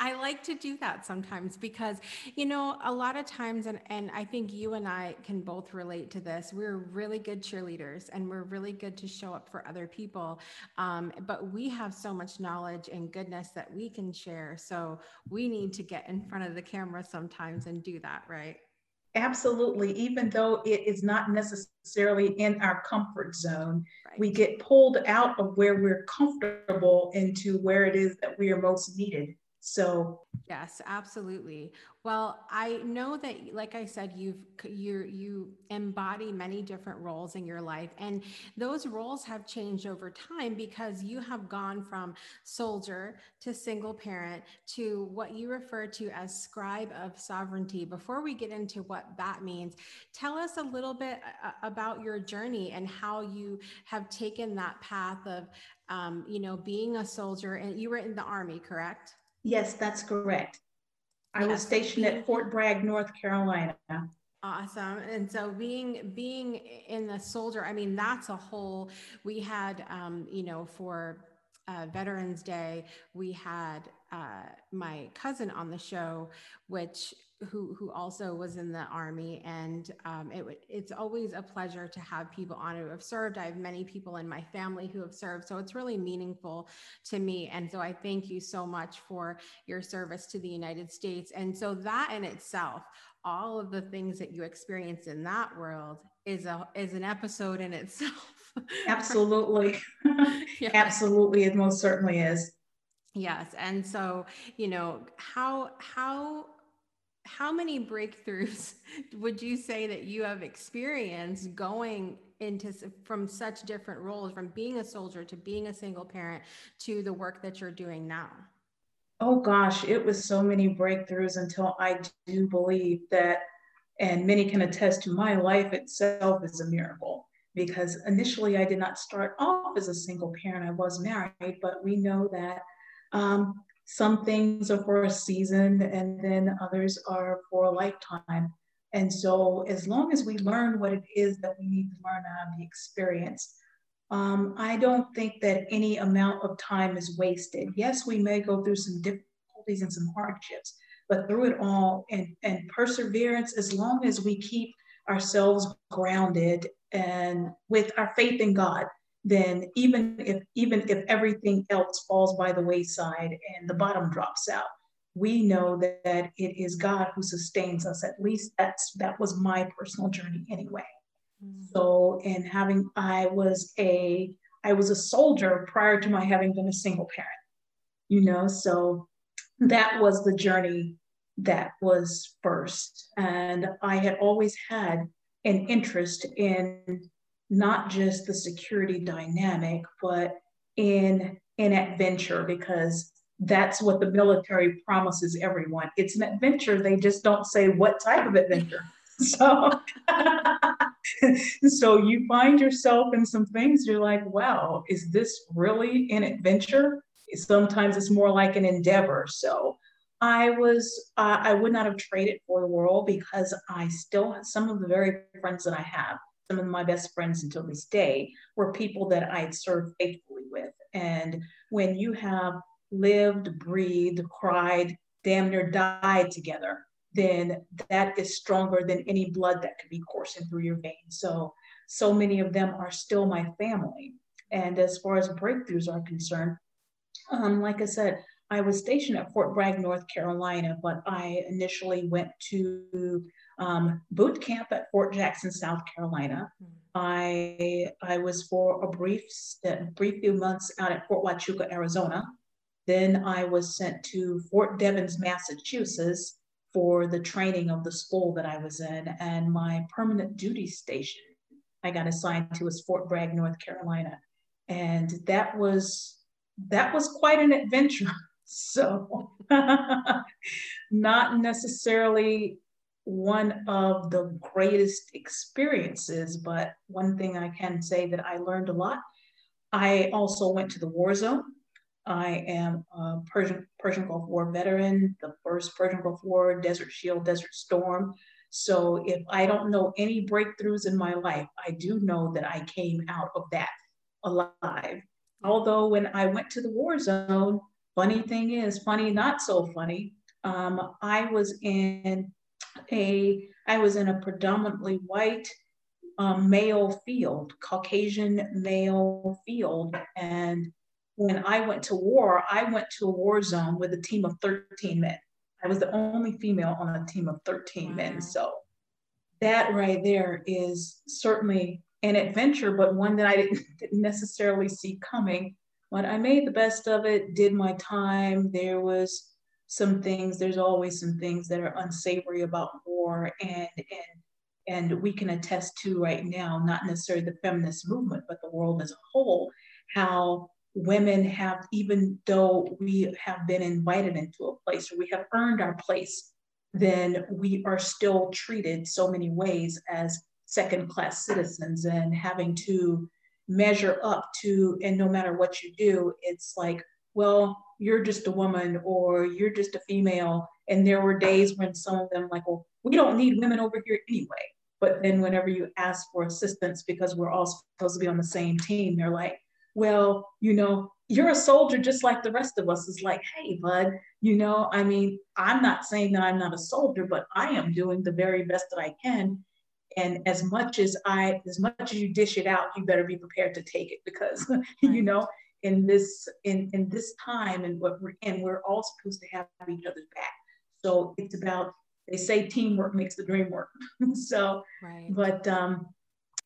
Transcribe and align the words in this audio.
I 0.00 0.12
like 0.14 0.42
to 0.44 0.54
do 0.54 0.76
that 0.78 1.06
sometimes 1.06 1.56
because, 1.56 1.96
you 2.36 2.46
know, 2.46 2.76
a 2.84 2.92
lot 2.92 3.16
of 3.16 3.24
times, 3.24 3.66
and, 3.66 3.80
and 3.86 4.10
I 4.14 4.24
think 4.24 4.52
you 4.52 4.74
and 4.74 4.86
I 4.86 5.16
can 5.24 5.40
both 5.40 5.72
relate 5.72 6.10
to 6.12 6.20
this, 6.20 6.52
we're 6.52 6.76
really 6.76 7.18
good 7.18 7.42
cheerleaders 7.42 8.10
and 8.12 8.28
we're 8.28 8.42
really 8.42 8.72
good 8.72 8.96
to 8.98 9.08
show 9.08 9.32
up 9.32 9.48
for 9.48 9.66
other 9.66 9.86
people. 9.86 10.40
Um, 10.76 11.12
but 11.26 11.52
we 11.52 11.68
have 11.70 11.94
so 11.94 12.12
much 12.12 12.40
knowledge 12.40 12.88
and 12.92 13.10
goodness 13.10 13.48
that 13.54 13.74
we 13.74 13.88
can 13.88 14.12
share. 14.12 14.56
So 14.58 14.98
we 15.30 15.48
need 15.48 15.72
to 15.74 15.82
get 15.82 16.08
in 16.08 16.20
front 16.20 16.46
of 16.46 16.54
the 16.54 16.62
camera 16.62 17.02
sometimes 17.02 17.66
and 17.66 17.82
do 17.82 17.98
that, 18.00 18.24
right? 18.28 18.58
Absolutely. 19.16 19.92
Even 19.92 20.28
though 20.28 20.60
it 20.64 20.86
is 20.86 21.02
not 21.04 21.30
necessarily 21.30 22.28
in 22.40 22.60
our 22.60 22.82
comfort 22.82 23.34
zone, 23.34 23.84
right. 24.06 24.18
we 24.18 24.30
get 24.30 24.58
pulled 24.58 24.98
out 25.06 25.38
of 25.38 25.56
where 25.56 25.76
we're 25.80 26.04
comfortable 26.04 27.12
into 27.14 27.58
where 27.58 27.84
it 27.84 27.94
is 27.94 28.16
that 28.20 28.36
we 28.38 28.50
are 28.50 28.60
most 28.60 28.96
needed. 28.98 29.34
So, 29.66 30.20
yes, 30.46 30.82
absolutely. 30.84 31.72
Well, 32.04 32.38
I 32.50 32.82
know 32.84 33.16
that, 33.16 33.54
like 33.54 33.74
I 33.74 33.86
said, 33.86 34.12
you've 34.14 34.36
you 34.62 35.04
you 35.04 35.54
embody 35.70 36.32
many 36.32 36.60
different 36.60 37.00
roles 37.00 37.34
in 37.34 37.46
your 37.46 37.62
life, 37.62 37.88
and 37.96 38.22
those 38.58 38.86
roles 38.86 39.24
have 39.24 39.46
changed 39.46 39.86
over 39.86 40.10
time 40.10 40.52
because 40.52 41.02
you 41.02 41.18
have 41.18 41.48
gone 41.48 41.82
from 41.82 42.12
soldier 42.42 43.16
to 43.40 43.54
single 43.54 43.94
parent 43.94 44.42
to 44.74 45.08
what 45.14 45.32
you 45.34 45.50
refer 45.50 45.86
to 45.86 46.10
as 46.10 46.38
scribe 46.38 46.92
of 47.02 47.18
sovereignty. 47.18 47.86
Before 47.86 48.22
we 48.22 48.34
get 48.34 48.50
into 48.50 48.82
what 48.82 49.06
that 49.16 49.42
means, 49.42 49.76
tell 50.12 50.36
us 50.36 50.58
a 50.58 50.62
little 50.62 50.92
bit 50.92 51.20
uh, 51.42 51.52
about 51.62 52.02
your 52.02 52.18
journey 52.18 52.72
and 52.72 52.86
how 52.86 53.22
you 53.22 53.58
have 53.86 54.10
taken 54.10 54.54
that 54.56 54.78
path 54.82 55.26
of, 55.26 55.48
um, 55.88 56.26
you 56.28 56.38
know, 56.38 56.54
being 56.54 56.96
a 56.96 57.04
soldier. 57.06 57.54
And 57.54 57.80
you 57.80 57.88
were 57.88 57.96
in 57.96 58.14
the 58.14 58.24
army, 58.24 58.58
correct? 58.58 59.14
Yes, 59.44 59.74
that's 59.74 60.02
correct. 60.02 60.60
I 61.34 61.46
was 61.46 61.62
stationed 61.62 62.06
at 62.06 62.24
Fort 62.26 62.50
Bragg, 62.50 62.84
North 62.84 63.10
Carolina. 63.20 63.76
Awesome. 64.42 64.98
And 65.10 65.30
so 65.30 65.50
being 65.50 66.12
being 66.14 66.56
in 66.88 67.06
the 67.06 67.18
soldier, 67.18 67.64
I 67.64 67.72
mean, 67.72 67.96
that's 67.96 68.28
a 68.28 68.36
whole 68.36 68.90
we 69.24 69.40
had 69.40 69.84
um, 69.88 70.26
you 70.30 70.42
know, 70.42 70.64
for 70.64 71.24
uh, 71.66 71.86
Veterans 71.92 72.42
Day, 72.42 72.84
we 73.14 73.32
had 73.32 73.80
uh, 74.14 74.46
my 74.70 75.08
cousin 75.14 75.50
on 75.50 75.70
the 75.70 75.78
show, 75.78 76.30
which 76.68 77.12
who 77.50 77.74
who 77.78 77.90
also 77.90 78.34
was 78.34 78.56
in 78.56 78.70
the 78.70 78.84
army, 78.92 79.42
and 79.44 79.90
um, 80.04 80.30
it 80.32 80.44
it's 80.68 80.92
always 80.92 81.32
a 81.32 81.42
pleasure 81.42 81.88
to 81.88 82.00
have 82.00 82.30
people 82.30 82.56
on 82.56 82.76
who 82.76 82.86
have 82.86 83.02
served. 83.02 83.38
I 83.38 83.46
have 83.46 83.56
many 83.56 83.82
people 83.82 84.16
in 84.18 84.28
my 84.28 84.40
family 84.52 84.86
who 84.86 85.00
have 85.00 85.14
served, 85.14 85.48
so 85.48 85.58
it's 85.58 85.74
really 85.74 85.96
meaningful 85.96 86.68
to 87.06 87.18
me. 87.18 87.50
And 87.52 87.70
so 87.70 87.80
I 87.80 87.92
thank 87.92 88.30
you 88.30 88.40
so 88.40 88.64
much 88.64 89.00
for 89.08 89.38
your 89.66 89.82
service 89.82 90.26
to 90.26 90.38
the 90.38 90.48
United 90.48 90.92
States. 90.92 91.32
And 91.32 91.56
so 91.56 91.74
that 91.74 92.12
in 92.14 92.22
itself, 92.22 92.82
all 93.24 93.58
of 93.58 93.72
the 93.72 93.82
things 93.82 94.18
that 94.20 94.32
you 94.32 94.44
experience 94.44 95.08
in 95.08 95.24
that 95.24 95.56
world 95.58 95.98
is 96.24 96.46
a 96.46 96.68
is 96.76 96.94
an 96.94 97.02
episode 97.02 97.60
in 97.60 97.72
itself. 97.72 98.32
Absolutely. 98.86 99.76
yeah. 100.60 100.70
Absolutely. 100.72 101.44
It 101.44 101.56
most 101.56 101.80
certainly 101.80 102.20
is. 102.20 102.52
Yes. 103.14 103.54
And 103.56 103.86
so, 103.86 104.26
you 104.56 104.68
know, 104.68 105.06
how 105.16 105.70
how 105.78 106.46
how 107.24 107.52
many 107.52 107.84
breakthroughs 107.84 108.74
would 109.16 109.40
you 109.40 109.56
say 109.56 109.86
that 109.86 110.04
you 110.04 110.22
have 110.22 110.42
experienced 110.42 111.54
going 111.54 112.18
into 112.40 112.72
from 113.04 113.26
such 113.26 113.62
different 113.62 114.00
roles 114.00 114.32
from 114.32 114.48
being 114.48 114.78
a 114.78 114.84
soldier 114.84 115.24
to 115.24 115.36
being 115.36 115.68
a 115.68 115.74
single 115.74 116.04
parent 116.04 116.42
to 116.78 117.02
the 117.02 117.12
work 117.12 117.40
that 117.42 117.60
you're 117.60 117.70
doing 117.70 118.06
now 118.06 118.28
oh 119.20 119.40
gosh 119.40 119.84
it 119.84 120.04
was 120.04 120.24
so 120.24 120.42
many 120.42 120.74
breakthroughs 120.74 121.36
until 121.36 121.76
i 121.78 121.98
do 122.26 122.48
believe 122.48 123.00
that 123.10 123.38
and 124.00 124.26
many 124.26 124.44
can 124.44 124.62
attest 124.62 125.02
to 125.02 125.10
my 125.10 125.36
life 125.36 125.72
itself 125.72 126.42
is 126.44 126.60
a 126.60 126.66
miracle 126.66 127.26
because 127.54 128.02
initially 128.06 128.58
i 128.58 128.64
did 128.64 128.78
not 128.78 128.98
start 128.98 129.36
off 129.38 129.76
as 129.76 129.88
a 129.88 129.94
single 129.94 130.32
parent 130.42 130.68
i 130.68 130.72
was 130.72 131.00
married 131.00 131.58
but 131.62 131.82
we 131.84 131.94
know 131.96 132.28
that 132.32 132.62
um, 133.14 133.54
some 133.86 134.24
things 134.24 134.70
are 134.70 134.82
for 134.84 135.04
a 135.04 135.10
season 135.10 135.80
and 135.80 136.20
then 136.22 136.56
others 136.60 136.98
are 137.08 137.40
for 137.50 137.64
a 137.64 137.70
lifetime. 137.70 138.52
And 138.92 139.12
so, 139.12 139.64
as 139.66 139.88
long 139.88 140.12
as 140.12 140.24
we 140.24 140.38
learn 140.38 140.78
what 140.78 140.92
it 140.92 141.02
is 141.16 141.38
that 141.38 141.56
we 141.58 141.66
need 141.66 141.90
to 141.90 141.96
learn 142.04 142.22
out 142.26 142.52
of 142.52 142.58
the 142.58 142.64
experience, 142.64 143.56
um, 144.10 144.54
I 144.56 144.76
don't 144.76 145.12
think 145.14 145.40
that 145.40 145.64
any 145.70 145.96
amount 145.96 146.44
of 146.44 146.58
time 146.58 146.96
is 146.96 147.18
wasted. 147.18 147.70
Yes, 147.76 148.06
we 148.06 148.18
may 148.18 148.40
go 148.40 148.62
through 148.62 148.76
some 148.76 149.02
difficulties 149.02 149.82
and 149.82 149.92
some 149.92 150.12
hardships, 150.14 150.74
but 151.08 151.26
through 151.26 151.46
it 151.46 151.56
all 151.60 152.04
and, 152.10 152.28
and 152.42 152.68
perseverance, 152.68 153.58
as 153.58 153.72
long 153.72 154.04
as 154.04 154.24
we 154.24 154.40
keep 154.40 154.70
ourselves 155.08 155.74
grounded 155.90 156.68
and 156.92 157.48
with 157.68 157.90
our 157.98 158.12
faith 158.16 158.40
in 158.40 158.54
God, 158.54 158.86
then 159.24 159.70
even 159.74 160.16
if 160.18 160.42
even 160.54 160.88
if 160.88 161.04
everything 161.08 161.64
else 161.70 162.04
falls 162.06 162.36
by 162.36 162.52
the 162.52 162.60
wayside 162.60 163.38
and 163.56 163.68
the 163.68 163.74
bottom 163.74 164.10
drops 164.10 164.48
out, 164.48 164.64
we 165.14 165.42
know 165.42 165.78
that, 165.78 166.04
that 166.04 166.30
it 166.36 166.60
is 166.62 166.76
God 166.76 167.08
who 167.14 167.22
sustains 167.22 167.86
us. 167.86 168.04
At 168.04 168.20
least 168.20 168.52
that's 168.58 168.92
that 168.96 169.18
was 169.18 169.40
my 169.40 169.68
personal 169.78 170.10
journey 170.10 170.44
anyway. 170.50 170.84
Mm-hmm. 171.42 171.62
So, 171.72 172.20
and 172.24 172.46
having 172.46 172.90
I 172.96 173.26
was 173.26 173.72
a 173.78 174.30
I 174.62 174.74
was 174.74 174.90
a 174.90 174.96
soldier 174.96 175.66
prior 175.70 176.00
to 176.00 176.10
my 176.10 176.24
having 176.24 176.52
been 176.52 176.68
a 176.68 176.72
single 176.72 177.08
parent, 177.14 177.30
you 178.08 178.20
know, 178.20 178.46
so 178.48 179.08
that 179.60 180.00
was 180.00 180.22
the 180.24 180.34
journey 180.34 180.96
that 181.38 181.72
was 181.80 182.36
first. 182.42 183.10
And 183.16 183.68
I 183.82 183.96
had 183.96 184.18
always 184.20 184.56
had 184.68 185.00
an 185.44 185.66
interest 185.68 186.26
in 186.36 187.10
not 187.50 187.90
just 187.90 188.26
the 188.26 188.34
security 188.34 188.98
dynamic, 189.00 189.82
but 190.02 190.36
in 190.76 191.38
an 191.58 191.72
adventure 191.72 192.42
because 192.44 193.12
that's 193.40 193.82
what 193.82 194.00
the 194.00 194.10
military 194.10 194.76
promises 194.86 195.38
everyone. 195.40 195.90
It's 195.96 196.16
an 196.16 196.22
adventure. 196.22 196.80
They 196.80 196.96
just 196.96 197.22
don't 197.22 197.44
say 197.46 197.68
what 197.68 198.00
type 198.00 198.26
of 198.26 198.34
adventure. 198.34 198.84
So, 199.16 199.70
so 201.68 201.98
you 201.98 202.26
find 202.26 202.58
yourself 202.58 203.14
in 203.14 203.24
some 203.24 203.46
things 203.46 203.86
you're 203.86 204.00
like, 204.00 204.26
wow, 204.26 204.82
is 204.88 205.12
this 205.12 205.44
really 205.54 206.10
an 206.10 206.24
adventure? 206.24 207.00
Sometimes 207.32 207.96
it's 207.96 208.10
more 208.10 208.32
like 208.32 208.56
an 208.56 208.64
endeavor. 208.64 209.26
So 209.28 209.78
I 210.20 210.50
was, 210.50 211.12
uh, 211.16 211.38
I 211.40 211.54
would 211.54 211.72
not 211.72 211.86
have 211.86 211.96
traded 211.96 212.40
for 212.44 212.60
the 212.60 212.66
world 212.66 213.06
because 213.06 213.54
I 213.68 213.86
still, 213.86 214.32
have 214.32 214.46
some 214.46 214.68
of 214.68 214.80
the 214.80 214.88
very 214.88 215.18
friends 215.40 215.62
that 215.62 215.78
I 215.78 215.82
have 215.82 216.18
some 216.50 216.60
of 216.60 216.66
my 216.66 216.84
best 216.84 217.14
friends 217.14 217.42
until 217.42 217.62
this 217.62 217.86
day 217.86 218.32
were 218.56 218.72
people 218.72 219.08
that 219.08 219.30
I 219.30 219.40
had 219.40 219.54
served 219.54 219.94
faithfully 219.98 220.44
with. 220.50 220.72
And 220.92 221.42
when 221.70 221.96
you 221.96 222.12
have 222.12 222.54
lived, 222.90 223.58
breathed, 223.58 224.22
cried, 224.28 224.96
damn 225.22 225.50
near 225.50 225.70
died 225.70 226.30
together, 226.30 226.84
then 227.14 227.64
that 227.88 228.18
is 228.18 228.36
stronger 228.36 228.84
than 228.86 229.04
any 229.06 229.30
blood 229.30 229.62
that 229.62 229.78
could 229.78 229.90
be 229.90 230.02
coursing 230.10 230.46
through 230.46 230.62
your 230.62 230.76
veins. 230.76 230.94
So, 231.10 231.54
so 231.88 232.12
many 232.12 232.40
of 232.40 232.52
them 232.52 232.74
are 232.74 232.90
still 232.90 233.26
my 233.26 233.46
family. 233.58 234.14
And 234.50 234.78
as 234.78 234.98
far 234.98 235.16
as 235.16 235.28
breakthroughs 235.30 235.88
are 235.88 236.02
concerned, 236.02 236.56
um, 237.30 237.62
like 237.62 237.80
I 237.80 237.86
said, 237.86 238.18
I 238.54 238.60
was 238.60 238.78
stationed 238.78 239.18
at 239.18 239.32
Fort 239.32 239.52
Bragg, 239.52 239.80
North 239.80 240.06
Carolina, 240.06 240.78
but 240.80 241.02
I 241.06 241.44
initially 241.48 242.06
went 242.06 242.28
to 242.50 243.24
um, 243.58 244.00
boot 244.12 244.40
camp 244.40 244.68
at 244.70 244.88
Fort 244.92 245.12
Jackson, 245.12 245.50
South 245.50 245.82
Carolina. 245.92 246.52
I 246.94 247.88
I 248.00 248.18
was 248.18 248.44
for 248.44 248.84
a 248.84 248.88
brief 248.88 249.24
brief 249.96 250.20
few 250.20 250.34
months 250.34 250.70
out 250.78 250.92
at 250.92 251.08
Fort 251.08 251.24
Huachuca, 251.24 251.72
Arizona. 251.72 252.22
Then 252.86 253.24
I 253.24 253.42
was 253.42 253.76
sent 253.76 254.04
to 254.12 254.40
Fort 254.52 254.78
Devens, 254.78 255.18
Massachusetts 255.18 256.38
for 256.72 257.08
the 257.08 257.18
training 257.18 257.70
of 257.70 257.82
the 257.82 257.90
school 257.90 258.32
that 258.34 258.46
I 258.46 258.58
was 258.58 258.80
in, 258.80 259.08
and 259.18 259.52
my 259.52 259.84
permanent 259.90 260.36
duty 260.36 260.68
station 260.68 261.22
I 261.82 261.90
got 261.90 262.06
assigned 262.06 262.54
to 262.54 262.66
was 262.66 262.82
Fort 262.82 263.08
Bragg, 263.08 263.34
North 263.34 263.58
Carolina, 263.58 264.16
and 264.68 265.10
that 265.26 265.58
was 265.58 266.18
that 266.68 266.94
was 266.94 267.08
quite 267.08 267.40
an 267.40 267.52
adventure. 267.52 268.12
So, 268.44 269.32
not 270.90 271.38
necessarily 271.38 272.58
one 273.04 273.64
of 273.68 274.10
the 274.10 274.38
greatest 274.40 275.10
experiences, 275.14 276.36
but 276.38 276.72
one 276.86 277.16
thing 277.16 277.36
I 277.36 277.50
can 277.50 277.82
say 277.82 278.06
that 278.06 278.24
I 278.24 278.38
learned 278.38 278.68
a 278.68 278.72
lot. 278.72 278.98
I 279.72 280.10
also 280.12 280.48
went 280.50 280.70
to 280.72 280.78
the 280.78 280.88
war 280.88 281.14
zone. 281.14 281.42
I 282.06 282.44
am 282.46 282.84
a 282.94 283.20
Persian, 283.26 283.66
Persian 283.78 284.06
Gulf 284.06 284.28
War 284.28 284.50
veteran, 284.50 285.16
the 285.20 285.34
first 285.42 285.76
Persian 285.76 286.02
Gulf 286.02 286.20
War, 286.22 286.60
Desert 286.60 286.92
Shield, 286.92 287.24
Desert 287.24 287.54
Storm. 287.54 288.12
So 288.50 289.02
if 289.06 289.22
I 289.30 289.46
don't 289.46 289.70
know 289.70 289.92
any 289.96 290.26
breakthroughs 290.26 290.86
in 290.86 290.96
my 290.96 291.14
life, 291.14 291.48
I 291.66 291.72
do 291.72 292.00
know 292.00 292.32
that 292.34 292.46
I 292.46 292.60
came 292.66 293.04
out 293.08 293.30
of 293.34 293.44
that 293.52 293.70
alive. 294.22 295.02
Although 295.44 295.88
when 295.88 296.06
I 296.14 296.26
went 296.26 296.50
to 296.50 296.60
the 296.60 296.70
war 296.70 296.98
zone, 296.98 297.60
funny 297.94 298.22
thing 298.22 298.52
is, 298.52 298.78
funny, 298.78 299.10
not 299.10 299.40
so 299.40 299.66
funny, 299.66 300.14
um, 300.44 300.94
I 301.02 301.26
was 301.26 301.58
in 301.62 302.32
a, 302.92 303.48
I 303.66 303.78
was 303.78 303.96
in 303.96 304.08
a 304.08 304.20
predominantly 304.20 304.96
white 305.06 305.48
um, 306.18 306.48
male 306.48 307.02
field, 307.04 307.54
Caucasian 307.60 308.50
male 308.54 309.40
field. 309.46 309.96
And 310.16 310.72
when 311.16 311.44
I 311.44 311.60
went 311.60 311.82
to 311.84 311.94
war, 311.94 312.44
I 312.50 312.64
went 312.64 312.86
to 312.98 313.06
a 313.06 313.10
war 313.10 313.42
zone 313.42 313.78
with 313.78 313.92
a 313.92 314.00
team 314.00 314.24
of 314.24 314.36
13 314.40 315.00
men. 315.00 315.18
I 315.62 315.68
was 315.68 315.78
the 315.78 315.90
only 315.92 316.32
female 316.38 316.76
on 316.78 316.94
a 316.94 317.06
team 317.06 317.28
of 317.28 317.40
13 317.46 317.90
wow. 317.90 317.94
men. 317.94 318.20
So 318.20 318.52
that 319.40 319.74
right 319.74 320.02
there 320.04 320.42
is 320.46 321.02
certainly 321.08 321.82
an 322.02 322.16
adventure, 322.16 322.72
but 322.72 322.94
one 322.94 323.16
that 323.16 323.26
I 323.26 323.36
didn't, 323.36 323.60
didn't 323.78 324.02
necessarily 324.02 324.68
see 324.68 324.98
coming. 325.00 325.56
But 325.90 326.04
I 326.04 326.18
made 326.18 326.46
the 326.46 326.52
best 326.52 326.88
of 326.88 327.04
it, 327.04 327.34
did 327.34 327.52
my 327.52 327.72
time. 327.74 328.50
There 328.52 328.80
was 328.80 329.34
some 329.66 330.02
things 330.02 330.38
there's 330.38 330.58
always 330.58 331.00
some 331.00 331.18
things 331.18 331.48
that 331.48 331.60
are 331.60 331.74
unsavory 331.78 332.42
about 332.42 332.70
war 332.86 333.32
and 333.40 333.68
and 333.76 334.20
and 334.66 335.02
we 335.02 335.12
can 335.12 335.30
attest 335.30 335.76
to 335.78 336.00
right 336.00 336.24
now 336.24 336.62
not 336.64 336.86
necessarily 336.86 337.24
the 337.24 337.36
feminist 337.42 337.88
movement 337.88 338.24
but 338.28 338.38
the 338.42 338.50
world 338.50 338.82
as 338.82 338.92
a 338.92 339.06
whole 339.12 339.50
how 339.94 340.48
women 340.74 341.24
have 341.24 341.66
even 341.72 342.18
though 342.26 342.76
we 342.80 343.14
have 343.22 343.46
been 343.46 343.62
invited 343.62 344.16
into 344.16 344.44
a 344.44 344.70
place 344.70 344.92
or 344.92 344.98
we 344.98 345.08
have 345.10 345.24
earned 345.34 345.60
our 345.60 345.74
place 345.74 346.32
then 346.72 347.24
we 347.30 347.62
are 347.66 347.78
still 347.78 348.30
treated 348.32 348.86
so 348.86 349.10
many 349.10 349.30
ways 349.30 349.80
as 349.90 350.22
second 350.46 350.88
class 350.88 351.24
citizens 351.24 351.84
and 351.84 352.14
having 352.14 352.54
to 352.54 353.08
measure 353.48 354.00
up 354.02 354.30
to 354.40 354.78
and 354.82 354.96
no 354.96 355.08
matter 355.08 355.36
what 355.36 355.62
you 355.62 355.72
do 355.76 356.12
it's 356.22 356.54
like 356.56 356.82
well 357.14 357.64
you're 357.78 358.02
just 358.02 358.26
a 358.26 358.30
woman 358.30 358.80
or 358.84 359.26
you're 359.26 359.52
just 359.52 359.74
a 359.74 359.80
female. 359.80 360.48
And 360.68 360.86
there 360.86 361.00
were 361.00 361.18
days 361.18 361.56
when 361.56 361.74
some 361.74 361.98
of 361.98 362.08
them 362.10 362.28
like, 362.30 362.46
well, 362.46 362.66
we 362.82 362.96
don't 362.96 363.16
need 363.16 363.38
women 363.38 363.60
over 363.60 363.82
here 363.84 363.98
anyway. 364.08 364.28
But 364.80 365.02
then 365.02 365.20
whenever 365.20 365.48
you 365.48 365.68
ask 365.76 366.06
for 366.12 366.24
assistance 366.24 366.82
because 366.82 367.14
we're 367.14 367.30
all 367.30 367.46
supposed 367.46 367.94
to 367.94 368.00
be 368.00 368.08
on 368.08 368.16
the 368.16 368.24
same 368.24 368.58
team, 368.58 368.96
they're 368.96 369.10
like, 369.10 369.38
well, 369.74 370.28
you 370.40 370.52
know, 370.54 370.92
you're 371.08 371.30
a 371.30 371.34
soldier 371.34 371.78
just 371.78 372.04
like 372.04 372.22
the 372.22 372.32
rest 372.32 372.58
of 372.58 372.68
us. 372.68 372.88
Is 372.88 373.02
like, 373.02 373.22
hey, 373.36 373.58
bud, 373.60 373.92
you 374.20 374.36
know, 374.36 374.68
I 374.72 374.82
mean, 374.82 375.18
I'm 375.36 375.62
not 375.62 375.84
saying 375.84 376.12
that 376.12 376.22
I'm 376.22 376.38
not 376.38 376.54
a 376.54 376.58
soldier, 376.58 377.06
but 377.08 377.26
I 377.34 377.50
am 377.50 377.72
doing 377.72 378.02
the 378.02 378.12
very 378.12 378.44
best 378.44 378.66
that 378.70 378.80
I 378.80 378.94
can. 379.02 379.44
And 379.96 380.26
as 380.26 380.42
much 380.42 380.78
as 380.78 380.96
I, 381.06 381.40
as 381.48 381.60
much 381.60 381.74
as 381.80 381.94
you 381.94 382.12
dish 382.12 382.36
it 382.36 382.46
out, 382.46 382.68
you 382.76 382.84
better 382.84 383.04
be 383.04 383.16
prepared 383.16 383.54
to 383.54 383.62
take 383.62 383.92
it 383.92 384.00
because, 384.04 384.50
you 384.82 385.02
know, 385.02 385.26
in 385.64 385.86
this 385.86 386.28
in 386.44 386.70
in 386.72 386.88
this 386.88 387.14
time 387.24 387.64
and 387.64 387.80
what 387.80 388.00
we're 388.00 388.14
in 388.22 388.40
we're 388.42 388.62
all 388.68 388.84
supposed 388.84 389.20
to 389.20 389.26
have 389.28 389.46
each 389.68 389.86
other's 389.86 390.06
back 390.14 390.32
so 390.76 391.14
it's 391.16 391.34
about 391.34 391.72
they 392.08 392.16
say 392.16 392.46
teamwork 392.46 392.94
makes 392.94 393.16
the 393.16 393.24
dream 393.24 393.50
work 393.50 393.70
so 394.12 394.62
right. 394.82 395.08
but 395.10 395.48
um 395.48 395.86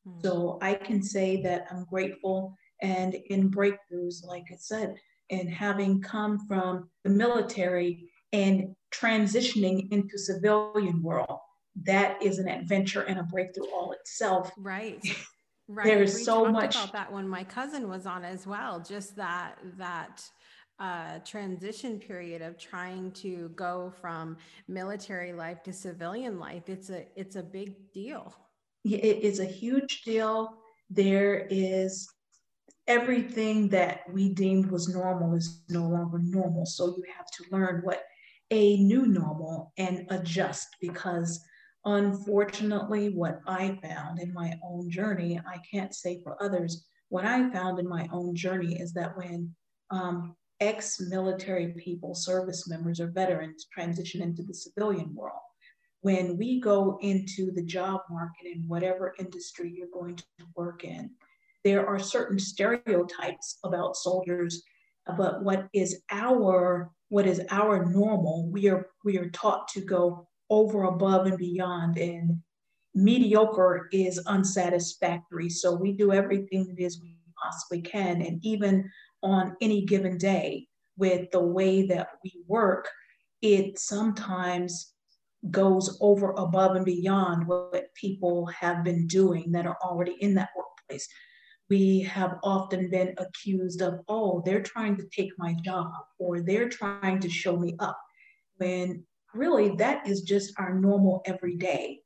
hmm. 0.04 0.18
so 0.22 0.58
i 0.62 0.72
can 0.72 1.02
say 1.02 1.42
that 1.42 1.66
i'm 1.70 1.84
grateful 1.84 2.54
and 2.80 3.14
in 3.28 3.50
breakthroughs 3.50 4.24
like 4.24 4.44
i 4.52 4.56
said 4.56 4.94
and 5.30 5.50
having 5.50 6.00
come 6.00 6.38
from 6.46 6.88
the 7.04 7.10
military 7.10 8.08
and 8.32 8.74
transitioning 8.94 9.90
into 9.90 10.16
civilian 10.16 11.02
world 11.02 11.40
that 11.84 12.22
is 12.22 12.38
an 12.38 12.48
adventure 12.48 13.02
and 13.02 13.18
a 13.18 13.22
breakthrough 13.22 13.66
all 13.72 13.92
itself 13.92 14.50
right 14.58 15.04
Right. 15.70 15.84
There's 15.84 16.14
we 16.14 16.22
so 16.22 16.50
much 16.50 16.76
about 16.76 16.92
that 16.94 17.12
when 17.12 17.28
my 17.28 17.44
cousin 17.44 17.90
was 17.90 18.06
on 18.06 18.24
as 18.24 18.46
well. 18.46 18.80
Just 18.80 19.14
that 19.16 19.58
that 19.76 20.24
uh, 20.80 21.18
transition 21.26 21.98
period 21.98 22.40
of 22.40 22.58
trying 22.58 23.12
to 23.12 23.50
go 23.54 23.92
from 24.00 24.38
military 24.66 25.34
life 25.34 25.62
to 25.64 25.72
civilian 25.74 26.38
life. 26.38 26.70
It's 26.70 26.88
a 26.88 27.04
it's 27.16 27.36
a 27.36 27.42
big 27.42 27.92
deal. 27.92 28.34
It 28.84 29.18
is 29.22 29.40
a 29.40 29.44
huge 29.44 30.02
deal. 30.02 30.54
There 30.88 31.46
is 31.50 32.08
everything 32.86 33.68
that 33.68 34.10
we 34.10 34.30
deemed 34.30 34.70
was 34.70 34.88
normal 34.88 35.34
is 35.34 35.60
no 35.68 35.86
longer 35.86 36.18
normal. 36.18 36.64
So 36.64 36.96
you 36.96 37.04
have 37.14 37.26
to 37.26 37.44
learn 37.52 37.82
what 37.84 38.04
a 38.50 38.78
new 38.78 39.06
normal 39.06 39.74
and 39.76 40.06
adjust 40.08 40.68
because 40.80 41.44
unfortunately, 41.96 43.08
what 43.10 43.40
I 43.46 43.78
found 43.82 44.20
in 44.20 44.32
my 44.34 44.58
own 44.62 44.90
journey, 44.90 45.40
I 45.46 45.58
can't 45.70 45.94
say 45.94 46.20
for 46.22 46.40
others, 46.42 46.86
what 47.08 47.24
I 47.24 47.50
found 47.50 47.78
in 47.78 47.88
my 47.88 48.06
own 48.12 48.34
journey 48.34 48.78
is 48.78 48.92
that 48.92 49.16
when 49.16 49.54
um, 49.90 50.36
ex 50.60 51.00
military 51.00 51.72
people, 51.72 52.14
service 52.14 52.68
members, 52.68 53.00
or 53.00 53.08
veterans 53.08 53.66
transition 53.72 54.20
into 54.22 54.42
the 54.42 54.52
civilian 54.52 55.14
world, 55.14 55.40
when 56.02 56.36
we 56.36 56.60
go 56.60 56.98
into 57.00 57.50
the 57.52 57.64
job 57.64 58.02
market 58.10 58.46
in 58.46 58.64
whatever 58.66 59.14
industry 59.18 59.72
you're 59.74 59.88
going 59.92 60.16
to 60.16 60.24
work 60.54 60.84
in, 60.84 61.10
there 61.64 61.86
are 61.86 61.98
certain 61.98 62.38
stereotypes 62.38 63.58
about 63.64 63.96
soldiers, 63.96 64.62
but 65.16 65.42
what 65.42 65.68
is 65.72 66.02
our 66.10 66.90
what 67.08 67.26
is 67.26 67.40
our 67.50 67.86
normal, 67.86 68.46
we 68.50 68.68
are 68.68 68.88
we 69.04 69.16
are 69.16 69.30
taught 69.30 69.68
to 69.68 69.80
go 69.80 70.27
over 70.50 70.84
above 70.84 71.26
and 71.26 71.38
beyond 71.38 71.98
and 71.98 72.40
mediocre 72.94 73.88
is 73.92 74.18
unsatisfactory. 74.26 75.48
So 75.48 75.74
we 75.74 75.92
do 75.92 76.12
everything 76.12 76.66
that 76.68 76.82
is 76.82 77.00
we 77.00 77.16
possibly 77.42 77.82
can. 77.82 78.22
And 78.22 78.44
even 78.44 78.90
on 79.22 79.56
any 79.60 79.84
given 79.84 80.18
day, 80.18 80.66
with 80.98 81.30
the 81.30 81.40
way 81.40 81.86
that 81.86 82.08
we 82.22 82.42
work, 82.46 82.88
it 83.40 83.78
sometimes 83.78 84.92
goes 85.50 85.96
over 86.00 86.32
above 86.32 86.74
and 86.74 86.84
beyond 86.84 87.46
what 87.46 87.94
people 87.94 88.46
have 88.46 88.82
been 88.82 89.06
doing 89.06 89.52
that 89.52 89.66
are 89.66 89.78
already 89.82 90.16
in 90.20 90.34
that 90.34 90.50
workplace. 90.56 91.08
We 91.70 92.00
have 92.00 92.38
often 92.42 92.90
been 92.90 93.14
accused 93.18 93.80
of, 93.80 94.00
oh, 94.08 94.42
they're 94.44 94.62
trying 94.62 94.96
to 94.96 95.06
take 95.14 95.30
my 95.38 95.54
job 95.64 95.92
or 96.18 96.40
they're 96.40 96.68
trying 96.68 97.20
to 97.20 97.30
show 97.30 97.56
me 97.56 97.76
up. 97.78 97.98
When 98.56 99.04
really 99.34 99.76
that 99.76 100.06
is 100.06 100.22
just 100.22 100.52
our 100.58 100.74
normal 100.74 101.22
everyday. 101.26 102.00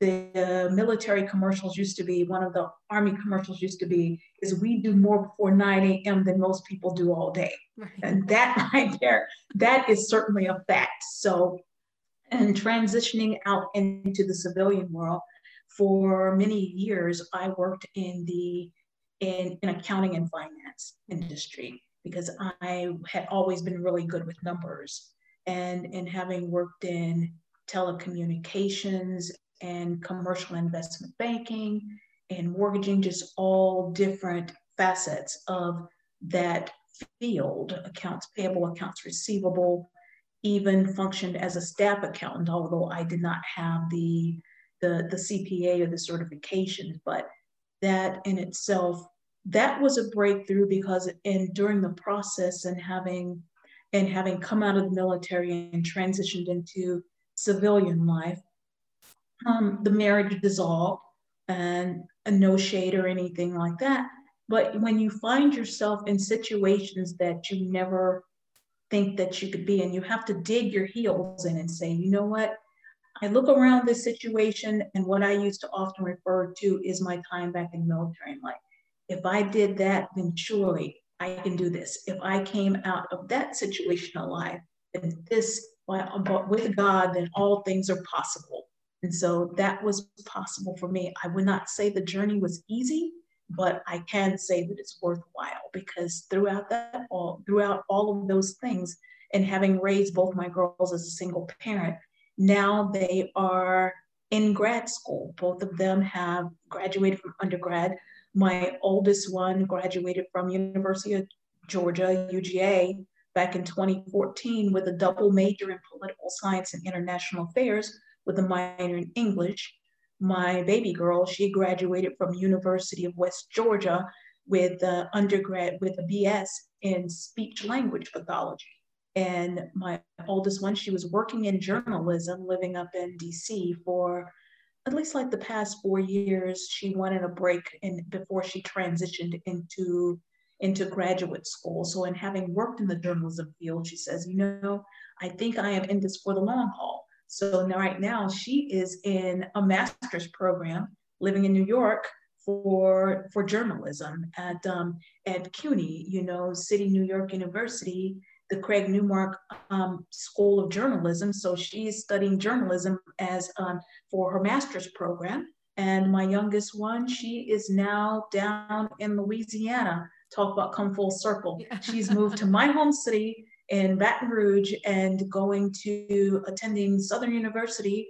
The 0.00 0.68
military 0.72 1.28
commercials 1.28 1.76
used 1.76 1.96
to 1.98 2.02
be, 2.02 2.24
one 2.24 2.42
of 2.42 2.52
the 2.52 2.68
Army 2.90 3.12
commercials 3.22 3.62
used 3.62 3.78
to 3.80 3.86
be, 3.86 4.20
is 4.42 4.60
we 4.60 4.78
do 4.82 4.96
more 4.96 5.28
before 5.28 5.52
9 5.52 5.84
a.m. 5.84 6.24
than 6.24 6.40
most 6.40 6.64
people 6.64 6.92
do 6.92 7.12
all 7.12 7.30
day. 7.30 7.52
Right. 7.76 7.90
And 8.02 8.26
that 8.26 8.70
right 8.74 8.98
there, 9.00 9.28
that 9.54 9.88
is 9.88 10.08
certainly 10.08 10.46
a 10.46 10.60
fact. 10.66 11.04
So, 11.12 11.60
and 12.32 12.56
transitioning 12.56 13.38
out 13.46 13.66
into 13.74 14.26
the 14.26 14.34
civilian 14.34 14.90
world, 14.90 15.20
for 15.68 16.36
many 16.36 16.58
years, 16.58 17.28
I 17.32 17.50
worked 17.50 17.86
in 17.94 18.24
the 18.26 18.70
in, 19.20 19.56
in 19.62 19.68
accounting 19.68 20.16
and 20.16 20.28
finance 20.30 20.96
industry 21.08 21.80
because 22.02 22.28
I 22.60 22.88
had 23.08 23.28
always 23.30 23.62
been 23.62 23.80
really 23.82 24.04
good 24.04 24.26
with 24.26 24.36
numbers 24.42 25.11
and, 25.46 25.86
and 25.86 26.08
having 26.08 26.50
worked 26.50 26.84
in 26.84 27.32
telecommunications 27.68 29.30
and 29.60 30.02
commercial 30.02 30.56
investment 30.56 31.12
banking 31.18 31.98
and 32.30 32.52
mortgaging, 32.52 33.02
just 33.02 33.32
all 33.36 33.90
different 33.92 34.52
facets 34.76 35.42
of 35.48 35.86
that 36.22 36.70
field 37.20 37.80
accounts 37.84 38.28
payable, 38.36 38.66
accounts 38.66 39.04
receivable, 39.04 39.90
even 40.42 40.92
functioned 40.94 41.36
as 41.36 41.56
a 41.56 41.60
staff 41.60 42.02
accountant, 42.02 42.48
although 42.48 42.90
I 42.90 43.04
did 43.04 43.22
not 43.22 43.40
have 43.56 43.82
the, 43.90 44.38
the, 44.80 45.08
the 45.10 45.16
CPA 45.16 45.82
or 45.82 45.86
the 45.86 45.98
certification. 45.98 47.00
but 47.04 47.28
that 47.82 48.20
in 48.24 48.38
itself, 48.38 49.04
that 49.44 49.80
was 49.82 49.98
a 49.98 50.08
breakthrough 50.10 50.68
because 50.68 51.10
in 51.24 51.52
during 51.52 51.80
the 51.80 51.90
process 51.90 52.64
and 52.64 52.80
having 52.80 53.42
and 53.92 54.08
having 54.08 54.38
come 54.38 54.62
out 54.62 54.76
of 54.76 54.84
the 54.84 54.90
military 54.90 55.70
and 55.72 55.84
transitioned 55.84 56.48
into 56.48 57.02
civilian 57.34 58.06
life, 58.06 58.40
um, 59.46 59.80
the 59.82 59.90
marriage 59.90 60.40
dissolved 60.40 61.02
and 61.48 62.04
no 62.28 62.56
shade 62.56 62.94
or 62.94 63.06
anything 63.06 63.54
like 63.54 63.78
that. 63.78 64.08
But 64.48 64.80
when 64.80 64.98
you 64.98 65.10
find 65.10 65.54
yourself 65.54 66.02
in 66.06 66.18
situations 66.18 67.16
that 67.18 67.50
you 67.50 67.70
never 67.70 68.24
think 68.90 69.16
that 69.16 69.42
you 69.42 69.50
could 69.50 69.66
be, 69.66 69.82
and 69.82 69.94
you 69.94 70.02
have 70.02 70.24
to 70.26 70.34
dig 70.34 70.72
your 70.72 70.86
heels 70.86 71.44
in 71.44 71.56
and 71.56 71.70
say, 71.70 71.90
you 71.90 72.10
know 72.10 72.24
what? 72.24 72.54
I 73.20 73.28
look 73.28 73.48
around 73.48 73.86
this 73.86 74.04
situation, 74.04 74.82
and 74.94 75.06
what 75.06 75.22
I 75.22 75.32
used 75.32 75.60
to 75.62 75.70
often 75.70 76.04
refer 76.04 76.52
to 76.58 76.80
is 76.84 77.00
my 77.00 77.20
time 77.30 77.52
back 77.52 77.70
in 77.72 77.86
military 77.86 78.38
life. 78.42 78.56
If 79.08 79.24
I 79.26 79.42
did 79.42 79.76
that, 79.78 80.08
then 80.16 80.34
surely 80.36 81.01
I 81.22 81.40
can 81.42 81.54
do 81.56 81.70
this. 81.70 82.02
If 82.06 82.18
I 82.20 82.42
came 82.42 82.76
out 82.84 83.06
of 83.12 83.28
that 83.28 83.54
situation 83.56 84.20
alive, 84.20 84.60
then 84.92 85.24
this, 85.30 85.64
but 85.86 86.48
with 86.48 86.74
God, 86.74 87.14
then 87.14 87.30
all 87.34 87.62
things 87.62 87.88
are 87.90 88.02
possible. 88.02 88.64
And 89.04 89.14
so 89.14 89.52
that 89.56 89.82
was 89.82 90.08
possible 90.26 90.76
for 90.78 90.88
me. 90.88 91.12
I 91.22 91.28
would 91.28 91.44
not 91.44 91.68
say 91.68 91.90
the 91.90 92.00
journey 92.00 92.38
was 92.38 92.64
easy, 92.68 93.12
but 93.50 93.82
I 93.86 93.98
can 94.00 94.36
say 94.38 94.66
that 94.66 94.78
it's 94.78 94.98
worthwhile 95.02 95.66
because 95.72 96.26
throughout 96.30 96.70
that 96.70 97.06
all 97.10 97.42
throughout 97.46 97.82
all 97.88 98.06
of 98.20 98.28
those 98.28 98.56
things, 98.60 98.96
and 99.34 99.44
having 99.44 99.80
raised 99.80 100.14
both 100.14 100.34
my 100.34 100.48
girls 100.48 100.92
as 100.92 101.02
a 101.02 101.10
single 101.10 101.48
parent, 101.60 101.96
now 102.36 102.90
they 102.92 103.30
are 103.34 103.94
in 104.30 104.52
grad 104.52 104.88
school. 104.88 105.34
Both 105.36 105.62
of 105.62 105.76
them 105.76 106.00
have 106.02 106.48
graduated 106.68 107.20
from 107.20 107.34
undergrad. 107.40 107.96
My 108.34 108.78
oldest 108.82 109.32
one 109.32 109.64
graduated 109.64 110.26
from 110.32 110.48
University 110.48 111.14
of 111.14 111.28
Georgia, 111.68 112.28
UGA, 112.32 113.04
back 113.34 113.56
in 113.56 113.64
2014 113.64 114.72
with 114.72 114.88
a 114.88 114.92
double 114.92 115.32
major 115.32 115.70
in 115.70 115.78
political 115.90 116.28
science 116.28 116.74
and 116.74 116.86
international 116.86 117.44
affairs 117.44 117.98
with 118.26 118.38
a 118.38 118.42
minor 118.42 118.96
in 118.96 119.10
English. 119.14 119.74
My 120.20 120.62
baby 120.62 120.92
girl, 120.92 121.26
she 121.26 121.50
graduated 121.50 122.12
from 122.16 122.34
University 122.34 123.04
of 123.04 123.16
West 123.16 123.48
Georgia 123.50 124.06
with 124.46 124.82
uh, 124.82 125.06
undergrad 125.12 125.78
with 125.80 125.98
a 125.98 126.02
BS 126.02 126.48
in 126.82 127.08
speech 127.08 127.64
language 127.64 128.10
pathology. 128.12 128.66
And 129.14 129.60
my 129.74 130.00
oldest 130.26 130.62
one, 130.62 130.74
she 130.74 130.90
was 130.90 131.10
working 131.10 131.44
in 131.44 131.60
journalism, 131.60 132.46
living 132.46 132.76
up 132.76 132.88
in 132.94 133.16
DC 133.18 133.74
for 133.84 134.30
at 134.86 134.94
least 134.94 135.14
like 135.14 135.30
the 135.30 135.38
past 135.38 135.78
four 135.82 136.00
years, 136.00 136.66
she 136.68 136.94
wanted 136.94 137.22
a 137.22 137.28
break 137.28 137.62
in 137.82 138.04
before 138.08 138.42
she 138.42 138.62
transitioned 138.62 139.40
into 139.46 140.20
into 140.60 140.84
graduate 140.84 141.46
school. 141.46 141.84
So 141.84 142.04
in 142.04 142.14
having 142.14 142.54
worked 142.54 142.80
in 142.80 142.86
the 142.86 142.94
journalism 142.94 143.52
field, 143.58 143.86
she 143.86 143.96
says, 143.96 144.28
you 144.28 144.36
know, 144.36 144.84
I 145.20 145.28
think 145.28 145.58
I 145.58 145.70
am 145.70 145.84
in 145.84 145.98
this 145.98 146.18
for 146.18 146.34
the 146.34 146.40
long 146.40 146.70
haul. 146.76 147.04
So 147.26 147.66
now, 147.66 147.78
right 147.78 148.00
now 148.00 148.28
she 148.28 148.70
is 148.72 149.00
in 149.04 149.46
a 149.56 149.62
master's 149.62 150.28
program 150.28 150.96
living 151.20 151.44
in 151.44 151.52
New 151.52 151.64
York 151.64 152.06
for 152.44 153.28
for 153.32 153.44
journalism 153.44 154.30
at 154.36 154.64
um, 154.66 154.98
at 155.26 155.52
CUNY, 155.52 156.06
you 156.08 156.22
know, 156.22 156.52
City 156.52 156.88
New 156.88 157.04
York 157.04 157.32
University 157.32 158.16
the 158.52 158.58
Craig 158.58 158.86
Newmark 158.90 159.38
um, 159.70 160.04
School 160.10 160.60
of 160.60 160.70
Journalism. 160.70 161.32
So 161.32 161.56
she's 161.56 162.02
studying 162.02 162.38
journalism 162.38 162.98
as 163.18 163.50
um, 163.56 163.80
for 164.10 164.30
her 164.30 164.42
master's 164.42 164.88
program. 164.88 165.48
And 165.78 166.12
my 166.12 166.24
youngest 166.24 166.78
one, 166.78 167.08
she 167.08 167.50
is 167.50 167.70
now 167.70 168.26
down 168.30 168.90
in 168.98 169.16
Louisiana. 169.16 170.06
Talk 170.34 170.52
about 170.52 170.74
come 170.74 170.94
full 170.94 171.10
circle. 171.10 171.58
Yeah. 171.60 171.80
She's 171.80 172.10
moved 172.10 172.36
to 172.38 172.46
my 172.46 172.66
home 172.66 172.92
city 172.92 173.46
in 173.70 173.96
Baton 173.96 174.28
Rouge 174.28 174.74
and 174.84 175.30
going 175.30 175.74
to 175.84 176.44
attending 176.46 177.00
Southern 177.00 177.32
University. 177.32 178.08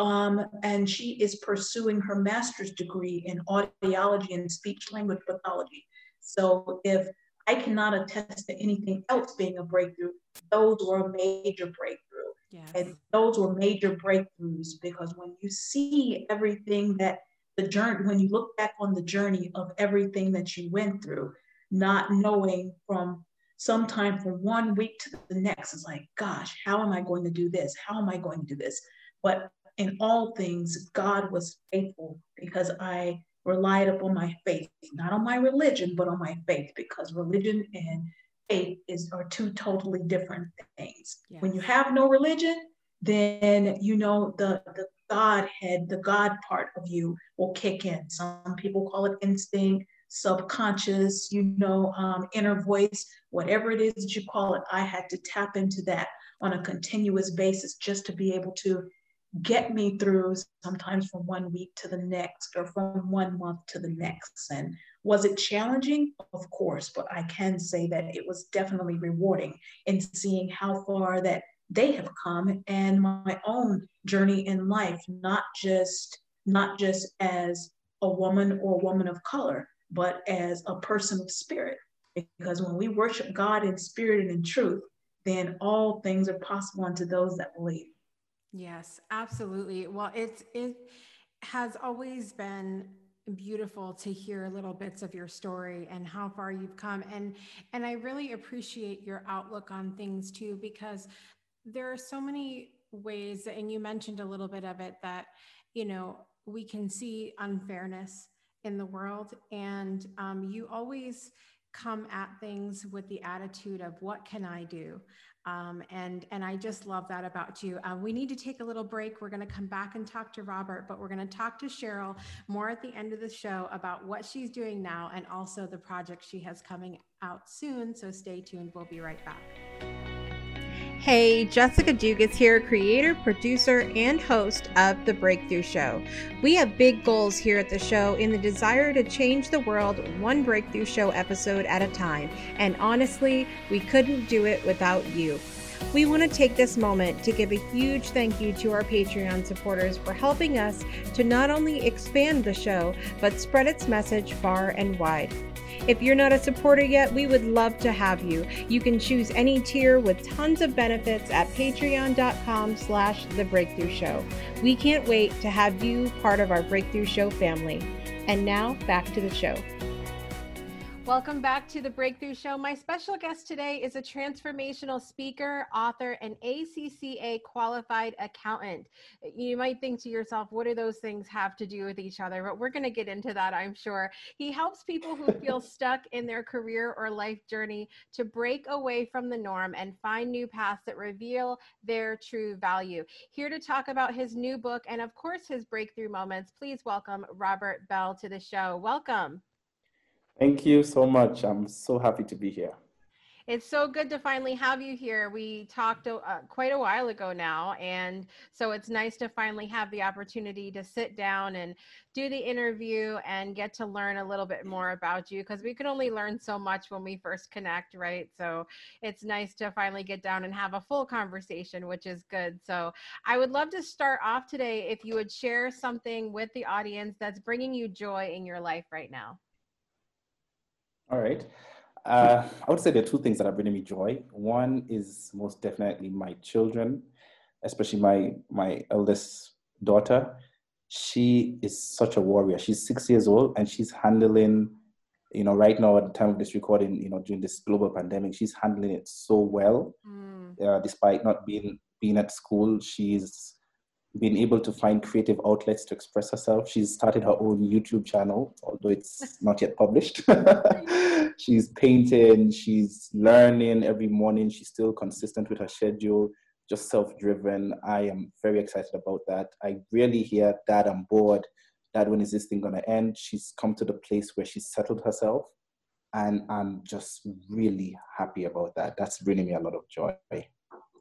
Um, 0.00 0.44
and 0.64 0.90
she 0.90 1.22
is 1.22 1.36
pursuing 1.36 2.00
her 2.00 2.16
master's 2.16 2.72
degree 2.72 3.22
in 3.26 3.40
audiology 3.48 4.34
and 4.34 4.50
speech 4.50 4.90
language 4.90 5.20
pathology. 5.24 5.86
So 6.20 6.80
if 6.84 7.06
I 7.48 7.54
cannot 7.54 7.94
attest 7.94 8.46
to 8.46 8.52
anything 8.60 9.02
else 9.08 9.34
being 9.34 9.56
a 9.56 9.62
breakthrough. 9.62 10.10
Those 10.52 10.76
were 10.86 11.08
a 11.08 11.12
major 11.12 11.66
breakthrough. 11.66 12.32
Yes. 12.50 12.68
And 12.74 12.94
those 13.10 13.38
were 13.38 13.54
major 13.54 13.96
breakthroughs 13.96 14.68
because 14.82 15.14
when 15.16 15.34
you 15.40 15.48
see 15.48 16.26
everything 16.28 16.98
that 16.98 17.20
the 17.56 17.66
journey, 17.66 18.06
when 18.06 18.20
you 18.20 18.28
look 18.28 18.54
back 18.58 18.74
on 18.78 18.92
the 18.92 19.02
journey 19.02 19.50
of 19.54 19.72
everything 19.78 20.30
that 20.32 20.58
you 20.58 20.70
went 20.70 21.02
through, 21.02 21.32
not 21.70 22.12
knowing 22.12 22.74
from 22.86 23.24
sometime 23.56 24.18
from 24.18 24.42
one 24.42 24.74
week 24.74 24.98
to 25.00 25.18
the 25.30 25.40
next, 25.40 25.72
it's 25.72 25.84
like, 25.84 26.06
gosh, 26.18 26.54
how 26.66 26.82
am 26.82 26.92
I 26.92 27.00
going 27.00 27.24
to 27.24 27.30
do 27.30 27.48
this? 27.48 27.74
How 27.86 27.98
am 27.98 28.10
I 28.10 28.18
going 28.18 28.40
to 28.40 28.46
do 28.46 28.56
this? 28.56 28.78
But 29.22 29.50
in 29.78 29.96
all 30.00 30.34
things, 30.36 30.90
God 30.92 31.32
was 31.32 31.58
faithful 31.72 32.20
because 32.36 32.70
I 32.78 33.22
relied 33.48 33.88
upon 33.88 34.14
my 34.14 34.36
faith, 34.44 34.68
not 34.92 35.12
on 35.12 35.24
my 35.24 35.36
religion, 35.36 35.94
but 35.96 36.06
on 36.06 36.18
my 36.18 36.36
faith, 36.46 36.70
because 36.76 37.12
religion 37.14 37.64
and 37.74 38.06
faith 38.48 38.78
is 38.86 39.10
are 39.12 39.24
two 39.24 39.50
totally 39.52 40.02
different 40.06 40.48
things. 40.76 41.18
Yes. 41.30 41.42
When 41.42 41.54
you 41.54 41.60
have 41.60 41.92
no 41.92 42.08
religion, 42.08 42.56
then 43.02 43.78
you 43.80 43.96
know 43.96 44.34
the 44.38 44.62
the 44.76 44.86
Godhead, 45.10 45.88
the 45.88 46.02
God 46.12 46.32
part 46.46 46.68
of 46.76 46.82
you 46.86 47.16
will 47.38 47.52
kick 47.52 47.86
in. 47.86 48.10
Some 48.10 48.54
people 48.56 48.90
call 48.90 49.06
it 49.06 49.16
instinct, 49.22 49.86
subconscious, 50.08 51.32
you 51.32 51.54
know, 51.56 51.92
um, 51.92 52.28
inner 52.34 52.60
voice, 52.62 53.06
whatever 53.30 53.70
it 53.70 53.80
is 53.80 53.94
that 53.94 54.14
you 54.14 54.22
call 54.30 54.54
it, 54.54 54.62
I 54.70 54.80
had 54.80 55.08
to 55.10 55.18
tap 55.18 55.56
into 55.56 55.80
that 55.82 56.08
on 56.40 56.52
a 56.52 56.62
continuous 56.62 57.30
basis 57.30 57.76
just 57.76 58.04
to 58.06 58.12
be 58.12 58.32
able 58.34 58.52
to 58.52 58.88
get 59.42 59.74
me 59.74 59.98
through 59.98 60.34
sometimes 60.64 61.08
from 61.08 61.26
one 61.26 61.52
week 61.52 61.70
to 61.76 61.88
the 61.88 61.98
next 61.98 62.56
or 62.56 62.66
from 62.66 63.10
one 63.10 63.38
month 63.38 63.60
to 63.68 63.78
the 63.78 63.90
next. 63.90 64.50
And 64.50 64.74
was 65.04 65.24
it 65.24 65.36
challenging? 65.36 66.12
Of 66.32 66.50
course, 66.50 66.90
but 66.94 67.06
I 67.10 67.22
can 67.24 67.58
say 67.58 67.86
that 67.88 68.16
it 68.16 68.26
was 68.26 68.44
definitely 68.52 68.98
rewarding 68.98 69.58
in 69.86 70.00
seeing 70.00 70.48
how 70.48 70.82
far 70.84 71.20
that 71.20 71.42
they 71.70 71.92
have 71.92 72.08
come 72.22 72.62
and 72.66 73.00
my 73.00 73.40
own 73.46 73.86
journey 74.06 74.46
in 74.46 74.68
life, 74.68 75.00
not 75.08 75.44
just 75.60 76.18
not 76.46 76.78
just 76.78 77.08
as 77.20 77.70
a 78.00 78.08
woman 78.08 78.58
or 78.62 78.74
a 78.74 78.84
woman 78.84 79.06
of 79.06 79.22
color, 79.22 79.68
but 79.90 80.22
as 80.26 80.62
a 80.66 80.80
person 80.80 81.20
of 81.20 81.30
spirit. 81.30 81.76
Because 82.14 82.62
when 82.62 82.76
we 82.76 82.88
worship 82.88 83.34
God 83.34 83.64
in 83.64 83.76
spirit 83.76 84.20
and 84.20 84.30
in 84.30 84.42
truth, 84.42 84.82
then 85.24 85.56
all 85.60 86.00
things 86.00 86.28
are 86.28 86.38
possible 86.38 86.84
unto 86.84 87.04
those 87.04 87.36
that 87.36 87.54
believe. 87.54 87.88
Yes, 88.52 89.00
absolutely. 89.10 89.86
Well, 89.86 90.10
it's 90.14 90.42
it 90.54 90.76
has 91.42 91.76
always 91.82 92.32
been 92.32 92.88
beautiful 93.34 93.92
to 93.92 94.10
hear 94.12 94.48
little 94.48 94.72
bits 94.72 95.02
of 95.02 95.14
your 95.14 95.28
story 95.28 95.86
and 95.90 96.06
how 96.06 96.30
far 96.30 96.50
you've 96.50 96.76
come 96.76 97.04
and 97.12 97.36
and 97.74 97.84
I 97.84 97.92
really 97.92 98.32
appreciate 98.32 99.02
your 99.06 99.22
outlook 99.28 99.70
on 99.70 99.92
things 99.98 100.32
too 100.32 100.58
because 100.62 101.08
there 101.66 101.92
are 101.92 101.96
so 101.98 102.20
many 102.22 102.70
ways 102.90 103.46
and 103.46 103.70
you 103.70 103.80
mentioned 103.80 104.20
a 104.20 104.24
little 104.24 104.48
bit 104.48 104.64
of 104.64 104.80
it 104.80 104.94
that 105.02 105.26
you 105.74 105.84
know 105.84 106.20
we 106.46 106.64
can 106.64 106.88
see 106.88 107.34
unfairness 107.38 108.28
in 108.64 108.78
the 108.78 108.86
world 108.86 109.34
and 109.52 110.06
um, 110.16 110.42
you 110.50 110.66
always 110.72 111.30
come 111.80 112.06
at 112.10 112.28
things 112.40 112.86
with 112.90 113.08
the 113.08 113.22
attitude 113.22 113.80
of 113.80 113.94
what 114.00 114.24
can 114.24 114.44
i 114.44 114.64
do 114.64 115.00
um, 115.48 115.82
and 115.90 116.26
and 116.30 116.44
I 116.44 116.56
just 116.56 116.86
love 116.86 117.06
that 117.08 117.24
about 117.24 117.62
you. 117.62 117.78
Uh, 117.82 117.96
we 117.96 118.12
need 118.12 118.28
to 118.28 118.36
take 118.36 118.60
a 118.60 118.64
little 118.64 118.84
break. 118.84 119.20
We're 119.20 119.30
going 119.30 119.46
to 119.46 119.46
come 119.46 119.66
back 119.66 119.94
and 119.94 120.06
talk 120.06 120.32
to 120.34 120.42
Robert, 120.42 120.86
but 120.86 120.98
we're 120.98 121.08
going 121.08 121.26
to 121.26 121.36
talk 121.36 121.58
to 121.60 121.66
Cheryl 121.66 122.16
more 122.48 122.68
at 122.68 122.82
the 122.82 122.94
end 122.94 123.12
of 123.12 123.20
the 123.20 123.28
show 123.30 123.68
about 123.72 124.06
what 124.06 124.24
she's 124.24 124.50
doing 124.50 124.82
now 124.82 125.10
and 125.14 125.26
also 125.28 125.66
the 125.66 125.78
project 125.78 126.24
she 126.28 126.40
has 126.40 126.60
coming 126.60 126.98
out 127.22 127.48
soon. 127.48 127.94
So 127.94 128.10
stay 128.10 128.42
tuned. 128.42 128.72
We'll 128.74 128.88
be 128.90 129.00
right 129.00 129.24
back. 129.24 129.97
Hey, 131.00 131.44
Jessica 131.44 131.94
Dugas 131.94 132.34
here, 132.34 132.58
creator, 132.58 133.14
producer, 133.14 133.88
and 133.94 134.20
host 134.20 134.68
of 134.74 135.04
The 135.06 135.14
Breakthrough 135.14 135.62
Show. 135.62 136.02
We 136.42 136.56
have 136.56 136.76
big 136.76 137.04
goals 137.04 137.38
here 137.38 137.56
at 137.56 137.70
the 137.70 137.78
show 137.78 138.16
in 138.16 138.32
the 138.32 138.36
desire 138.36 138.92
to 138.92 139.04
change 139.04 139.48
the 139.48 139.60
world 139.60 139.96
one 140.20 140.42
Breakthrough 140.42 140.84
Show 140.84 141.10
episode 141.10 141.66
at 141.66 141.82
a 141.82 141.88
time. 141.88 142.28
And 142.56 142.76
honestly, 142.78 143.46
we 143.70 143.78
couldn't 143.78 144.28
do 144.28 144.44
it 144.46 144.66
without 144.66 145.06
you. 145.06 145.38
We 145.94 146.04
want 146.04 146.24
to 146.24 146.28
take 146.28 146.56
this 146.56 146.76
moment 146.76 147.22
to 147.22 147.32
give 147.32 147.52
a 147.52 147.60
huge 147.70 148.10
thank 148.10 148.40
you 148.40 148.52
to 148.54 148.72
our 148.72 148.82
Patreon 148.82 149.46
supporters 149.46 149.96
for 149.98 150.12
helping 150.12 150.58
us 150.58 150.84
to 151.14 151.22
not 151.22 151.48
only 151.48 151.86
expand 151.86 152.42
the 152.42 152.52
show, 152.52 152.92
but 153.20 153.40
spread 153.40 153.68
its 153.68 153.86
message 153.86 154.32
far 154.32 154.70
and 154.70 154.98
wide. 154.98 155.32
If 155.86 156.02
you're 156.02 156.14
not 156.14 156.32
a 156.32 156.38
supporter 156.38 156.84
yet, 156.84 157.12
we 157.12 157.26
would 157.26 157.44
love 157.44 157.78
to 157.78 157.92
have 157.92 158.22
you. 158.22 158.46
You 158.68 158.80
can 158.80 158.98
choose 158.98 159.30
any 159.32 159.60
tier 159.60 160.00
with 160.00 160.22
tons 160.22 160.60
of 160.60 160.74
benefits 160.76 161.30
at 161.30 161.48
patreon.com 161.48 162.76
slash 162.76 163.24
the 163.36 163.44
breakthrough 163.44 163.90
show. 163.90 164.24
We 164.62 164.76
can't 164.76 165.06
wait 165.06 165.38
to 165.40 165.50
have 165.50 165.82
you 165.82 166.10
part 166.22 166.40
of 166.40 166.50
our 166.50 166.62
breakthrough 166.62 167.06
show 167.06 167.30
family. 167.30 167.80
And 168.26 168.44
now 168.44 168.74
back 168.86 169.06
to 169.14 169.20
the 169.20 169.34
show. 169.34 169.54
Welcome 171.08 171.40
back 171.40 171.66
to 171.68 171.80
the 171.80 171.88
Breakthrough 171.88 172.34
Show. 172.34 172.58
My 172.58 172.74
special 172.74 173.16
guest 173.16 173.46
today 173.46 173.76
is 173.76 173.96
a 173.96 174.02
transformational 174.02 175.00
speaker, 175.00 175.66
author, 175.74 176.18
and 176.20 176.36
ACCA 176.44 177.42
qualified 177.44 178.14
accountant. 178.18 178.86
You 179.22 179.56
might 179.56 179.80
think 179.80 180.02
to 180.02 180.10
yourself, 180.10 180.48
what 180.50 180.66
do 180.66 180.74
those 180.74 180.98
things 180.98 181.26
have 181.28 181.56
to 181.56 181.66
do 181.66 181.86
with 181.86 181.98
each 181.98 182.20
other? 182.20 182.42
But 182.42 182.58
we're 182.58 182.68
going 182.68 182.82
to 182.82 182.90
get 182.90 183.08
into 183.08 183.32
that, 183.32 183.54
I'm 183.54 183.74
sure. 183.74 184.10
He 184.36 184.52
helps 184.52 184.84
people 184.84 185.16
who 185.16 185.32
feel 185.32 185.60
stuck 185.62 186.02
in 186.12 186.26
their 186.26 186.42
career 186.42 186.94
or 186.98 187.08
life 187.08 187.40
journey 187.48 187.88
to 188.12 188.26
break 188.26 188.66
away 188.68 189.06
from 189.06 189.30
the 189.30 189.38
norm 189.38 189.74
and 189.78 189.96
find 190.02 190.30
new 190.30 190.46
paths 190.46 190.82
that 190.84 190.98
reveal 190.98 191.58
their 191.82 192.18
true 192.22 192.54
value. 192.56 193.02
Here 193.30 193.48
to 193.48 193.58
talk 193.58 193.88
about 193.88 194.14
his 194.14 194.36
new 194.36 194.58
book 194.58 194.84
and, 194.86 195.00
of 195.00 195.14
course, 195.14 195.48
his 195.48 195.64
breakthrough 195.64 196.10
moments, 196.10 196.52
please 196.58 196.80
welcome 196.84 197.24
Robert 197.32 197.88
Bell 197.88 198.14
to 198.20 198.28
the 198.28 198.38
show. 198.38 198.76
Welcome. 198.76 199.40
Thank 200.38 200.64
you 200.64 200.84
so 200.84 201.04
much. 201.04 201.44
I'm 201.44 201.66
so 201.66 201.98
happy 201.98 202.22
to 202.24 202.36
be 202.36 202.50
here. 202.50 202.74
It's 203.48 203.66
so 203.66 203.88
good 203.88 204.10
to 204.10 204.18
finally 204.18 204.54
have 204.54 204.82
you 204.82 204.94
here. 204.94 205.30
We 205.30 205.64
talked 205.64 206.06
uh, 206.06 206.18
quite 206.50 206.70
a 206.70 206.78
while 206.78 207.08
ago 207.08 207.32
now, 207.32 207.72
and 207.80 208.26
so 208.52 208.72
it's 208.72 208.90
nice 208.90 209.16
to 209.16 209.30
finally 209.30 209.66
have 209.66 209.90
the 209.90 210.02
opportunity 210.02 210.70
to 210.70 210.84
sit 210.84 211.16
down 211.16 211.56
and 211.56 211.74
do 212.14 212.28
the 212.28 212.36
interview 212.36 213.16
and 213.26 213.56
get 213.56 213.72
to 213.74 213.86
learn 213.86 214.18
a 214.18 214.24
little 214.24 214.44
bit 214.44 214.66
more 214.66 214.90
about 214.90 215.30
you 215.30 215.40
because 215.40 215.62
we 215.62 215.72
can 215.72 215.86
only 215.86 216.10
learn 216.10 216.38
so 216.38 216.58
much 216.58 216.90
when 216.90 217.02
we 217.02 217.16
first 217.16 217.50
connect, 217.50 217.94
right? 217.94 218.28
So 218.36 218.66
it's 219.00 219.24
nice 219.24 219.54
to 219.54 219.70
finally 219.70 220.02
get 220.02 220.22
down 220.22 220.44
and 220.44 220.54
have 220.54 220.74
a 220.74 220.84
full 220.86 221.06
conversation, 221.06 221.86
which 221.86 222.04
is 222.04 222.24
good. 222.30 222.60
So 222.62 222.92
I 223.24 223.38
would 223.38 223.50
love 223.50 223.70
to 223.70 223.82
start 223.82 224.20
off 224.22 224.46
today 224.46 224.88
if 224.90 225.06
you 225.06 225.14
would 225.14 225.32
share 225.32 225.70
something 225.70 226.34
with 226.34 226.50
the 226.54 226.66
audience 226.66 227.16
that's 227.18 227.38
bringing 227.38 227.72
you 227.72 227.88
joy 227.88 228.30
in 228.36 228.44
your 228.44 228.60
life 228.60 228.84
right 228.92 229.10
now. 229.10 229.38
All 231.10 231.18
right. 231.18 231.44
Uh, 232.04 232.46
I 232.66 232.70
would 232.70 232.80
say 232.80 232.90
there 232.90 233.02
are 233.02 233.06
two 233.06 233.18
things 233.18 233.38
that 233.38 233.46
are 233.46 233.52
bringing 233.52 233.74
me 233.74 233.82
joy. 233.82 234.22
One 234.32 234.86
is 234.88 235.30
most 235.34 235.60
definitely 235.60 236.08
my 236.08 236.34
children, 236.42 237.02
especially 237.62 238.00
my 238.00 238.32
my 238.50 238.84
eldest 238.90 239.52
daughter. 239.82 240.36
She 240.88 241.58
is 241.60 241.82
such 241.82 242.16
a 242.16 242.20
warrior. 242.20 242.58
She's 242.58 242.86
six 242.86 243.10
years 243.10 243.28
old 243.28 243.58
and 243.58 243.68
she's 243.68 243.90
handling, 243.90 244.70
you 245.32 245.44
know, 245.44 245.54
right 245.54 245.78
now 245.78 245.98
at 245.98 246.06
the 246.06 246.18
time 246.18 246.30
of 246.30 246.38
this 246.38 246.54
recording, 246.54 246.96
you 246.96 247.10
know, 247.10 247.18
during 247.18 247.42
this 247.42 247.60
global 247.60 247.90
pandemic, 247.90 248.34
she's 248.34 248.54
handling 248.54 248.92
it 248.92 249.06
so 249.06 249.38
well. 249.38 249.94
Mm. 250.06 250.60
Uh, 250.62 250.78
despite 250.80 251.24
not 251.24 251.44
being 251.44 251.78
being 252.00 252.16
at 252.16 252.32
school, 252.32 252.80
she's 252.80 253.54
been 254.18 254.36
able 254.36 254.60
to 254.60 254.72
find 254.72 255.02
creative 255.02 255.40
outlets 255.46 255.84
to 255.86 255.94
express 255.94 256.30
herself. 256.30 256.68
She's 256.68 256.94
started 256.94 257.24
her 257.24 257.36
own 257.40 257.60
YouTube 257.60 258.04
channel, 258.04 258.54
although 258.62 258.90
it's 258.90 259.38
not 259.42 259.60
yet 259.60 259.76
published. 259.76 260.22
she's 261.38 261.68
painting, 261.72 262.50
she's 262.50 263.10
learning 263.14 263.84
every 263.84 264.08
morning. 264.08 264.48
She's 264.50 264.68
still 264.68 264.92
consistent 264.92 265.48
with 265.48 265.58
her 265.58 265.68
schedule, 265.68 266.30
just 266.68 266.90
self 266.90 267.16
driven. 267.18 267.74
I 267.86 268.02
am 268.02 268.32
very 268.42 268.60
excited 268.60 268.94
about 268.94 269.20
that. 269.28 269.48
I 269.62 269.76
really 269.92 270.22
hear, 270.22 270.54
Dad, 270.66 270.86
I'm 270.86 271.06
bored. 271.08 271.46
Dad, 271.94 272.08
when 272.08 272.20
is 272.20 272.30
this 272.30 272.46
thing 272.46 272.60
going 272.60 272.74
to 272.74 272.90
end? 272.90 273.16
She's 273.16 273.54
come 273.58 273.74
to 273.76 273.84
the 273.84 273.94
place 273.94 274.32
where 274.34 274.46
she's 274.46 274.70
settled 274.70 275.02
herself. 275.04 275.46
And 276.14 276.42
I'm 276.48 276.82
just 276.84 277.26
really 277.50 277.96
happy 278.16 278.44
about 278.44 278.74
that. 278.76 278.94
That's 278.96 279.18
bringing 279.18 279.46
me 279.46 279.54
a 279.54 279.60
lot 279.60 279.74
of 279.74 279.82
joy. 279.88 280.14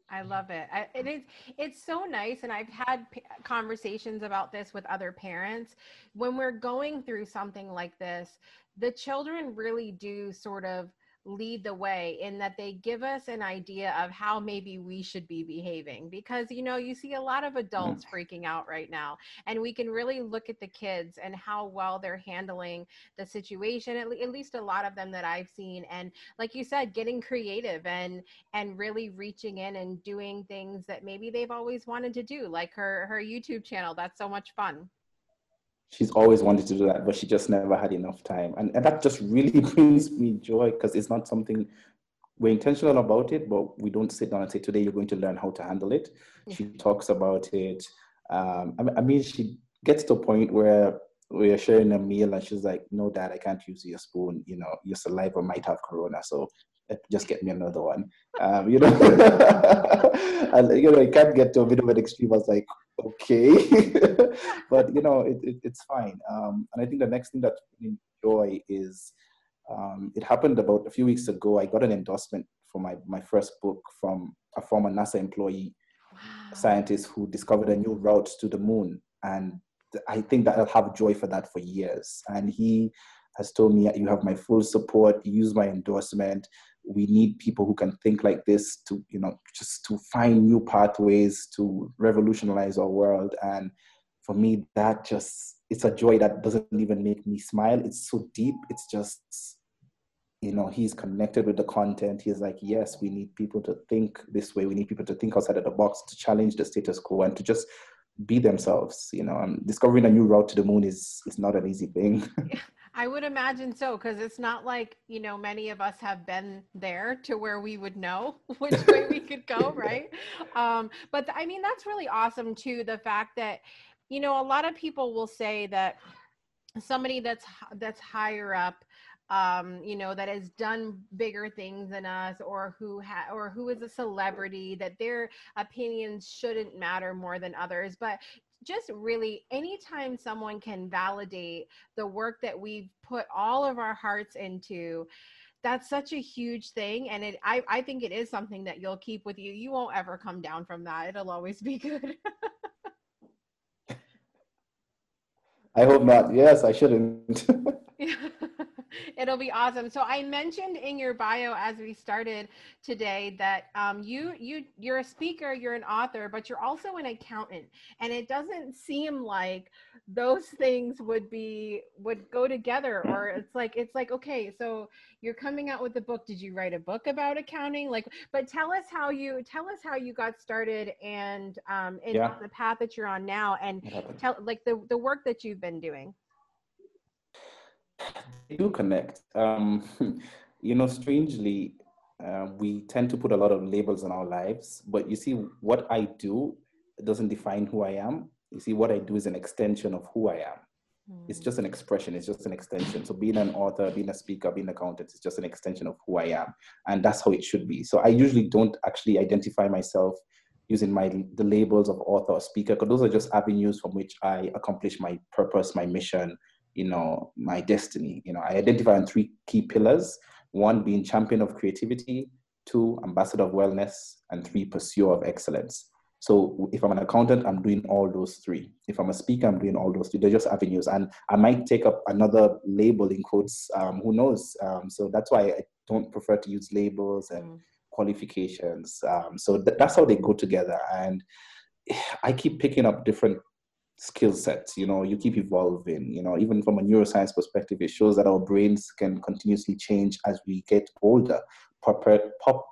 I 0.09 0.21
love 0.21 0.49
it. 0.49 0.67
I, 0.71 0.87
it 0.95 1.07
is. 1.07 1.23
It's 1.57 1.83
so 1.83 2.05
nice, 2.05 2.39
and 2.43 2.51
I've 2.51 2.69
had 2.69 3.09
p- 3.11 3.23
conversations 3.43 4.23
about 4.23 4.51
this 4.51 4.73
with 4.73 4.85
other 4.85 5.11
parents. 5.11 5.75
When 6.13 6.37
we're 6.37 6.51
going 6.51 7.03
through 7.03 7.25
something 7.25 7.71
like 7.71 7.97
this, 7.99 8.37
the 8.77 8.91
children 8.91 9.55
really 9.55 9.91
do 9.91 10.31
sort 10.31 10.63
of 10.63 10.89
lead 11.27 11.63
the 11.63 11.73
way 11.73 12.17
in 12.21 12.37
that 12.39 12.55
they 12.57 12.73
give 12.73 13.03
us 13.03 13.27
an 13.27 13.41
idea 13.41 13.93
of 14.01 14.09
how 14.09 14.39
maybe 14.39 14.79
we 14.79 15.01
should 15.01 15.27
be 15.27 15.43
behaving 15.43 16.09
because 16.09 16.47
you 16.49 16.63
know 16.63 16.77
you 16.77 16.95
see 16.95 17.15
a 17.15 17.21
lot 17.21 17.43
of 17.43 17.57
adults 17.57 18.05
mm. 18.05 18.09
freaking 18.09 18.45
out 18.45 18.67
right 18.67 18.89
now 18.89 19.17
and 19.45 19.59
we 19.59 19.73
can 19.73 19.89
really 19.89 20.21
look 20.21 20.49
at 20.49 20.59
the 20.59 20.67
kids 20.67 21.19
and 21.21 21.35
how 21.35 21.65
well 21.65 21.99
they're 21.99 22.23
handling 22.25 22.85
the 23.17 23.25
situation 23.25 23.97
at, 23.97 24.07
le- 24.07 24.21
at 24.21 24.31
least 24.31 24.55
a 24.55 24.61
lot 24.61 24.85
of 24.85 24.95
them 24.95 25.11
that 25.11 25.25
I've 25.25 25.49
seen 25.49 25.83
and 25.91 26.11
like 26.39 26.55
you 26.55 26.63
said 26.63 26.93
getting 26.93 27.21
creative 27.21 27.85
and 27.85 28.23
and 28.53 28.77
really 28.77 29.09
reaching 29.09 29.57
in 29.57 29.75
and 29.75 30.01
doing 30.03 30.45
things 30.47 30.85
that 30.87 31.03
maybe 31.03 31.29
they've 31.29 31.51
always 31.51 31.85
wanted 31.85 32.13
to 32.13 32.23
do 32.23 32.47
like 32.47 32.73
her 32.73 33.05
her 33.07 33.21
YouTube 33.21 33.65
channel 33.65 33.93
that's 33.93 34.17
so 34.17 34.29
much 34.29 34.53
fun 34.55 34.87
she's 35.91 36.11
always 36.11 36.43
wanted 36.43 36.67
to 36.67 36.77
do 36.77 36.85
that, 36.87 37.05
but 37.05 37.15
she 37.15 37.27
just 37.27 37.49
never 37.49 37.75
had 37.77 37.93
enough 37.93 38.23
time. 38.23 38.53
And, 38.57 38.75
and 38.75 38.83
that 38.85 39.01
just 39.01 39.21
really 39.21 39.59
brings 39.75 40.11
me 40.11 40.33
joy 40.33 40.71
because 40.71 40.95
it's 40.95 41.09
not 41.09 41.27
something 41.27 41.67
we're 42.39 42.53
intentional 42.53 42.97
about 42.97 43.31
it, 43.31 43.49
but 43.49 43.79
we 43.81 43.89
don't 43.89 44.11
sit 44.11 44.31
down 44.31 44.43
and 44.43 44.51
say, 44.51 44.59
today 44.59 44.81
you're 44.81 44.91
going 44.91 45.07
to 45.07 45.15
learn 45.15 45.37
how 45.37 45.51
to 45.51 45.63
handle 45.63 45.91
it. 45.91 46.09
Yeah. 46.45 46.55
She 46.55 46.65
talks 46.65 47.09
about 47.09 47.51
it. 47.53 47.83
Um, 48.29 48.77
I, 48.95 49.01
mean, 49.01 49.23
she 49.23 49.57
gets 49.83 50.03
to 50.05 50.13
a 50.13 50.19
point 50.19 50.51
where 50.51 50.99
we're 51.29 51.57
sharing 51.57 51.91
a 51.93 51.99
meal 51.99 52.33
and 52.33 52.43
she's 52.43 52.63
like, 52.63 52.83
no, 52.91 53.09
dad, 53.09 53.31
I 53.31 53.37
can't 53.37 53.61
use 53.67 53.83
your 53.85 53.97
spoon. 53.97 54.43
You 54.45 54.57
know, 54.57 54.75
your 54.83 54.97
saliva 54.97 55.41
might 55.41 55.65
have 55.65 55.81
corona. 55.81 56.19
So 56.23 56.47
eh, 56.89 56.95
just 57.11 57.27
get 57.27 57.41
me 57.41 57.51
another 57.51 57.81
one. 57.81 58.09
Um, 58.39 58.69
you 58.69 58.79
know, 58.79 58.87
and, 60.53 60.77
you 60.77 60.91
know, 60.91 61.01
I 61.01 61.07
can't 61.07 61.35
get 61.35 61.53
to 61.53 61.61
a 61.61 61.65
bit 61.65 61.79
of 61.79 61.89
an 61.89 61.97
extreme. 61.97 62.33
I 62.33 62.37
was 62.37 62.47
like, 62.47 62.67
okay 63.03 63.49
but 64.69 64.93
you 64.93 65.01
know 65.01 65.21
it, 65.21 65.37
it, 65.43 65.57
it's 65.63 65.83
fine 65.83 66.19
um, 66.29 66.67
and 66.73 66.81
i 66.81 66.85
think 66.85 66.99
the 66.99 67.07
next 67.07 67.31
thing 67.31 67.41
that's 67.41 67.61
enjoy 68.23 68.59
is 68.67 69.13
um, 69.69 70.11
it 70.15 70.23
happened 70.23 70.59
about 70.59 70.87
a 70.87 70.91
few 70.91 71.05
weeks 71.05 71.27
ago. 71.27 71.59
I 71.59 71.65
got 71.65 71.83
an 71.83 71.91
endorsement 71.91 72.45
for 72.71 72.79
my, 72.79 72.95
my 73.05 73.21
first 73.21 73.53
book 73.61 73.81
from 73.99 74.35
a 74.55 74.61
former 74.61 74.89
NASA 74.89 75.15
employee 75.15 75.73
wow. 76.13 76.53
scientist 76.53 77.07
who 77.07 77.27
discovered 77.27 77.69
a 77.69 77.75
new 77.75 77.93
route 77.93 78.29
to 78.39 78.47
the 78.47 78.57
moon. 78.57 79.01
And 79.23 79.59
I 80.07 80.21
think 80.21 80.45
that 80.45 80.57
I'll 80.57 80.65
have 80.67 80.95
joy 80.95 81.13
for 81.13 81.27
that 81.27 81.51
for 81.51 81.59
years. 81.59 82.21
And 82.27 82.49
he 82.49 82.91
has 83.35 83.51
told 83.51 83.73
me, 83.75 83.89
You 83.95 84.07
have 84.07 84.23
my 84.23 84.35
full 84.35 84.63
support, 84.63 85.25
use 85.25 85.53
my 85.53 85.67
endorsement. 85.67 86.47
We 86.87 87.05
need 87.05 87.39
people 87.39 87.65
who 87.65 87.75
can 87.75 87.97
think 88.03 88.23
like 88.23 88.45
this 88.45 88.77
to, 88.87 89.03
you 89.09 89.19
know, 89.19 89.39
just 89.53 89.85
to 89.85 89.97
find 90.11 90.47
new 90.47 90.59
pathways 90.61 91.47
to 91.55 91.91
revolutionize 91.97 92.77
our 92.77 92.87
world. 92.87 93.35
And 93.41 93.71
for 94.21 94.33
me, 94.33 94.65
that 94.75 95.05
just, 95.05 95.57
it's 95.69 95.85
a 95.85 95.93
joy 95.93 96.17
that 96.19 96.43
doesn't 96.43 96.67
even 96.71 97.03
make 97.03 97.25
me 97.27 97.39
smile. 97.39 97.79
It's 97.83 98.09
so 98.09 98.29
deep. 98.33 98.55
It's 98.69 98.87
just 98.91 99.57
you 100.41 100.51
know 100.51 100.67
he's 100.67 100.93
connected 100.93 101.45
with 101.45 101.57
the 101.57 101.63
content 101.63 102.21
he's 102.21 102.39
like 102.39 102.57
yes 102.61 103.01
we 103.01 103.09
need 103.09 103.33
people 103.35 103.61
to 103.61 103.75
think 103.89 104.21
this 104.29 104.55
way 104.55 104.65
we 104.65 104.75
need 104.75 104.87
people 104.87 105.05
to 105.05 105.15
think 105.15 105.35
outside 105.35 105.57
of 105.57 105.63
the 105.63 105.71
box 105.71 106.03
to 106.07 106.15
challenge 106.15 106.55
the 106.55 106.65
status 106.65 106.99
quo 106.99 107.23
and 107.23 107.35
to 107.35 107.43
just 107.43 107.67
be 108.25 108.39
themselves 108.39 109.09
you 109.13 109.23
know 109.23 109.37
and 109.39 109.65
discovering 109.65 110.05
a 110.05 110.09
new 110.09 110.25
route 110.25 110.47
to 110.47 110.55
the 110.55 110.63
moon 110.63 110.83
is 110.83 111.21
is 111.25 111.39
not 111.39 111.55
an 111.55 111.67
easy 111.67 111.87
thing 111.87 112.27
I 112.97 113.07
would 113.07 113.23
imagine 113.23 113.75
so 113.75 113.95
because 113.95 114.19
it's 114.19 114.39
not 114.39 114.65
like 114.65 114.97
you 115.07 115.19
know 115.19 115.37
many 115.37 115.69
of 115.69 115.79
us 115.79 115.99
have 115.99 116.25
been 116.25 116.63
there 116.73 117.19
to 117.23 117.35
where 117.35 117.61
we 117.61 117.77
would 117.77 117.95
know 117.95 118.37
which 118.57 118.85
way 118.87 119.05
we 119.07 119.19
could 119.19 119.45
go, 119.45 119.71
right? 119.75 120.09
Um, 120.55 120.89
but 121.11 121.29
I 121.33 121.45
mean 121.45 121.61
that's 121.61 121.85
really 121.85 122.07
awesome 122.07 122.55
too. 122.55 122.83
The 122.83 122.97
fact 122.97 123.35
that 123.35 123.59
you 124.09 124.19
know 124.19 124.41
a 124.41 124.43
lot 124.43 124.67
of 124.67 124.75
people 124.75 125.13
will 125.13 125.27
say 125.27 125.67
that 125.67 125.97
somebody 126.79 127.19
that's 127.19 127.45
that's 127.75 127.99
higher 127.99 128.55
up 128.55 128.83
um, 129.29 129.83
you 129.83 129.95
know, 129.97 130.15
that 130.15 130.29
has 130.29 130.49
done 130.51 130.99
bigger 131.17 131.49
things 131.49 131.89
than 131.89 132.05
us, 132.05 132.37
or 132.39 132.75
who 132.79 133.01
ha- 133.01 133.33
or 133.33 133.49
who 133.49 133.69
is 133.69 133.81
a 133.81 133.89
celebrity, 133.89 134.75
that 134.75 134.97
their 134.99 135.29
opinions 135.57 136.29
shouldn't 136.29 136.77
matter 136.77 137.13
more 137.13 137.37
than 137.37 137.53
others. 137.55 137.97
But 137.99 138.19
just 138.63 138.89
really, 138.93 139.45
anytime 139.51 140.17
someone 140.17 140.59
can 140.59 140.89
validate 140.89 141.67
the 141.95 142.05
work 142.05 142.37
that 142.41 142.59
we've 142.59 142.89
put 143.07 143.25
all 143.35 143.63
of 143.63 143.77
our 143.79 143.93
hearts 143.93 144.35
into, 144.35 145.07
that's 145.63 145.89
such 145.89 146.13
a 146.13 146.21
huge 146.21 146.71
thing. 146.71 147.09
And 147.09 147.23
it 147.23 147.39
I, 147.43 147.63
I 147.67 147.81
think 147.81 148.03
it 148.03 148.11
is 148.11 148.29
something 148.29 148.63
that 148.65 148.79
you'll 148.79 148.97
keep 148.97 149.25
with 149.25 149.37
you. 149.37 149.51
You 149.51 149.71
won't 149.71 149.95
ever 149.95 150.17
come 150.17 150.41
down 150.41 150.65
from 150.65 150.83
that. 150.85 151.09
It'll 151.09 151.31
always 151.31 151.61
be 151.61 151.77
good. 151.77 152.15
I 155.75 155.85
hope 155.85 156.03
not. 156.03 156.33
Yes 156.33 156.63
i 156.63 156.71
shouldn't 156.71 157.45
It'll 159.17 159.37
be 159.37 159.51
awesome. 159.51 159.89
So 159.89 160.01
I 160.01 160.21
mentioned 160.21 160.77
in 160.77 160.99
your 160.99 161.13
bio 161.15 161.55
as 161.57 161.77
we 161.77 161.93
started 161.93 162.47
today 162.83 163.35
that 163.39 163.65
um, 163.73 164.03
you 164.03 164.33
you 164.39 164.65
you're 164.77 164.99
a 164.99 165.03
speaker, 165.03 165.51
you're 165.53 165.73
an 165.73 165.83
author, 165.83 166.29
but 166.29 166.47
you're 166.47 166.59
also 166.59 166.97
an 166.97 167.07
accountant, 167.07 167.65
and 167.99 168.13
it 168.13 168.27
doesn't 168.27 168.75
seem 168.75 169.23
like 169.23 169.71
those 170.07 170.45
things 170.45 171.01
would 171.01 171.29
be 171.29 171.81
would 171.97 172.29
go 172.29 172.47
together. 172.47 173.01
Or 173.07 173.29
it's 173.29 173.55
like 173.55 173.73
it's 173.75 173.95
like 173.95 174.11
okay, 174.11 174.53
so 174.55 174.89
you're 175.21 175.33
coming 175.33 175.71
out 175.71 175.81
with 175.81 175.95
a 175.95 176.01
book. 176.01 176.27
Did 176.27 176.39
you 176.39 176.53
write 176.53 176.73
a 176.73 176.79
book 176.79 177.07
about 177.07 177.37
accounting? 177.37 177.89
Like, 177.89 178.07
but 178.31 178.47
tell 178.47 178.71
us 178.71 178.85
how 178.91 179.09
you 179.09 179.41
tell 179.43 179.67
us 179.69 179.79
how 179.83 179.95
you 179.95 180.13
got 180.13 180.39
started 180.39 180.93
and 181.01 181.57
um, 181.67 181.99
in 182.05 182.15
yeah. 182.15 182.35
the 182.39 182.49
path 182.49 182.77
that 182.79 182.95
you're 182.95 183.07
on 183.07 183.25
now, 183.25 183.57
and 183.59 183.81
tell 184.19 184.37
like 184.41 184.63
the 184.65 184.79
the 184.89 184.97
work 184.97 185.23
that 185.25 185.43
you've 185.43 185.61
been 185.61 185.79
doing. 185.79 186.13
They 188.49 188.55
do 188.55 188.69
connect. 188.69 189.21
Um, 189.35 189.83
you 190.61 190.75
know, 190.75 190.87
strangely, 190.87 191.73
uh, 192.23 192.47
we 192.57 192.81
tend 192.87 193.09
to 193.11 193.17
put 193.17 193.31
a 193.31 193.37
lot 193.37 193.51
of 193.51 193.63
labels 193.63 194.03
on 194.03 194.11
our 194.11 194.25
lives, 194.25 194.81
but 194.87 195.09
you 195.09 195.15
see, 195.15 195.33
what 195.61 195.85
I 195.89 196.01
do 196.17 196.57
doesn't 197.03 197.27
define 197.27 197.65
who 197.65 197.83
I 197.83 197.91
am. 197.91 198.29
You 198.51 198.59
see, 198.59 198.73
what 198.73 198.91
I 198.91 198.99
do 198.99 199.15
is 199.15 199.25
an 199.25 199.35
extension 199.35 199.93
of 199.93 200.07
who 200.13 200.29
I 200.29 200.35
am. 200.35 200.59
Mm. 201.11 201.25
It's 201.27 201.39
just 201.39 201.59
an 201.59 201.65
expression, 201.65 202.15
it's 202.15 202.25
just 202.25 202.45
an 202.45 202.53
extension. 202.53 203.05
So, 203.05 203.13
being 203.13 203.37
an 203.37 203.53
author, 203.53 203.91
being 203.91 204.09
a 204.09 204.13
speaker, 204.13 204.51
being 204.51 204.67
an 204.67 204.75
accountant 204.75 205.11
is 205.13 205.19
just 205.19 205.37
an 205.37 205.43
extension 205.43 205.85
of 205.85 205.97
who 206.05 206.17
I 206.17 206.25
am. 206.25 206.53
And 206.87 207.03
that's 207.03 207.21
how 207.21 207.31
it 207.31 207.43
should 207.43 207.67
be. 207.67 207.83
So, 207.83 207.99
I 207.99 208.07
usually 208.07 208.47
don't 208.47 208.75
actually 208.85 209.19
identify 209.19 209.67
myself 209.67 210.15
using 210.69 210.91
my 210.91 211.07
the 211.35 211.43
labels 211.43 211.87
of 211.89 211.99
author 212.01 212.33
or 212.33 212.41
speaker 212.41 212.75
because 212.75 212.89
those 212.89 213.01
are 213.01 213.13
just 213.13 213.33
avenues 213.33 213.79
from 213.79 213.91
which 213.91 214.15
I 214.21 214.51
accomplish 214.55 214.99
my 214.99 215.19
purpose, 215.31 215.75
my 215.75 215.85
mission, 215.85 216.37
you 216.77 216.83
know, 216.83 217.33
my 217.35 217.59
destiny. 217.59 218.21
You 218.23 218.33
know, 218.33 218.41
I 218.47 218.53
identify 218.53 218.95
on 218.95 219.07
three 219.07 219.31
key 219.47 219.63
pillars. 219.63 220.17
One 220.51 220.83
being 220.83 221.03
champion 221.03 221.41
of 221.41 221.55
creativity, 221.55 222.29
two, 222.67 222.99
ambassador 223.03 223.43
of 223.43 223.51
wellness, 223.51 223.93
and 224.29 224.45
three, 224.45 224.63
pursuer 224.63 225.13
of 225.13 225.23
excellence. 225.23 225.89
So 226.19 226.69
if 226.71 226.83
I'm 226.83 226.91
an 226.91 226.99
accountant, 226.99 227.47
I'm 227.47 227.63
doing 227.63 227.83
all 227.89 228.11
those 228.11 228.37
three. 228.37 228.71
If 228.87 228.99
I'm 228.99 229.09
a 229.09 229.13
speaker, 229.13 229.47
I'm 229.47 229.57
doing 229.57 229.75
all 229.75 229.91
those 229.91 230.09
three. 230.09 230.19
They're 230.19 230.29
just 230.29 230.47
avenues. 230.47 230.87
And 230.87 231.11
I 231.29 231.35
might 231.35 231.65
take 231.65 231.85
up 231.85 232.03
another 232.07 232.57
label 232.65 233.07
in 233.07 233.23
quotes, 233.23 233.69
um, 233.75 234.01
who 234.03 234.13
knows? 234.13 234.55
Um, 234.61 234.89
so 234.89 235.09
that's 235.11 235.31
why 235.31 235.41
I 235.41 235.61
don't 235.87 236.11
prefer 236.11 236.37
to 236.37 236.49
use 236.49 236.69
labels 236.71 237.31
and 237.31 237.43
mm. 237.43 237.59
qualifications. 237.91 239.03
Um, 239.07 239.37
so 239.37 239.61
th- 239.61 239.77
that's 239.79 239.95
how 239.95 240.05
they 240.05 240.15
go 240.15 240.33
together. 240.33 240.79
And 240.93 241.23
I 242.23 242.33
keep 242.33 242.59
picking 242.59 242.85
up 242.85 243.05
different 243.05 243.39
skill 243.97 244.31
sets 244.31 244.77
you 244.77 244.85
know 244.85 245.01
you 245.01 245.17
keep 245.17 245.37
evolving 245.37 246.13
you 246.13 246.21
know 246.21 246.37
even 246.37 246.61
from 246.61 246.77
a 246.77 246.81
neuroscience 246.81 247.33
perspective 247.33 247.79
it 247.81 247.89
shows 247.89 248.15
that 248.15 248.27
our 248.27 248.39
brains 248.39 248.91
can 248.91 249.19
continuously 249.21 249.75
change 249.75 250.19
as 250.25 250.39
we 250.45 250.63
get 250.67 250.87
older 251.01 251.39
pop, 251.83 252.05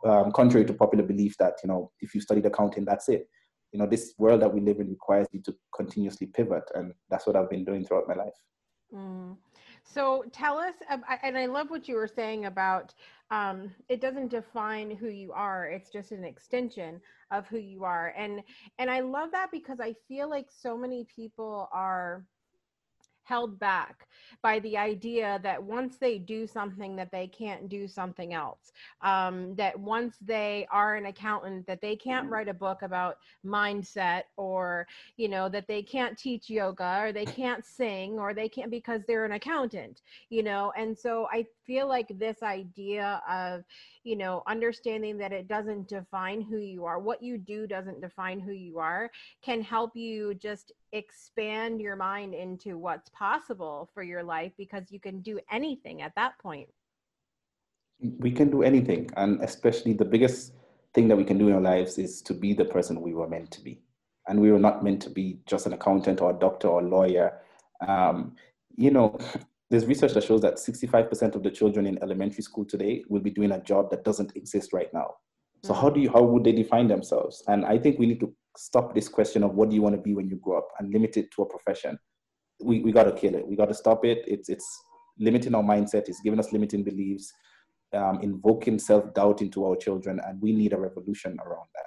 um, 0.06 0.32
contrary 0.32 0.66
to 0.66 0.74
popular 0.74 1.04
belief 1.04 1.36
that 1.38 1.54
you 1.64 1.68
know 1.68 1.92
if 2.02 2.14
you 2.14 2.22
studied 2.22 2.46
accounting 2.46 2.86
that's 2.86 3.10
it 3.10 3.28
you 3.72 3.80
know 3.80 3.88
this 3.88 4.14
world 4.20 4.42
that 4.42 4.54
we 4.54 4.62
live 4.62 4.80
in 4.80 4.90
requires 4.90 5.28
you 5.32 5.42
to 5.42 5.56
continuously 5.76 6.28
pivot 6.28 6.64
and 6.76 6.94
that's 7.10 7.26
what 7.26 7.36
i've 7.36 7.50
been 7.50 7.66
doing 7.66 7.84
throughout 7.84 8.08
my 8.08 8.14
life 8.14 8.34
mm. 8.94 9.36
So 9.86 10.26
tell 10.32 10.58
us, 10.58 10.74
and 11.24 11.38
I 11.38 11.46
love 11.46 11.70
what 11.70 11.88
you 11.88 11.96
were 11.96 12.08
saying 12.08 12.46
about 12.46 12.94
um, 13.32 13.72
it 13.90 14.02
doesn't 14.02 14.30
define 14.30 14.92
who 14.92 15.08
you 15.08 15.32
are; 15.32 15.68
it's 15.68 15.92
just 15.92 16.12
an 16.12 16.26
extension 16.26 17.02
of 17.32 17.48
who 17.48 17.58
you 17.58 17.84
are. 17.86 18.14
And 18.18 18.42
and 18.80 18.90
I 18.90 19.00
love 19.02 19.32
that 19.32 19.52
because 19.52 19.80
I 19.80 19.96
feel 20.08 20.30
like 20.30 20.48
so 20.52 20.78
many 20.78 21.06
people 21.16 21.70
are 21.72 22.26
held 23.26 23.60
back 23.60 24.08
by 24.42 24.60
the 24.60 24.78
idea 24.78 25.40
that 25.44 25.62
once 25.62 25.98
they 25.98 26.18
do 26.18 26.48
something 26.48 26.96
that 26.96 27.12
they 27.12 27.28
can't 27.28 27.68
do 27.68 27.88
something 27.88 28.34
else. 28.34 28.72
Um, 29.02 29.56
that 29.56 29.78
once 29.78 30.18
they 30.22 30.68
are 30.72 30.96
an 30.96 31.08
accountant 31.08 31.68
that 31.68 31.82
they 31.82 31.96
can't 31.96 32.30
write 32.30 32.48
a 32.48 32.54
book 32.54 32.82
about 32.82 33.18
mindset 33.46 34.24
or 34.38 34.88
you 35.18 35.28
know 35.28 35.50
that 35.50 35.68
they 35.68 35.82
can't 35.82 36.18
teach 36.18 36.50
yoga 36.50 37.00
or 37.02 37.12
they 37.12 37.26
can't 37.26 37.66
sing 37.66 38.20
or 38.20 38.34
they 38.34 38.48
can't 38.48 38.72
because 38.72 39.02
they're 39.08 39.26
an 39.26 39.34
accountant 39.34 40.02
you 40.30 40.44
know? 40.44 40.72
And 40.78 40.98
so 40.98 41.28
i 41.32 41.46
feel 41.66 41.88
like 41.88 42.08
this 42.20 42.44
idea 42.44 43.22
of 43.30 43.64
you 44.04 44.16
know 44.16 44.44
understanding 44.48 45.18
that 45.18 45.32
it 45.32 45.48
doesn't 45.48 45.88
define 45.88 46.42
who 46.42 46.58
you 46.58 46.86
are 46.86 47.00
what 47.00 47.22
you 47.22 47.38
do 47.38 47.68
doesn't 47.68 48.02
define 48.02 48.40
who 48.40 48.52
you 48.52 48.80
are 48.80 49.10
can 49.44 49.62
help 49.62 49.96
you 49.96 50.34
just 50.36 50.72
expand 50.92 51.82
your 51.82 51.96
mind 51.96 52.34
into 52.34 52.78
what's 52.78 53.10
possible 53.10 53.90
for 53.94 54.04
your 54.04 54.24
life 54.24 54.52
because 54.58 54.92
you 54.92 55.00
can 55.00 55.22
do 55.22 55.40
anything 55.52 56.02
at 56.02 56.16
that 56.16 56.38
point. 56.40 56.70
We 58.00 58.32
can 58.32 58.50
do 58.50 58.64
anything 58.64 59.10
and 59.18 59.42
especially 59.42 59.94
the 59.94 60.06
biggest 60.06 60.54
thing 60.94 61.08
that 61.10 61.16
we 61.18 61.26
can 61.26 61.38
do 61.38 61.50
in 61.50 61.56
our 61.56 61.62
lives 61.62 61.98
is 61.98 62.22
to 62.24 62.34
be 62.34 62.54
the 62.54 62.66
person 62.66 63.02
we 63.02 63.14
were 63.14 63.28
meant 63.28 63.52
to 63.52 63.62
be. 63.62 63.82
And 64.28 64.40
we 64.40 64.52
were 64.52 64.60
not 64.60 64.84
meant 64.84 65.02
to 65.04 65.10
be 65.10 65.40
just 65.46 65.66
an 65.66 65.74
accountant 65.74 66.22
or 66.22 66.32
a 66.32 66.40
doctor 66.40 66.68
or 66.70 66.82
a 66.82 66.88
lawyer. 66.88 67.42
Um, 67.86 68.36
you 68.78 68.92
know 68.92 69.18
there's 69.70 69.86
research 69.86 70.14
that 70.14 70.24
shows 70.24 70.42
that 70.42 70.56
65% 70.56 71.36
of 71.36 71.44
the 71.44 71.50
children 71.50 71.88
in 71.88 72.02
elementary 72.04 72.44
school 72.44 72.66
today 72.66 73.04
will 73.10 73.22
be 73.22 73.32
doing 73.32 73.52
a 73.52 73.62
job 73.62 73.90
that 73.90 74.04
doesn't 74.04 74.36
exist 74.36 74.74
right 74.74 74.94
now. 74.94 75.16
So 75.64 75.74
how 75.74 75.90
do 75.90 76.00
you 76.00 76.12
how 76.12 76.22
would 76.22 76.44
they 76.44 76.52
define 76.52 76.88
themselves? 76.88 77.44
And 77.48 77.66
I 77.66 77.80
think 77.80 77.98
we 77.98 78.06
need 78.06 78.20
to 78.20 78.32
stop 78.56 78.94
this 78.94 79.10
question 79.10 79.44
of 79.44 79.56
what 79.56 79.70
do 79.70 79.76
you 79.76 79.82
want 79.82 79.96
to 79.96 80.02
be 80.02 80.14
when 80.14 80.30
you 80.30 80.36
grow 80.36 80.60
up 80.60 80.68
and 80.78 80.94
limit 80.94 81.18
it 81.18 81.32
to 81.32 81.42
a 81.42 81.50
profession. 81.50 81.98
We 82.64 82.82
we 82.82 82.92
gotta 82.92 83.12
kill 83.12 83.34
it. 83.34 83.48
We 83.48 83.56
gotta 83.56 83.74
stop 83.74 84.06
it. 84.06 84.24
It's 84.28 84.48
it's 84.48 84.68
limiting 85.18 85.56
our 85.56 85.64
mindset, 85.64 86.08
it's 86.08 86.22
giving 86.22 86.40
us 86.40 86.52
limiting 86.52 86.84
beliefs, 86.84 87.34
um, 87.94 88.20
invoking 88.22 88.78
self-doubt 88.78 89.42
into 89.42 89.66
our 89.66 89.76
children, 89.76 90.20
and 90.26 90.42
we 90.42 90.52
need 90.52 90.74
a 90.74 90.80
revolution 90.80 91.38
around 91.46 91.68
that. 91.74 91.85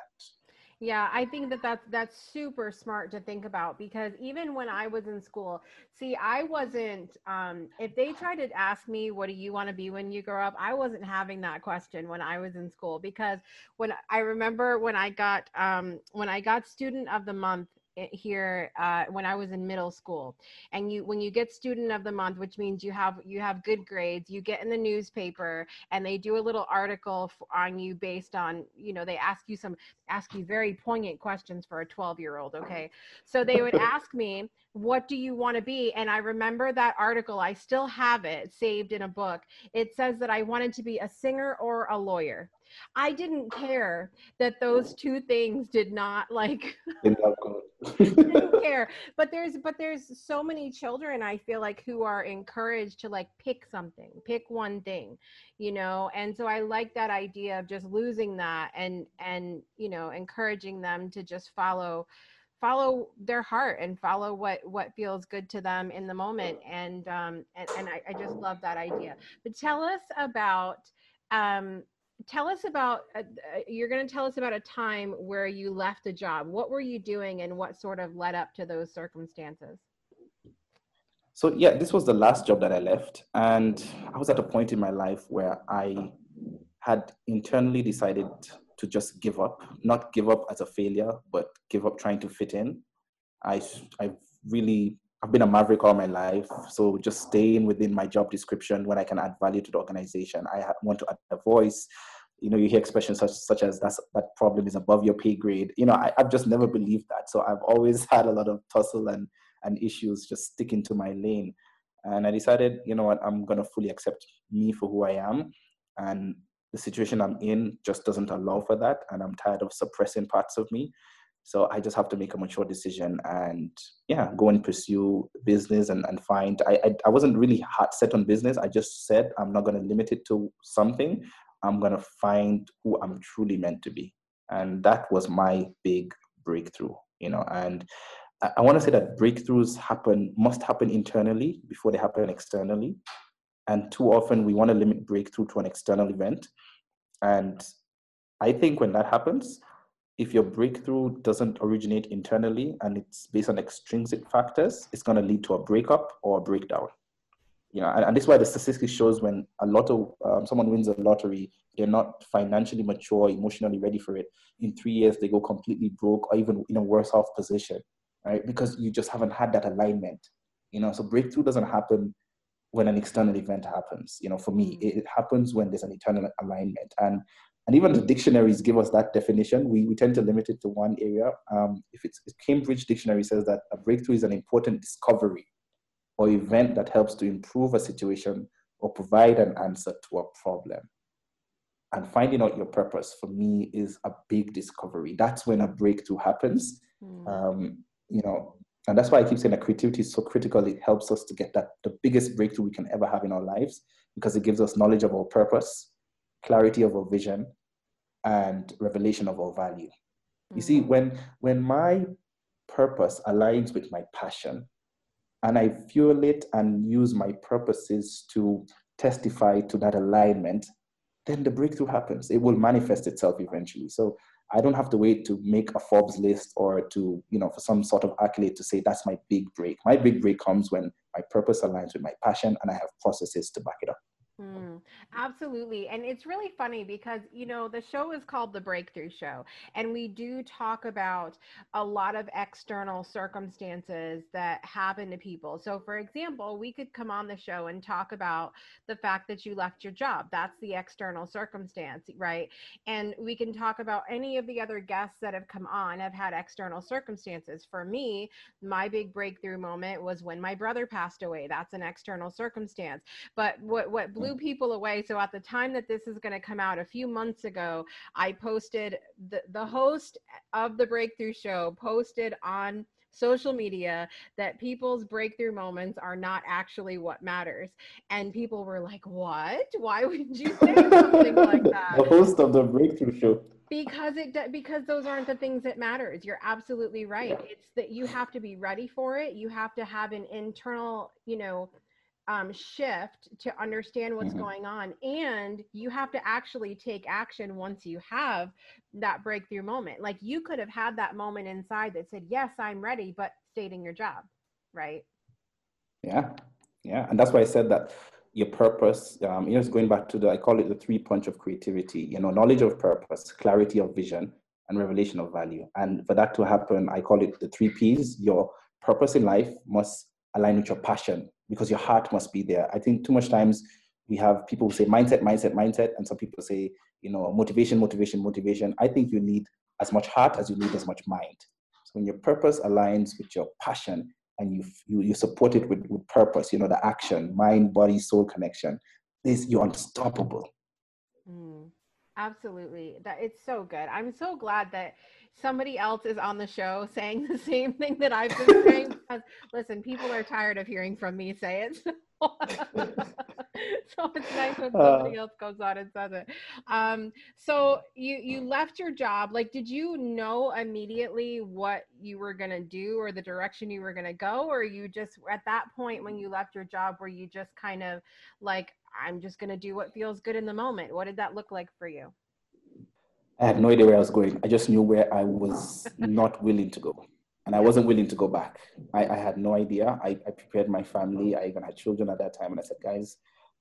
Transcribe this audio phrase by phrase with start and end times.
[0.80, 4.86] Yeah, I think that that's that's super smart to think about because even when I
[4.86, 7.16] was in school, see, I wasn't.
[7.26, 10.22] Um, if they tried to ask me, "What do you want to be when you
[10.22, 13.40] grow up?" I wasn't having that question when I was in school because
[13.76, 17.68] when I remember when I got um, when I got Student of the Month
[18.12, 20.36] here uh, when I was in middle school.
[20.72, 23.62] And you, when you get student of the month, which means you have you have
[23.64, 27.94] good grades, you get in the newspaper, and they do a little article on you
[27.94, 29.76] based on you know they ask you some
[30.08, 32.54] ask you very poignant questions for a 12 year old.
[32.54, 32.90] Okay,
[33.24, 36.94] so they would ask me what do you want to be and i remember that
[36.98, 39.40] article i still have it saved in a book
[39.72, 42.50] it says that i wanted to be a singer or a lawyer
[42.94, 46.76] I didn't care that those two things did not like
[47.82, 48.88] didn't care.
[49.16, 53.28] But there's but there's so many children I feel like who are encouraged to like
[53.38, 55.18] pick something, pick one thing,
[55.58, 56.10] you know.
[56.14, 60.80] And so I like that idea of just losing that and and you know encouraging
[60.80, 62.06] them to just follow
[62.60, 67.06] follow their heart and follow what what feels good to them in the moment and
[67.06, 69.14] um and, and I, I just love that idea
[69.44, 70.78] but tell us about
[71.30, 71.84] um
[72.26, 75.70] tell us about uh, uh you're going to tell us about a time where you
[75.72, 76.46] left a job.
[76.46, 79.78] What were you doing and what sort of led up to those circumstances?
[81.34, 84.42] So yeah this was the last job that i left and i was at a
[84.42, 86.10] point in my life where i
[86.80, 88.26] had internally decided
[88.78, 89.60] to just give up.
[89.82, 92.82] Not give up as a failure but give up trying to fit in.
[93.44, 93.60] I
[94.00, 94.10] i
[94.48, 98.84] really I've been a maverick all my life, so just staying within my job description
[98.84, 100.46] when I can add value to the organization.
[100.52, 101.88] I want to add a voice.
[102.40, 105.34] You know, you hear expressions such such as "that's that problem is above your pay
[105.34, 107.28] grade." You know, I, have just never believed that.
[107.28, 109.26] So I've always had a lot of tussle and
[109.64, 111.52] and issues just sticking to my lane.
[112.04, 115.50] And I decided, you know what, I'm gonna fully accept me for who I am,
[115.96, 116.36] and
[116.72, 118.98] the situation I'm in just doesn't allow for that.
[119.10, 120.92] And I'm tired of suppressing parts of me.
[121.48, 123.70] So I just have to make a mature decision and
[124.06, 126.60] yeah, go and pursue business and, and find.
[126.66, 128.58] I, I, I wasn't really hard set on business.
[128.58, 131.24] I just said I'm not going to limit it to something.
[131.62, 134.12] I'm going to find who I'm truly meant to be.
[134.50, 136.12] And that was my big
[136.44, 137.46] breakthrough, you know.
[137.50, 137.82] And
[138.42, 142.94] I, I want to say that breakthroughs happen, must happen internally before they happen externally.
[143.68, 146.46] And too often we want to limit breakthrough to an external event.
[147.22, 147.64] And
[148.38, 149.60] I think when that happens,
[150.18, 155.22] if your breakthrough doesn't originate internally and it's based on extrinsic factors, it's going to
[155.22, 156.88] lead to a breakup or a breakdown.
[157.72, 160.46] You know, and, and this is why the statistics shows when a lot of um,
[160.46, 164.26] someone wins a lottery, they're not financially mature, emotionally ready for it.
[164.60, 167.80] In three years, they go completely broke or even in a worse off position,
[168.24, 168.44] right?
[168.44, 170.18] Because you just haven't had that alignment.
[170.72, 172.14] You know, so breakthrough doesn't happen
[172.72, 174.18] when an external event happens.
[174.20, 176.92] You know, for me, it, it happens when there's an internal alignment.
[176.98, 177.20] And
[177.68, 179.68] and even the dictionaries give us that definition.
[179.68, 181.32] We, we tend to limit it to one area.
[181.52, 185.46] Um, if it's Cambridge Dictionary says that a breakthrough is an important discovery
[186.16, 190.80] or event that helps to improve a situation or provide an answer to a problem.
[191.92, 195.14] And finding out your purpose for me is a big discovery.
[195.18, 196.80] That's when a breakthrough happens.
[197.04, 197.28] Mm.
[197.28, 198.54] Um, you know,
[198.86, 200.66] and that's why I keep saying that creativity is so critical.
[200.66, 203.42] It helps us to get that the biggest breakthrough we can ever have in our
[203.42, 203.82] lives
[204.14, 205.90] because it gives us knowledge of our purpose,
[206.46, 207.46] clarity of our vision,
[208.24, 209.86] and revelation of our value.
[209.86, 210.56] Mm-hmm.
[210.56, 210.86] You see, mm.
[210.86, 212.04] when when my
[212.68, 214.66] purpose aligns with my passion,
[215.42, 218.66] and I fuel it and use my purposes to
[218.98, 220.66] testify to that alignment,
[221.26, 222.30] then the breakthrough happens.
[222.30, 223.88] It will manifest itself eventually.
[223.88, 224.16] So
[224.52, 227.60] I don't have to wait to make a Forbes list or to, you know, for
[227.60, 229.76] some sort of accolade to say that's my big break.
[229.84, 233.50] My big break comes when my purpose aligns with my passion and I have processes
[233.50, 233.98] to back it up.
[234.40, 234.80] Mm,
[235.16, 235.88] absolutely.
[235.88, 239.92] And it's really funny because, you know, the show is called The Breakthrough Show, and
[239.92, 241.36] we do talk about
[241.74, 245.58] a lot of external circumstances that happen to people.
[245.58, 248.52] So, for example, we could come on the show and talk about
[248.86, 250.28] the fact that you left your job.
[250.30, 252.48] That's the external circumstance, right?
[252.86, 256.14] And we can talk about any of the other guests that have come on have
[256.14, 257.66] had external circumstances.
[257.68, 258.30] For me,
[258.62, 261.48] my big breakthrough moment was when my brother passed away.
[261.48, 263.02] That's an external circumstance.
[263.36, 265.02] But what, what blew blew people away.
[265.06, 267.84] So at the time that this is going to come out a few months ago,
[268.14, 268.98] I posted
[269.30, 270.18] the, the host
[270.52, 276.98] of the breakthrough show posted on social media that people's breakthrough moments are not actually
[276.98, 277.70] what matters.
[278.10, 279.66] And people were like, What?
[279.78, 281.94] Why would you say something like that?
[281.96, 283.40] The host of the breakthrough show.
[283.70, 286.24] Because it because those aren't the things that matters.
[286.24, 287.38] You're absolutely right.
[287.50, 289.34] It's that you have to be ready for it.
[289.34, 291.68] You have to have an internal, you know,
[292.28, 294.38] um, shift to understand what's mm-hmm.
[294.38, 298.50] going on and you have to actually take action once you have
[298.94, 302.80] that breakthrough moment like you could have had that moment inside that said yes i'm
[302.80, 304.24] ready but stayed in your job
[304.72, 305.04] right
[306.02, 306.30] yeah
[306.84, 307.92] yeah and that's why i said that
[308.34, 310.98] your purpose um, you know it's going back to the i call it the three
[310.98, 314.32] punch of creativity you know knowledge of purpose clarity of vision
[314.68, 315.66] and revelation of value.
[315.76, 318.18] And for that to happen, I call it the three P's.
[318.20, 318.50] Your
[318.82, 322.68] purpose in life must align with your passion because your heart must be there.
[322.74, 323.62] I think too much times
[324.08, 326.70] we have people who say mindset, mindset, mindset, and some people say,
[327.02, 328.74] you know, motivation, motivation, motivation.
[328.78, 329.46] I think you need
[329.80, 331.36] as much heart as you need as much mind.
[331.84, 335.86] So when your purpose aligns with your passion and you you, you support it with,
[335.88, 338.78] with purpose, you know, the action, mind, body, soul connection,
[339.24, 340.48] this you're unstoppable.
[341.30, 341.70] Mm,
[342.18, 342.96] absolutely.
[343.04, 343.88] That it's so good.
[343.90, 344.96] I'm so glad that
[345.40, 349.22] somebody else is on the show saying the same thing that I've been saying because
[349.52, 351.78] listen, people are tired of hearing from me say it.
[352.20, 356.28] so it's nice when somebody uh, else goes on and says it.
[356.66, 359.30] Um, so you you left your job.
[359.32, 363.92] Like, did you know immediately what you were gonna do or the direction you were
[363.92, 367.28] gonna go, or you just at that point when you left your job, were you
[367.28, 368.02] just kind of
[368.40, 368.74] like,
[369.06, 370.94] I'm just gonna do what feels good in the moment?
[370.94, 372.12] What did that look like for you?
[373.40, 374.40] I had no idea where I was going.
[374.42, 377.04] I just knew where I was not willing to go.
[377.46, 378.58] And I wasn't willing to go back.
[378.92, 379.98] I, I had no idea.
[380.02, 381.34] I, I, prepared my family.
[381.34, 382.50] I even had children at that time.
[382.50, 383.16] And I said, guys,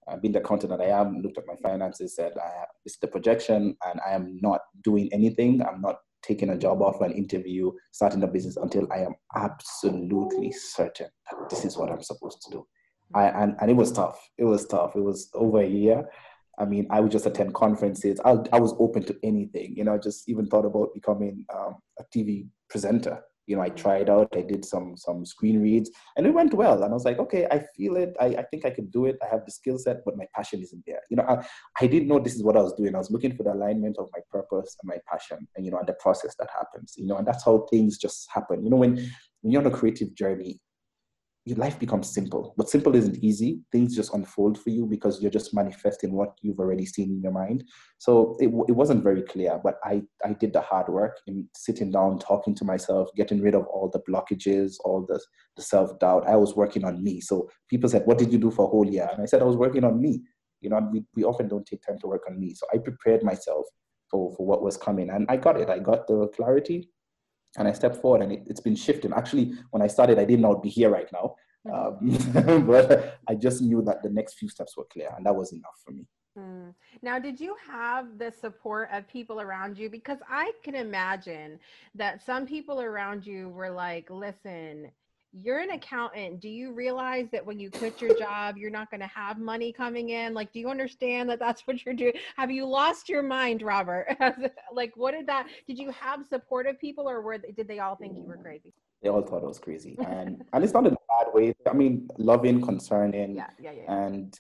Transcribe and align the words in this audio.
uh, 0.08 0.14
I've 0.14 0.22
been 0.22 0.34
the 0.34 0.40
accountant 0.40 0.72
that 0.72 0.82
I 0.82 0.90
am, 0.90 1.22
looked 1.22 1.38
at 1.38 1.48
my 1.48 1.56
finances, 1.64 2.16
said, 2.16 2.34
I 2.38 2.48
have, 2.60 2.68
it's 2.84 2.98
the 2.98 3.08
projection, 3.08 3.78
and 3.86 4.02
I 4.06 4.12
am 4.12 4.40
not 4.42 4.62
doing 4.84 5.10
anything. 5.14 5.62
I'm 5.62 5.80
not 5.80 6.00
taking 6.22 6.50
a 6.50 6.58
job 6.58 6.82
offer, 6.82 7.06
an 7.06 7.14
interview, 7.14 7.72
starting 7.92 8.24
a 8.24 8.28
business 8.28 8.58
until 8.58 8.92
I 8.92 8.98
am 8.98 9.16
absolutely 9.36 10.52
certain 10.52 11.08
that 11.32 11.50
this 11.50 11.64
is 11.64 11.78
what 11.78 11.90
I'm 11.90 12.04
supposed 12.04 12.42
to 12.42 12.52
do. 12.52 12.68
I, 13.14 13.26
and, 13.26 13.56
and 13.62 13.72
it 13.72 13.76
was 13.76 13.92
tough. 13.92 14.30
It 14.38 14.46
was 14.46 14.66
tough. 14.66 14.96
It 14.96 15.02
was 15.02 15.30
over 15.34 15.62
a 15.62 15.68
year. 15.68 16.08
I 16.60 16.66
mean, 16.66 16.88
I 16.90 17.00
would 17.00 17.12
just 17.12 17.26
attend 17.26 17.54
conferences. 17.54 18.20
I, 18.26 18.38
I 18.52 18.60
was 18.60 18.74
open 18.80 19.04
to 19.04 19.18
anything. 19.24 19.76
You 19.78 19.84
know, 19.84 19.94
I 19.94 19.98
just 19.98 20.28
even 20.28 20.48
thought 20.48 20.66
about 20.66 20.94
becoming 20.94 21.46
um, 21.54 21.76
a 22.00 22.04
TV 22.16 22.48
presenter. 22.70 23.22
You 23.46 23.56
know, 23.56 23.62
I 23.62 23.70
tried 23.70 24.10
out. 24.10 24.28
I 24.36 24.42
did 24.42 24.66
some 24.66 24.98
some 24.98 25.26
screen 25.26 25.62
reads, 25.62 25.90
and 26.18 26.28
it 26.28 26.34
went 26.34 26.54
well. 26.54 26.84
And 26.84 26.92
I 26.92 26.94
was 26.94 27.06
like, 27.06 27.18
okay, 27.18 27.48
I 27.50 27.64
feel 27.78 27.96
it. 27.96 28.14
I, 28.20 28.26
I 28.26 28.44
think 28.44 28.66
I 28.66 28.72
can 28.72 28.88
do 28.88 29.06
it. 29.06 29.18
I 29.24 29.28
have 29.28 29.46
the 29.46 29.52
skill 29.52 29.78
set, 29.78 30.04
but 30.04 30.18
my 30.18 30.26
passion 30.36 30.62
isn't 30.62 30.84
there. 30.86 31.00
You 31.10 31.16
know, 31.16 31.24
I, 31.24 31.46
I 31.80 31.88
didn't 31.88 32.10
know 32.10 32.20
this 32.20 32.36
is 32.36 32.44
what 32.44 32.58
I 32.58 32.62
was 32.62 32.74
doing. 32.74 32.94
I 32.94 32.98
was 32.98 33.10
looking 33.10 33.38
for 33.38 33.44
the 33.44 33.54
alignment 33.54 33.98
of 34.00 34.10
my 34.14 34.20
purpose 34.30 34.76
and 34.82 34.90
my 34.90 34.98
passion, 35.10 35.48
and 35.56 35.64
you 35.66 35.72
know, 35.72 35.78
and 35.78 35.88
the 35.88 35.94
process 35.94 36.36
that 36.40 36.50
happens. 36.54 36.96
You 36.98 37.08
know, 37.08 37.18
and 37.18 37.26
that's 37.26 37.46
how 37.46 37.68
things 37.72 37.98
just 37.98 38.28
happen. 38.34 38.66
You 38.66 38.70
know, 38.70 38.78
when 38.78 38.96
when 39.42 39.52
you're 39.54 39.62
on 39.62 39.72
a 39.72 39.72
creative 39.72 40.14
journey, 40.14 40.60
your 41.48 41.58
life 41.58 41.80
becomes 41.80 42.14
simple. 42.14 42.54
But 42.58 42.70
simple 42.70 42.94
isn't 42.94 43.24
easy. 43.24 43.62
Things 43.72 43.96
just 43.96 44.14
unfold 44.14 44.60
for 44.60 44.70
you 44.70 44.86
because 44.86 45.22
you're 45.22 45.32
just 45.32 45.54
manifesting 45.54 46.12
what 46.12 46.34
you've 46.42 46.60
already 46.60 46.86
seen 46.86 47.10
in 47.10 47.22
your 47.22 47.32
mind. 47.32 47.64
So 48.00 48.36
it, 48.40 48.48
it 48.68 48.74
wasn't 48.74 49.02
very 49.02 49.22
clear, 49.22 49.58
but 49.64 49.76
I, 49.86 50.02
I 50.26 50.34
did 50.34 50.52
the 50.52 50.60
hard 50.60 50.90
work 50.90 51.20
in 51.26 51.48
sitting 51.56 51.90
down, 51.90 52.20
talking 52.20 52.54
to 52.56 52.66
myself, 52.66 53.08
getting 53.16 53.42
rid 53.42 53.56
of 53.56 53.66
all 53.68 53.90
the 53.90 54.02
blockages, 54.02 54.76
all 54.84 55.06
the, 55.08 55.22
the 55.56 55.62
self 55.62 55.98
doubt. 56.00 56.28
I 56.28 56.36
was 56.36 56.54
working 56.54 56.84
on 56.84 57.02
me. 57.02 57.22
So 57.22 57.50
people 57.70 57.90
said, 57.90 58.02
What 58.04 58.18
did 58.18 58.34
you 58.34 58.40
do 58.40 58.52
for 58.52 58.66
a 58.66 58.70
whole 58.70 58.86
year? 58.86 59.08
And 59.14 59.22
I 59.22 59.26
said, 59.26 59.42
I 59.42 59.46
was 59.46 59.56
working 59.56 59.86
on 59.86 60.02
me. 60.02 60.24
You 60.60 60.70
know, 60.70 60.86
we, 60.92 61.06
we 61.16 61.24
often 61.24 61.48
don't 61.48 61.66
take 61.66 61.82
time 61.82 61.98
to 62.00 62.08
work 62.08 62.24
on 62.30 62.38
me. 62.38 62.56
So 62.56 62.68
I 62.74 62.78
prepared 62.80 63.24
myself 63.24 63.66
for, 64.12 64.36
for 64.36 64.46
what 64.46 64.64
was 64.64 64.76
coming 64.76 65.10
and 65.10 65.26
I 65.30 65.38
got 65.38 65.58
it. 65.58 65.70
I 65.70 65.80
got 65.80 66.08
the 66.08 66.28
clarity 66.36 66.90
and 67.58 67.68
I 67.68 67.74
stepped 67.74 67.98
forward 67.98 68.22
and 68.22 68.32
it, 68.32 68.48
has 68.48 68.60
been 68.60 68.76
shifting. 68.76 69.12
Actually, 69.14 69.54
when 69.72 69.82
I 69.82 69.88
started, 69.88 70.20
I 70.20 70.26
didn't 70.26 70.42
know 70.42 70.56
I'd 70.56 70.62
be 70.62 70.70
here 70.70 70.90
right 70.90 71.12
now. 71.12 71.36
Um, 71.72 72.66
but 72.68 73.20
I 73.28 73.36
just 73.36 73.62
knew 73.62 73.82
that 73.84 74.02
the 74.02 74.10
next 74.10 74.36
few 74.36 74.48
steps 74.48 74.78
were 74.78 74.86
clear 74.86 75.10
and 75.18 75.26
that 75.26 75.36
was 75.36 75.52
enough 75.52 75.82
for 75.84 75.92
me. 75.92 76.06
Mm. 76.38 76.74
Now, 77.02 77.18
did 77.18 77.40
you 77.40 77.56
have 77.68 78.18
the 78.20 78.32
support 78.32 78.90
of 78.94 79.08
people 79.08 79.42
around 79.42 79.78
you? 79.78 79.90
Because 79.90 80.20
I 80.30 80.52
can 80.64 80.76
imagine 80.76 81.60
that 81.96 82.24
some 82.24 82.46
people 82.46 82.80
around 82.80 83.26
you 83.26 83.50
were 83.50 83.72
like, 83.72 84.10
listen, 84.10 84.92
you're 85.34 85.60
an 85.60 85.72
accountant. 85.72 86.40
Do 86.40 86.50
you 86.50 86.74
realize 86.74 87.28
that 87.32 87.46
when 87.46 87.60
you 87.60 87.70
quit 87.70 88.02
your 88.02 88.18
job, 88.18 88.58
you're 88.58 88.72
not 88.72 88.90
going 88.90 89.02
to 89.02 89.08
have 89.08 89.40
money 89.40 89.72
coming 89.72 90.10
in? 90.10 90.34
Like, 90.34 90.52
do 90.52 90.60
you 90.60 90.70
understand 90.70 91.30
that 91.30 91.40
that's 91.40 91.62
what 91.68 91.86
you're 91.86 91.96
doing? 91.96 92.14
Have 92.36 92.52
you 92.52 92.66
lost 92.66 93.10
your 93.10 93.24
mind, 93.24 93.62
Robert? 93.62 94.16
like, 94.74 94.94
what 94.96 95.12
did 95.12 95.28
that, 95.28 95.48
did 95.68 95.78
you 95.78 95.92
have 95.92 96.26
supportive 96.26 96.80
people 96.80 97.10
or 97.10 97.22
were, 97.22 97.38
did 97.38 97.68
they 97.68 97.80
all 97.80 97.96
think 97.96 98.18
you 98.18 98.24
were 98.24 98.38
crazy? 98.38 98.74
They 99.02 99.10
all 99.10 99.22
thought 99.22 99.44
I 99.44 99.48
was 99.48 99.60
crazy. 99.60 99.96
And, 100.08 100.44
and 100.54 100.64
it's 100.64 100.74
not 100.74 100.88
in 100.88 100.94
a 100.94 101.24
bad 101.24 101.34
way. 101.34 101.54
I 101.70 101.74
mean, 101.74 102.08
loving, 102.18 102.62
concerning. 102.62 103.36
Yeah, 103.36 103.50
yeah, 103.60 103.72
yeah. 103.72 103.94
And 103.94 104.38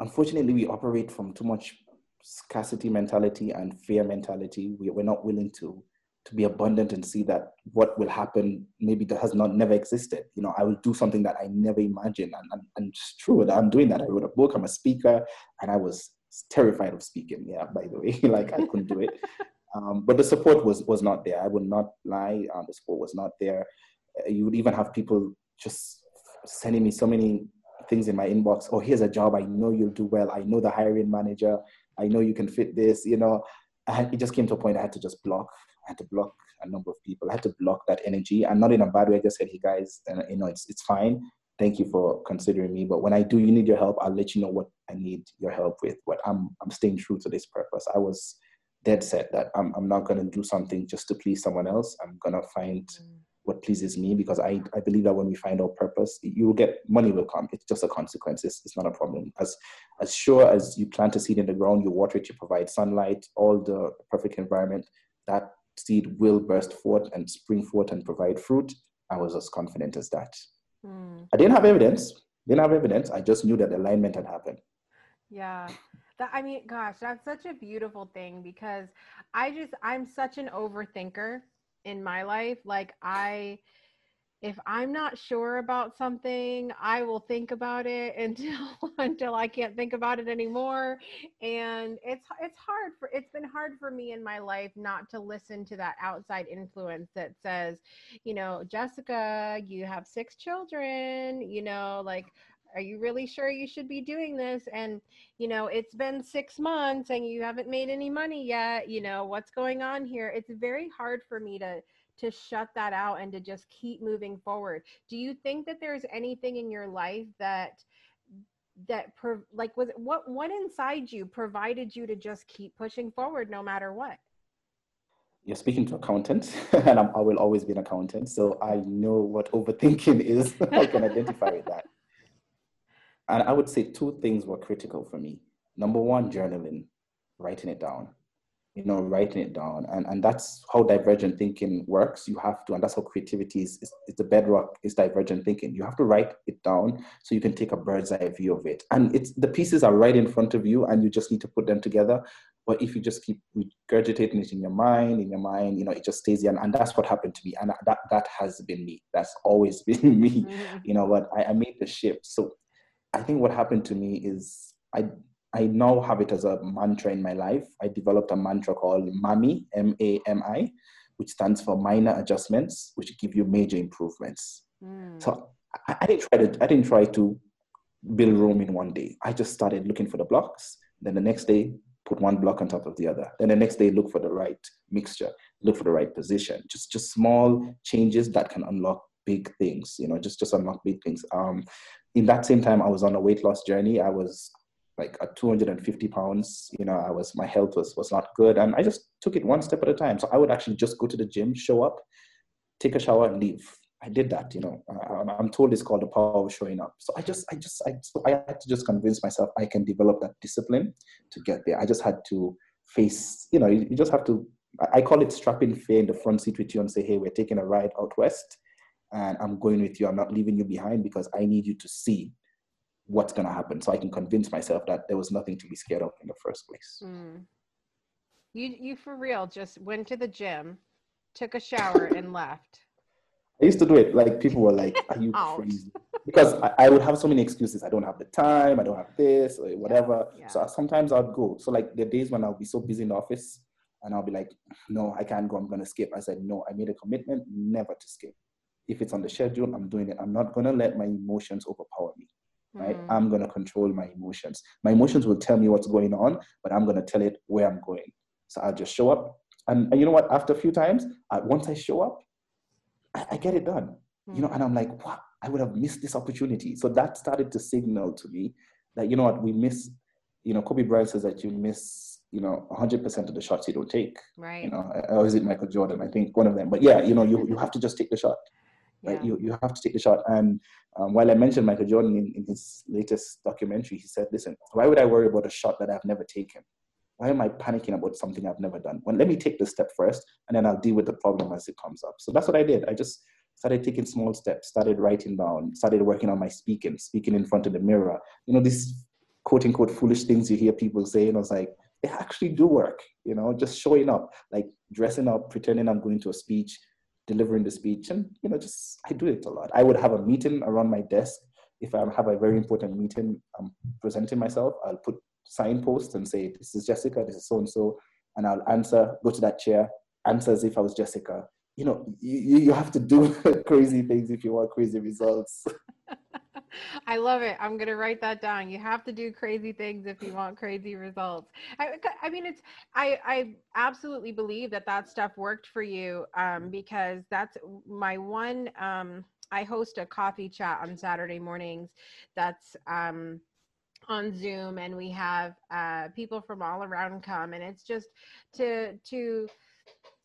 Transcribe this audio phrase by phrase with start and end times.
[0.00, 1.76] unfortunately, we operate from too much
[2.22, 4.76] scarcity mentality and fear mentality.
[4.78, 5.82] We, we're not willing to
[6.30, 10.24] to be abundant and see that what will happen maybe that has not never existed.
[10.34, 12.32] You know i will do something that i never imagined.
[12.36, 14.00] And, and, and it's true that i'm doing that.
[14.00, 14.52] I wrote a book.
[14.54, 15.26] I'm a speaker.
[15.60, 16.10] And i was
[16.48, 17.44] terrified of speaking.
[17.46, 18.18] Yeah by the way.
[18.22, 19.10] Like i couldn't do it.
[19.74, 21.42] Um, but the support was was not there.
[21.42, 22.46] I would not lie.
[22.54, 23.66] Um, the support was not there.
[24.18, 26.02] Uh, you would even have people just
[26.46, 27.46] sending me so many
[27.88, 28.68] things in my inbox.
[28.72, 29.34] Oh here's a job.
[29.34, 30.30] I know you'll do well.
[30.30, 31.58] I know the hiring manager.
[31.98, 33.44] I know you can fit this you know.
[33.88, 35.48] It just came to a point i had to just block
[35.90, 37.28] had to block a number of people.
[37.28, 39.16] I had to block that energy, and not in a bad way.
[39.16, 41.20] I just said, "Hey guys, uh, you know, it's it's fine.
[41.58, 42.84] Thank you for considering me.
[42.86, 43.96] But when I do, you need your help.
[44.00, 45.96] I'll let you know what I need your help with.
[46.06, 47.86] But I'm I'm staying true to this purpose.
[47.94, 48.36] I was
[48.84, 51.96] dead set that I'm I'm not gonna do something just to please someone else.
[52.02, 53.18] I'm gonna find." Mm.
[53.44, 56.54] What pleases me because I, I believe that when we find our purpose, you will
[56.62, 57.48] get money will come.
[57.52, 58.44] It's just a consequence.
[58.44, 59.32] It's, it's not a problem.
[59.40, 59.56] As
[60.00, 62.68] as sure as you plant a seed in the ground, you water it, you provide
[62.68, 64.86] sunlight, all the perfect environment,
[65.26, 68.72] that seed will burst forth and spring forth and provide fruit.
[69.10, 70.36] I was as confident as that.
[70.86, 71.26] Mm.
[71.32, 72.12] I didn't have evidence.
[72.48, 73.10] Didn't have evidence.
[73.10, 74.58] I just knew that alignment had happened.
[75.30, 75.68] Yeah.
[76.18, 78.88] That, I mean, gosh, that's such a beautiful thing because
[79.32, 81.40] I just, I'm such an overthinker
[81.84, 82.58] in my life.
[82.64, 83.58] Like, I,
[84.42, 89.76] if I'm not sure about something, I will think about it until until I can't
[89.76, 90.98] think about it anymore.
[91.42, 95.20] And it's it's hard for it's been hard for me in my life not to
[95.20, 97.80] listen to that outside influence that says,
[98.24, 102.32] you know, Jessica, you have six children, you know, like
[102.74, 105.00] are you really sure you should be doing this and
[105.38, 109.24] you know it's been 6 months and you haven't made any money yet you know
[109.24, 111.80] what's going on here it's very hard for me to
[112.20, 116.04] to shut that out and to just keep moving forward do you think that there's
[116.12, 117.82] anything in your life that
[118.88, 123.50] that pro- like was what what inside you provided you to just keep pushing forward
[123.50, 124.18] no matter what
[125.44, 129.14] you're speaking to accountants, and I'm, i will always be an accountant, so I know
[129.14, 130.54] what overthinking is.
[130.60, 131.86] I can identify with that.
[133.28, 135.40] And I would say two things were critical for me.
[135.76, 136.84] Number one, journaling,
[137.38, 138.08] writing it down
[138.74, 139.84] you know, writing it down.
[139.90, 142.28] And, and that's how divergent thinking works.
[142.28, 145.74] You have to, and that's how creativity is, is, is, the bedrock is divergent thinking.
[145.74, 148.66] You have to write it down so you can take a bird's eye view of
[148.66, 148.84] it.
[148.92, 151.48] And it's the pieces are right in front of you and you just need to
[151.48, 152.22] put them together.
[152.64, 155.92] But if you just keep regurgitating it in your mind, in your mind, you know,
[155.92, 156.52] it just stays there.
[156.52, 157.54] And, and that's what happened to me.
[157.60, 159.02] And that, that has been me.
[159.12, 160.78] That's always been me, mm-hmm.
[160.84, 162.24] you know, but I, I made the shift.
[162.24, 162.52] So
[163.12, 165.06] I think what happened to me is I
[165.54, 167.66] I now have it as a mantra in my life.
[167.82, 170.70] I developed a mantra called MAMI, M A M I,
[171.16, 174.64] which stands for minor adjustments, which give you major improvements.
[174.82, 175.22] Mm.
[175.22, 175.48] So
[175.88, 177.38] I, I, didn't try to I didn't try to
[178.14, 179.16] build Rome in one day.
[179.22, 180.78] I just started looking for the blocks.
[181.02, 181.74] Then the next day,
[182.06, 183.30] put one block on top of the other.
[183.38, 184.58] Then the next day, look for the right
[184.90, 185.30] mixture,
[185.62, 186.62] look for the right position.
[186.68, 189.96] Just just small changes that can unlock big things.
[189.98, 191.24] You know, just just unlock big things.
[191.32, 191.64] Um,
[192.14, 194.00] in that same time, I was on a weight loss journey.
[194.00, 194.50] I was
[195.00, 198.58] like uh, at 250 pounds you know i was my health was was not good.
[198.58, 200.18] And i just took it one step at a time.
[200.18, 201.96] So i would actually just go to the gym show up
[202.78, 203.64] take a shower and leave.
[204.02, 204.82] I did that you know.
[205.38, 206.94] I'm told it's called the power of showing up.
[206.98, 209.84] So i just i just i so i had to just convince myself i can
[209.84, 210.94] develop that discipline
[211.32, 211.80] to get there.
[211.80, 214.46] I just had to face you know you, you just have to
[214.92, 217.30] i call it strapping fear in the front seat with you and say hey we're
[217.30, 218.58] taking a ride out west
[219.12, 220.06] and i'm going with you.
[220.08, 222.32] I'm not leaving you behind because i need you to see
[223.10, 225.76] what's going to happen so i can convince myself that there was nothing to be
[225.76, 227.02] scared of in the first place.
[227.04, 227.44] Mm.
[228.54, 230.78] you you for real just went to the gym
[231.34, 232.80] took a shower and left.
[233.62, 235.92] I used to do it like people were like are you crazy?
[236.24, 238.96] Because I, I, would have so many excuses i don't have the time i don't
[238.96, 240.16] have this or whatever.
[240.36, 240.48] yeah, yeah.
[240.48, 241.56] so sometimes i'd go.
[241.58, 243.60] So like the days when i'll be so busy in the office
[244.02, 244.50] and i'll be like
[244.88, 246.10] no i can't go i'm going to skip.
[246.16, 248.34] I said no i made a commitment never to skip.
[248.88, 250.16] If it's on the schedule i'm doing it.
[250.20, 252.28] I'm not going to let my emotions overpower me
[252.74, 252.96] right?
[252.96, 253.06] Mm.
[253.08, 254.62] I'm going to control my emotions.
[254.84, 257.68] My emotions will tell me what's going on, but I'm going to tell it where
[257.68, 258.04] I'm going.
[258.48, 259.38] So I'll just show up.
[259.68, 260.30] And, and you know what?
[260.32, 262.18] After a few times, once I show up,
[263.14, 263.96] I, I get it done.
[264.28, 264.36] Mm.
[264.36, 266.76] You know, and I'm like, wow, I would have missed this opportunity.
[266.76, 268.54] So that started to signal to me
[268.96, 269.90] that, you know what, we miss,
[270.44, 273.74] you know, Kobe Bryant says that you miss, you know, 100% of the shots you
[273.74, 274.16] don't take.
[274.36, 274.64] Right.
[274.64, 276.00] You know, or is it Michael Jordan?
[276.00, 276.70] I think one of them.
[276.70, 278.36] But yeah, you know, you, you have to just take the shot
[279.02, 279.22] right?
[279.24, 280.20] You, you have to take the shot.
[280.26, 280.60] And
[280.96, 284.86] um, while I mentioned Michael Jordan in, in his latest documentary, he said, listen, why
[284.86, 286.62] would I worry about a shot that I've never taken?
[287.16, 289.02] Why am I panicking about something I've never done?
[289.04, 291.68] Well, let me take the step first, and then I'll deal with the problem as
[291.68, 292.14] it comes up.
[292.18, 292.86] So that's what I did.
[292.88, 293.22] I just
[293.56, 297.66] started taking small steps, started writing down, started working on my speaking, speaking in front
[297.66, 298.18] of the mirror.
[298.46, 299.04] You know, these
[299.44, 301.68] quote unquote foolish things you hear people say, and I was like,
[302.02, 306.20] they actually do work, you know, just showing up, like dressing up, pretending I'm going
[306.20, 306.80] to a speech,
[307.32, 308.10] delivering the speech.
[308.12, 309.70] And you know just i do it a lot.
[309.80, 311.38] I would have a meeting around my desk.
[311.86, 313.28] If i have a very important meeting
[313.58, 313.68] i'm
[314.02, 315.16] presenting myself i'll put
[315.58, 317.84] signposts and say this is jessica this is so and so
[318.36, 319.82] and i'll answer go to that chair
[320.32, 321.36] answer as if i was jessica.
[321.78, 321.96] You know
[322.30, 323.18] you, you have to do
[323.70, 325.54] crazy things if you want crazy results
[327.06, 327.56] I love it.
[327.60, 328.68] I'm going to write that down.
[328.70, 331.50] You have to do crazy things if you want crazy results.
[331.78, 332.62] I, I mean, it's,
[332.94, 337.56] I, I absolutely believe that that stuff worked for you um, because that's
[337.86, 341.90] my one, um, I host a coffee chat on Saturday mornings.
[342.36, 343.40] That's, um,
[344.08, 348.08] on zoom and we have uh, people from all around come and it's just
[348.54, 349.48] to to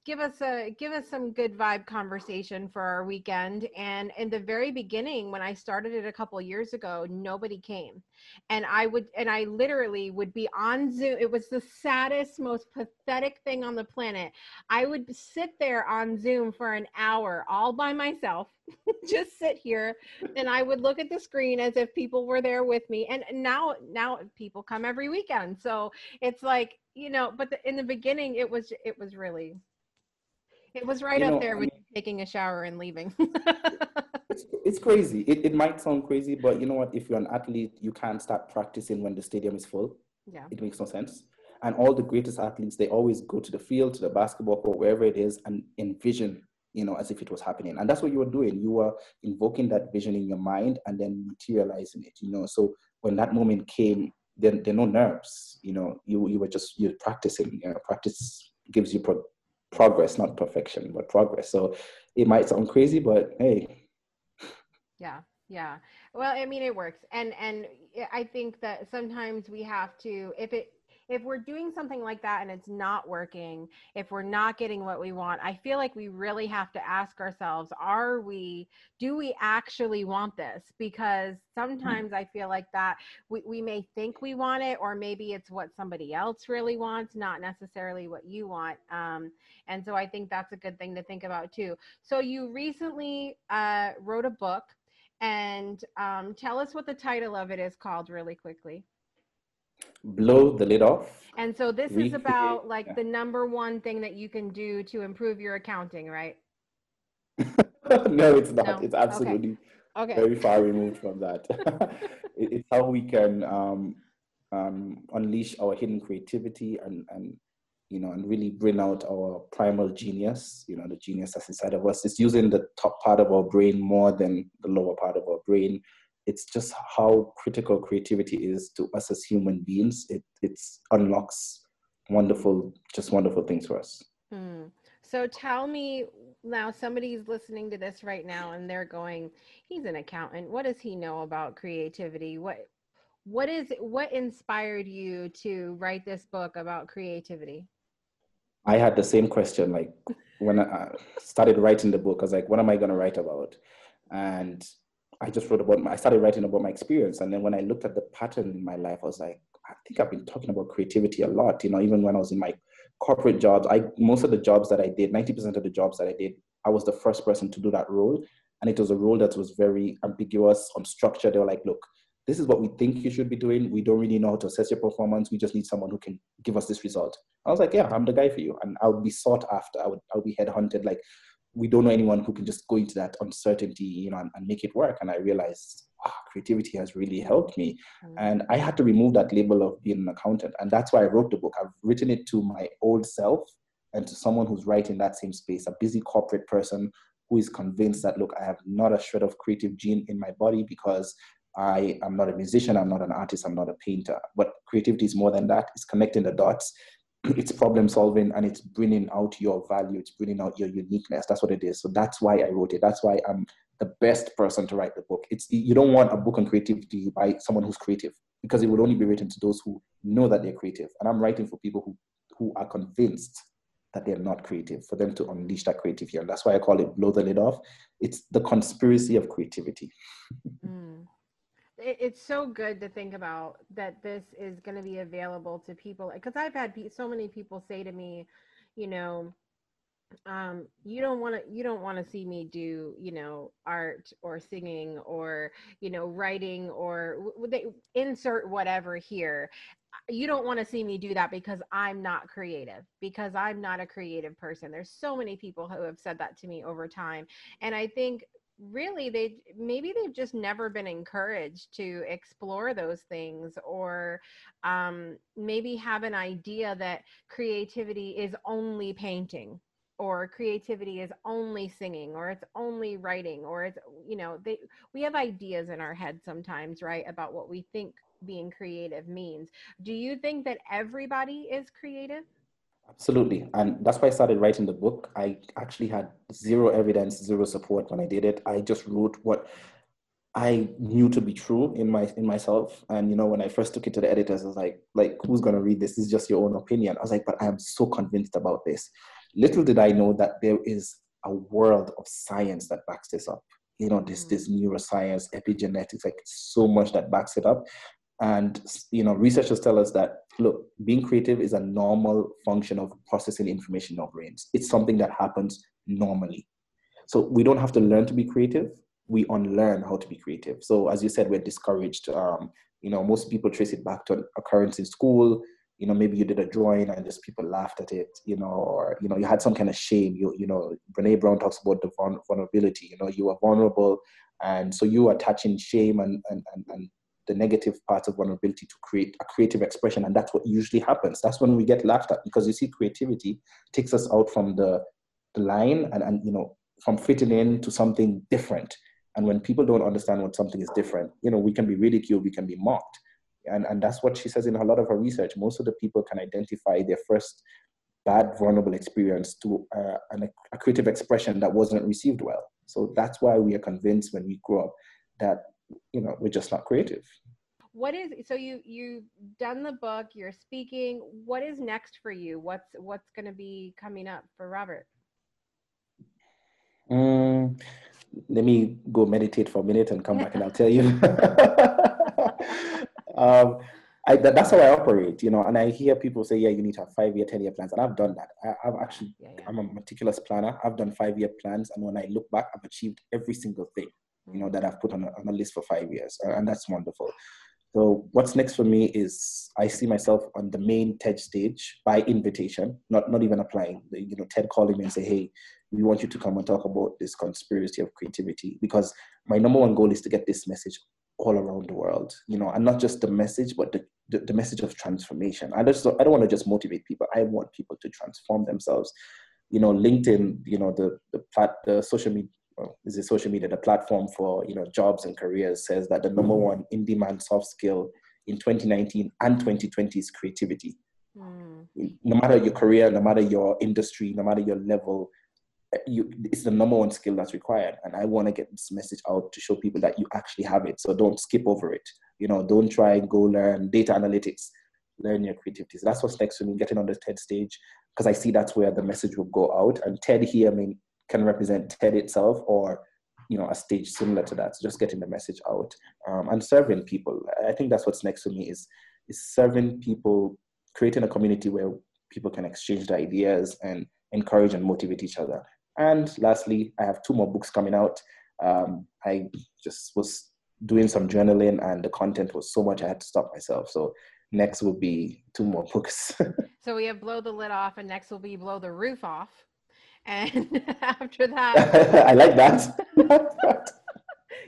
[0.06, 3.68] give us a give us some good vibe conversation for our weekend.
[3.76, 8.02] And in the very beginning when i started it a couple years ago nobody came.
[8.50, 11.18] And i would and i literally would be on zoom.
[11.20, 14.32] It was the saddest most pathetic thing on the planet.
[14.70, 18.50] I would sit there on zoom for an hour all by myself
[19.10, 19.96] just sit here
[20.36, 23.08] and i would look at the screen as if people were there with me.
[23.08, 25.58] And now now people come every weekend.
[25.60, 25.92] So
[26.22, 29.56] it's like you know but the, in the beginning it was it was really
[30.76, 33.14] it was right up know, there with I mean, taking a shower and leaving.
[34.30, 35.22] it's, it's crazy.
[35.22, 36.94] It, it might sound crazy, but you know what?
[36.94, 39.98] If you're an athlete, you can't start practicing when the stadium is full.
[40.26, 40.46] Yeah.
[40.52, 41.24] It makes no sense.
[41.64, 44.78] And all the greatest athletes, they always go to the field, to the basketball court,
[44.78, 47.78] wherever it is, and envision, you know, as if it was happening.
[47.80, 48.60] And that's what you were doing.
[48.60, 52.46] You were invoking that vision in your mind and then materializing it, you know.
[52.46, 56.50] So when that moment came, there, there are no nerves, you know, you, you were
[56.50, 59.24] just, you're practicing, you know, practice gives you pro-
[59.76, 61.52] progress, not perfection, but progress.
[61.52, 61.76] So
[62.16, 63.88] it might sound crazy, but hey.
[65.00, 65.20] Yeah,
[65.50, 65.78] yeah.
[66.14, 67.68] Well, I mean, it works, and and
[68.12, 70.72] I think that sometimes we have to, if it
[71.08, 75.00] if we're doing something like that and it's not working, if we're not getting what
[75.00, 78.68] we want, I feel like we really have to ask ourselves, are we,
[79.00, 80.64] do we actually want this?
[80.80, 81.40] Because mm.
[81.54, 82.98] sometimes I feel like that
[83.30, 87.16] we, we may think we want it, or maybe it's what somebody else really wants,
[87.16, 88.78] not necessarily what you want.
[88.92, 89.32] Um,
[89.68, 91.76] and so I think that's a good thing to think about too.
[92.02, 94.64] So you recently uh, wrote a book
[95.22, 98.84] and um, tell us what the title of it is called really quickly
[100.04, 101.08] blow the lid off.
[101.38, 102.94] And so this is about like yeah.
[102.94, 106.38] the number one thing that you can do to improve your accounting, right?
[108.10, 108.66] no, it's not.
[108.66, 108.80] No?
[108.82, 109.60] It's absolutely okay.
[109.98, 110.16] Okay.
[110.16, 111.46] very far removed from that.
[112.36, 113.96] it's how we can um,
[114.52, 117.36] um, unleash our hidden creativity and, and
[117.90, 121.74] you know, and really bring out our primal genius, you know, the genius that's inside
[121.74, 122.04] of us.
[122.04, 125.40] It's using the top part of our brain more than the lower part of our
[125.46, 125.82] brain
[126.26, 130.06] it's just how critical creativity is to us as human beings.
[130.10, 130.60] It it
[130.92, 131.62] unlocks
[132.10, 134.04] wonderful, just wonderful things for us.
[134.32, 134.66] Hmm.
[135.02, 136.06] So tell me
[136.44, 139.32] now, somebody's listening to this right now and they're going,
[139.68, 140.50] he's an accountant.
[140.50, 142.38] What does he know about creativity?
[142.38, 142.68] What
[143.24, 147.66] what is what inspired you to write this book about creativity?
[148.68, 149.94] I had the same question like
[150.40, 152.18] when I started writing the book.
[152.22, 153.56] I was like, what am I going to write about?
[154.12, 154.64] And
[155.22, 157.22] I just wrote about my, I started writing about my experience.
[157.22, 159.74] And then when I looked at the pattern in my life, I was like, I
[159.88, 161.64] think I've been talking about creativity a lot.
[161.64, 162.54] You know, even when I was in my
[163.00, 166.08] corporate jobs, I most of the jobs that I did, 90% of the jobs that
[166.08, 166.34] I did,
[166.66, 168.24] I was the first person to do that role.
[168.62, 171.34] And it was a role that was very ambiguous, unstructured.
[171.34, 171.86] They were like, look,
[172.28, 173.70] this is what we think you should be doing.
[173.70, 175.30] We don't really know how to assess your performance.
[175.32, 177.16] We just need someone who can give us this result.
[177.46, 178.58] I was like, yeah, I'm the guy for you.
[178.64, 179.80] And I'll be sought after.
[179.84, 180.86] I would I'll be headhunted.
[180.86, 181.00] Like
[181.56, 184.46] we don't know anyone who can just go into that uncertainty, you know, and, and
[184.46, 184.98] make it work.
[185.02, 185.84] And I realized
[186.32, 187.78] creativity has really helped me.
[188.06, 188.16] Mm-hmm.
[188.18, 190.54] And I had to remove that label of being an accountant.
[190.60, 191.54] And that's why I wrote the book.
[191.60, 193.40] I've written it to my old self
[193.94, 196.92] and to someone who's right in that same space, a busy corporate person
[197.30, 200.32] who is convinced that, look, I have not a shred of creative gene in my
[200.38, 201.16] body because
[201.58, 204.20] I am not a musician, I'm not an artist, I'm not a painter.
[204.36, 205.70] But creativity is more than that.
[205.76, 206.74] It's connecting the dots
[207.38, 211.26] it's problem solving and it's bringing out your value it's bringing out your uniqueness.
[211.28, 211.82] That's what it is.
[211.82, 212.82] So that's why i wrote it.
[212.82, 213.46] That's why i'm
[213.80, 215.26] the best person to write the book.
[215.30, 218.80] It's you don't want a book on creativity by someone who's creative because it would
[218.80, 220.90] only be written to those who know that they're creative.
[221.00, 221.98] And i'm writing for people who
[222.38, 223.42] who are convinced
[223.94, 226.18] that they're not creative for them to unleash that creativity.
[226.18, 227.60] And that's why i call it blow the lid off.
[228.00, 229.92] It's the conspiracy of creativity.
[230.66, 231.06] Mm
[231.78, 236.12] it's so good to think about that this is going to be available to people
[236.14, 238.28] because I've had so many people say to me,
[238.76, 239.34] you know,
[240.28, 244.14] um you don't want to you don't want to see me do you know art
[244.22, 245.52] or singing or
[245.82, 247.18] you know writing or
[247.50, 247.66] they
[247.96, 249.50] insert whatever here
[250.10, 253.80] you don't want to see me do that because I'm not creative, because I'm not
[253.80, 254.72] a creative person.
[254.72, 257.26] There's so many people who have said that to me over time.
[257.62, 258.24] And I think
[258.60, 264.22] really they maybe they've just never been encouraged to explore those things or
[264.64, 269.60] um, maybe have an idea that creativity is only painting
[269.98, 273.78] or creativity is only singing or it's only writing or it's
[274.08, 274.58] you know they
[274.94, 277.94] we have ideas in our head sometimes right about what we think
[278.26, 279.50] being creative means.
[279.84, 282.24] Do you think that everybody is creative
[282.90, 283.50] Absolutely.
[283.54, 285.10] And that's why I started writing the book.
[285.18, 288.42] I actually had zero evidence, zero support when I did it.
[288.46, 289.48] I just wrote what
[290.34, 292.84] I knew to be true in my in myself.
[292.90, 295.18] And you know, when I first took it to the editors, I was like, like,
[295.26, 295.96] who's gonna read this?
[295.96, 296.98] This is just your own opinion.
[296.98, 298.90] I was like, but I am so convinced about this.
[299.36, 303.44] Little did I know that there is a world of science that backs this up.
[303.80, 304.62] You know, this this mm.
[304.62, 307.64] neuroscience, epigenetics, like so much that backs it up.
[308.22, 308.62] And
[308.92, 313.48] you know, researchers tell us that look, being creative is a normal function of processing
[313.48, 314.50] information in our brains.
[314.54, 316.48] It's something that happens normally.
[317.08, 318.72] So we don't have to learn to be creative.
[319.08, 320.64] We unlearn how to be creative.
[320.64, 322.10] So as you said, we're discouraged.
[322.10, 325.42] Um, you know, most people trace it back to an occurrence in school.
[325.78, 328.18] You know, maybe you did a drawing and just people laughed at it.
[328.26, 330.16] You know, or you know, you had some kind of shame.
[330.16, 331.92] You you know, Brene Brown talks about the
[332.28, 332.88] vulnerability.
[332.88, 334.00] You know, you are vulnerable,
[334.42, 336.90] and so you are attaching shame and and and, and
[337.28, 341.22] the negative part of vulnerability to create a creative expression and that's what usually happens.
[341.22, 343.40] That's when we get laughed at because you see creativity
[343.74, 344.84] takes us out from the,
[345.34, 348.76] the line and, and you know from fitting in to something different.
[349.16, 352.24] And when people don't understand what something is different you know we can be ridiculed
[352.24, 353.00] we can be mocked.
[353.48, 355.34] And, and that's what she says in a lot of her research.
[355.38, 357.44] Most of the people can identify their first
[358.06, 362.44] bad vulnerable experience to uh, an, a creative expression that wasn't received well.
[362.68, 364.74] So that's why we are convinced when we grow up
[365.20, 365.44] that
[365.94, 367.04] you know we're just not creative
[367.72, 369.04] what is so you you've
[369.40, 373.74] done the book you're speaking what is next for you what's what's going to be
[373.80, 374.86] coming up for robert
[376.90, 377.60] mm,
[378.30, 380.82] let me go meditate for a minute and come back and i'll tell you
[383.18, 383.60] um,
[384.08, 385.44] I, that, that's how I operate, you know.
[385.44, 387.96] And I hear people say, "Yeah, you need to have five-year, ten-year plans," and I've
[387.96, 388.30] done that.
[388.44, 389.46] I, have actually, yeah, yeah.
[389.48, 390.60] I'm a meticulous planner.
[390.64, 393.90] I've done five-year plans, and when I look back, I've achieved every single thing,
[394.32, 394.54] you know, mm.
[394.54, 397.12] that I've put on a, on a list for five years, and that's wonderful.
[397.76, 402.02] So what's next for me is I see myself on the main TED stage by
[402.02, 403.82] invitation, not not even applying.
[403.92, 405.32] You know, TED calling me and say, "Hey,
[405.72, 408.94] we want you to come and talk about this conspiracy of creativity," because
[409.28, 410.80] my number one goal is to get this message
[411.18, 412.14] all around the world.
[412.28, 415.52] You know, and not just the message, but the the, the message of transformation.
[415.54, 417.08] I just I don't want to just motivate people.
[417.14, 418.94] I want people to transform themselves.
[419.50, 423.32] You know, LinkedIn, you know, the the plat, the social media well, is it social
[423.32, 426.60] media, the platform for you know jobs and careers says that the number mm-hmm.
[426.60, 427.90] one in demand soft skill
[428.28, 430.78] in 2019 and 2020 is creativity.
[431.18, 431.68] Mm.
[432.04, 435.10] No matter your career, no matter your industry, no matter your level,
[435.74, 437.76] eh, you, it's the number one skill that's required.
[437.84, 440.66] And I want to get this message out to show people that you actually have
[440.66, 440.80] it.
[440.80, 441.88] So don't skip over it.
[442.20, 444.50] You know, don't try and go learn data analytics.
[445.00, 445.78] Learn your creativity.
[445.78, 447.60] So that's what's next for me, getting on the TED stage,
[447.94, 449.80] because I see that's where the message will go out.
[449.86, 450.80] And TED here, I mean,
[451.10, 452.82] can represent TED itself or
[453.30, 454.56] you know a stage similar to that.
[454.56, 455.74] So just getting the message out
[456.10, 457.22] um, and serving people.
[457.48, 458.68] I think that's what's next for me is
[459.08, 460.38] is serving people,
[460.74, 461.72] creating a community where
[462.12, 465.44] people can exchange their ideas and encourage and motivate each other.
[465.78, 468.02] And lastly, I have two more books coming out.
[468.44, 469.26] Um, I
[469.64, 470.32] just was
[470.66, 473.70] doing some journaling and the content was so much I had to stop myself.
[473.70, 473.94] So
[474.32, 476.14] next will be two more books.
[476.64, 479.30] so we have blow the lid off and next will be blow the roof off.
[480.06, 481.56] And after that
[482.08, 482.80] I like that.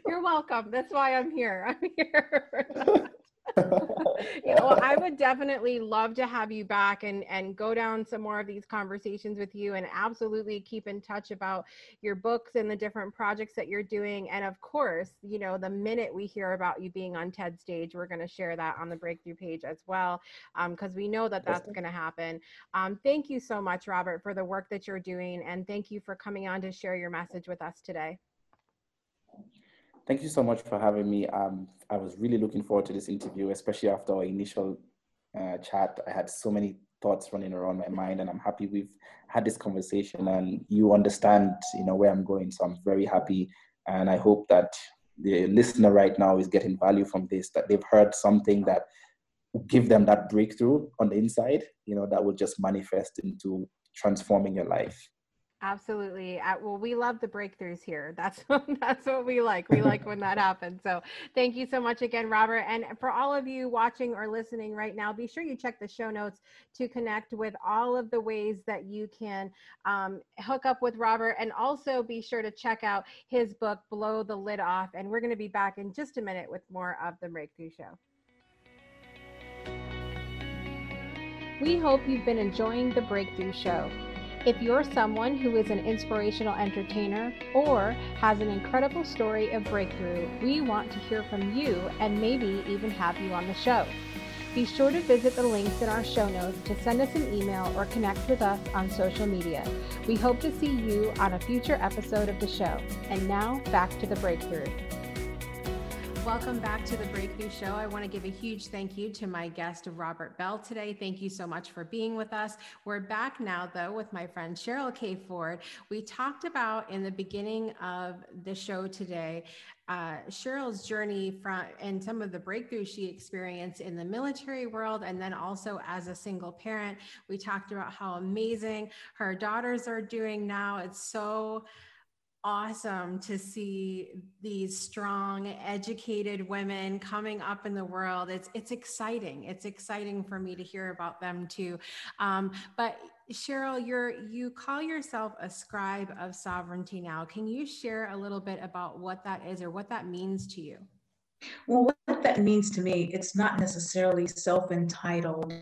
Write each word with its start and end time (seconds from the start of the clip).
You're 0.07 0.21
welcome. 0.21 0.69
That's 0.71 0.93
why 0.93 1.15
I'm 1.15 1.31
here. 1.31 1.65
I'm 1.67 1.89
here 1.95 3.09
you 4.45 4.55
know, 4.55 4.77
I 4.81 4.95
would 4.95 5.17
definitely 5.17 5.79
love 5.79 6.13
to 6.15 6.27
have 6.27 6.51
you 6.51 6.65
back 6.65 7.03
and 7.03 7.23
and 7.25 7.55
go 7.55 7.73
down 7.73 8.05
some 8.05 8.21
more 8.21 8.39
of 8.39 8.47
these 8.47 8.65
conversations 8.65 9.37
with 9.37 9.53
you, 9.55 9.75
and 9.75 9.87
absolutely 9.93 10.59
keep 10.61 10.87
in 10.87 11.01
touch 11.01 11.31
about 11.31 11.65
your 12.01 12.15
books 12.15 12.51
and 12.55 12.69
the 12.69 12.75
different 12.75 13.13
projects 13.13 13.53
that 13.55 13.67
you're 13.67 13.83
doing. 13.83 14.29
And 14.29 14.45
of 14.45 14.59
course, 14.61 15.09
you 15.21 15.39
know, 15.39 15.57
the 15.57 15.69
minute 15.69 16.13
we 16.13 16.25
hear 16.25 16.53
about 16.53 16.81
you 16.81 16.89
being 16.89 17.15
on 17.15 17.31
TED 17.31 17.59
stage, 17.59 17.95
we're 17.95 18.07
going 18.07 18.21
to 18.21 18.27
share 18.27 18.55
that 18.55 18.75
on 18.79 18.89
the 18.89 18.95
breakthrough 18.95 19.35
page 19.35 19.63
as 19.63 19.79
well, 19.87 20.21
because 20.69 20.91
um, 20.91 20.95
we 20.95 21.07
know 21.07 21.27
that 21.27 21.45
that's 21.45 21.67
going 21.67 21.83
to 21.83 21.89
happen. 21.89 22.39
Um, 22.73 22.99
thank 23.03 23.29
you 23.29 23.39
so 23.39 23.61
much, 23.61 23.87
Robert, 23.87 24.21
for 24.23 24.33
the 24.33 24.45
work 24.45 24.67
that 24.69 24.87
you're 24.87 24.99
doing, 24.99 25.43
and 25.43 25.65
thank 25.65 25.91
you 25.91 25.99
for 25.99 26.15
coming 26.15 26.47
on 26.47 26.61
to 26.61 26.71
share 26.71 26.95
your 26.95 27.09
message 27.09 27.47
with 27.47 27.61
us 27.61 27.81
today. 27.81 28.17
Thank 30.07 30.23
you 30.23 30.29
so 30.29 30.41
much 30.41 30.61
for 30.61 30.79
having 30.79 31.09
me. 31.09 31.27
Um, 31.27 31.67
I 31.89 31.97
was 31.97 32.17
really 32.17 32.37
looking 32.37 32.63
forward 32.63 32.85
to 32.85 32.93
this 32.93 33.09
interview, 33.09 33.49
especially 33.49 33.89
after 33.89 34.15
our 34.15 34.23
initial 34.23 34.79
uh, 35.37 35.57
chat. 35.57 35.99
I 36.07 36.11
had 36.11 36.29
so 36.29 36.49
many 36.49 36.77
thoughts 37.01 37.33
running 37.33 37.51
around 37.51 37.79
my 37.79 37.89
mind, 37.89 38.21
and 38.21 38.29
I'm 38.29 38.39
happy 38.39 38.67
we've 38.67 38.95
had 39.27 39.43
this 39.43 39.57
conversation. 39.57 40.29
And 40.29 40.63
you 40.69 40.93
understand, 40.93 41.51
you 41.73 41.83
know, 41.83 41.95
where 41.95 42.09
I'm 42.09 42.23
going. 42.23 42.51
So 42.51 42.63
I'm 42.63 42.77
very 42.85 43.03
happy, 43.03 43.49
and 43.85 44.09
I 44.09 44.15
hope 44.15 44.47
that 44.47 44.71
the 45.21 45.47
listener 45.47 45.91
right 45.91 46.17
now 46.17 46.37
is 46.37 46.47
getting 46.47 46.77
value 46.77 47.03
from 47.03 47.27
this. 47.29 47.49
That 47.49 47.67
they've 47.67 47.83
heard 47.91 48.15
something 48.15 48.63
that 48.63 48.83
give 49.67 49.89
them 49.89 50.05
that 50.05 50.29
breakthrough 50.29 50.87
on 51.01 51.09
the 51.09 51.17
inside. 51.17 51.65
You 51.85 51.95
know, 51.95 52.07
that 52.09 52.23
will 52.23 52.33
just 52.33 52.61
manifest 52.61 53.19
into 53.25 53.67
transforming 53.93 54.55
your 54.55 54.69
life. 54.69 55.09
Absolutely. 55.63 56.39
Uh, 56.39 56.53
well, 56.61 56.77
we 56.77 56.93
love 56.93 57.19
the 57.19 57.27
breakthroughs 57.27 57.81
here. 57.83 58.13
That's 58.15 58.45
that's 58.79 59.07
what 59.07 59.25
we 59.25 59.41
like. 59.41 59.67
We 59.69 59.81
like 59.81 60.05
when 60.05 60.19
that 60.19 60.37
happens. 60.47 60.81
So, 60.83 61.01
thank 61.33 61.55
you 61.55 61.65
so 61.65 61.81
much 61.81 62.03
again, 62.03 62.29
Robert. 62.29 62.63
And 62.67 62.85
for 62.99 63.09
all 63.09 63.33
of 63.33 63.47
you 63.47 63.67
watching 63.67 64.13
or 64.13 64.27
listening 64.27 64.73
right 64.73 64.95
now, 64.95 65.11
be 65.11 65.25
sure 65.25 65.41
you 65.41 65.55
check 65.55 65.79
the 65.79 65.87
show 65.87 66.11
notes 66.11 66.41
to 66.75 66.87
connect 66.87 67.33
with 67.33 67.55
all 67.65 67.97
of 67.97 68.11
the 68.11 68.21
ways 68.21 68.57
that 68.67 68.85
you 68.85 69.09
can 69.17 69.49
um, 69.85 70.21
hook 70.41 70.67
up 70.67 70.83
with 70.83 70.95
Robert, 70.95 71.35
and 71.39 71.51
also 71.53 72.03
be 72.03 72.21
sure 72.21 72.43
to 72.43 72.51
check 72.51 72.83
out 72.83 73.05
his 73.27 73.55
book, 73.55 73.79
"Blow 73.89 74.21
the 74.21 74.35
Lid 74.35 74.59
Off." 74.59 74.89
And 74.93 75.09
we're 75.09 75.21
going 75.21 75.31
to 75.31 75.35
be 75.35 75.47
back 75.47 75.79
in 75.79 75.91
just 75.91 76.17
a 76.17 76.21
minute 76.21 76.51
with 76.51 76.61
more 76.71 76.99
of 77.03 77.15
the 77.19 77.29
Breakthrough 77.29 77.71
Show. 77.71 77.97
We 81.59 81.79
hope 81.79 82.01
you've 82.07 82.25
been 82.25 82.37
enjoying 82.37 82.93
the 82.93 83.01
Breakthrough 83.01 83.53
Show. 83.53 83.89
If 84.47 84.61
you're 84.61 84.85
someone 84.85 85.35
who 85.35 85.57
is 85.57 85.69
an 85.71 85.79
inspirational 85.79 86.55
entertainer 86.55 87.33
or 87.53 87.91
has 88.21 88.39
an 88.39 88.47
incredible 88.47 89.03
story 89.03 89.51
of 89.51 89.65
breakthrough, 89.65 90.25
we 90.41 90.61
want 90.61 90.89
to 90.93 90.99
hear 90.99 91.23
from 91.23 91.53
you 91.53 91.75
and 91.99 92.21
maybe 92.21 92.63
even 92.65 92.89
have 92.91 93.19
you 93.19 93.33
on 93.33 93.45
the 93.45 93.53
show. 93.53 93.85
Be 94.55 94.63
sure 94.63 94.89
to 94.89 95.01
visit 95.01 95.35
the 95.35 95.43
links 95.43 95.81
in 95.81 95.89
our 95.89 96.01
show 96.01 96.29
notes 96.29 96.57
to 96.63 96.81
send 96.81 97.01
us 97.01 97.13
an 97.13 97.33
email 97.33 97.73
or 97.75 97.87
connect 97.87 98.25
with 98.29 98.41
us 98.41 98.61
on 98.73 98.89
social 98.89 99.27
media. 99.27 99.69
We 100.07 100.15
hope 100.15 100.39
to 100.39 100.57
see 100.57 100.71
you 100.71 101.11
on 101.19 101.33
a 101.33 101.39
future 101.41 101.77
episode 101.81 102.29
of 102.29 102.39
the 102.39 102.47
show. 102.47 102.79
And 103.09 103.27
now 103.27 103.59
back 103.65 103.99
to 103.99 104.07
the 104.07 104.15
breakthrough. 104.15 104.63
Welcome 106.27 106.59
back 106.59 106.83
to 106.87 106.97
the 106.97 107.05
Breakthrough 107.05 107.49
Show. 107.49 107.73
I 107.73 107.87
want 107.87 108.03
to 108.03 108.09
give 108.09 108.25
a 108.25 108.29
huge 108.29 108.67
thank 108.67 108.97
you 108.97 109.09
to 109.11 109.27
my 109.27 109.47
guest, 109.47 109.87
Robert 109.95 110.37
Bell, 110.37 110.59
today. 110.59 110.91
Thank 110.91 111.21
you 111.21 111.29
so 111.29 111.47
much 111.47 111.71
for 111.71 111.85
being 111.85 112.17
with 112.17 112.33
us. 112.33 112.57
We're 112.83 112.99
back 112.99 113.39
now, 113.39 113.71
though, 113.73 113.93
with 113.93 114.11
my 114.11 114.27
friend 114.27 114.53
Cheryl 114.53 114.93
K. 114.93 115.15
Ford. 115.15 115.59
We 115.89 116.01
talked 116.01 116.43
about 116.43 116.91
in 116.91 117.01
the 117.01 117.11
beginning 117.11 117.71
of 117.81 118.15
the 118.43 118.53
show 118.53 118.87
today 118.87 119.45
uh, 119.89 120.17
Cheryl's 120.29 120.85
journey 120.85 121.31
from 121.41 121.61
and 121.79 122.03
some 122.03 122.21
of 122.21 122.31
the 122.31 122.39
breakthroughs 122.39 122.87
she 122.87 123.05
experienced 123.05 123.79
in 123.79 123.95
the 123.95 124.03
military 124.03 124.67
world, 124.67 125.03
and 125.05 125.21
then 125.21 125.33
also 125.33 125.79
as 125.87 126.07
a 126.07 126.15
single 126.15 126.51
parent. 126.51 126.97
We 127.29 127.37
talked 127.37 127.71
about 127.71 127.93
how 127.93 128.15
amazing 128.15 128.91
her 129.13 129.33
daughters 129.33 129.87
are 129.87 130.01
doing 130.01 130.45
now. 130.45 130.79
It's 130.79 131.01
so 131.01 131.63
awesome 132.47 133.19
to 133.19 133.37
see 133.37 134.23
these 134.41 134.79
strong 134.79 135.47
educated 135.65 136.47
women 136.47 136.97
coming 136.97 137.41
up 137.41 137.65
in 137.65 137.73
the 137.73 137.83
world. 137.83 138.29
It's 138.29 138.49
it's 138.53 138.71
exciting. 138.71 139.43
It's 139.43 139.65
exciting 139.65 140.23
for 140.23 140.39
me 140.39 140.55
to 140.55 140.63
hear 140.63 140.91
about 140.91 141.19
them 141.19 141.45
too. 141.47 141.77
Um, 142.19 142.51
but 142.77 142.99
cheryl 143.33 143.85
you're 143.85 144.11
you 144.11 144.49
call 144.49 144.81
yourself 144.81 145.33
a 145.41 145.49
scribe 145.49 146.15
of 146.17 146.33
sovereignty 146.33 147.01
now. 147.01 147.25
Can 147.25 147.47
you 147.47 147.65
share 147.65 148.09
a 148.11 148.15
little 148.15 148.39
bit 148.39 148.59
about 148.63 148.97
what 148.97 149.25
that 149.25 149.45
is 149.45 149.61
or 149.61 149.69
what 149.69 149.89
that 149.89 150.07
means 150.07 150.47
to 150.55 150.61
you? 150.61 150.77
Well 151.67 151.83
what 152.05 152.23
that 152.23 152.39
means 152.39 152.71
to 152.71 152.81
me 152.81 153.11
it's 153.13 153.35
not 153.35 153.59
necessarily 153.59 154.25
self-entitled 154.25 155.53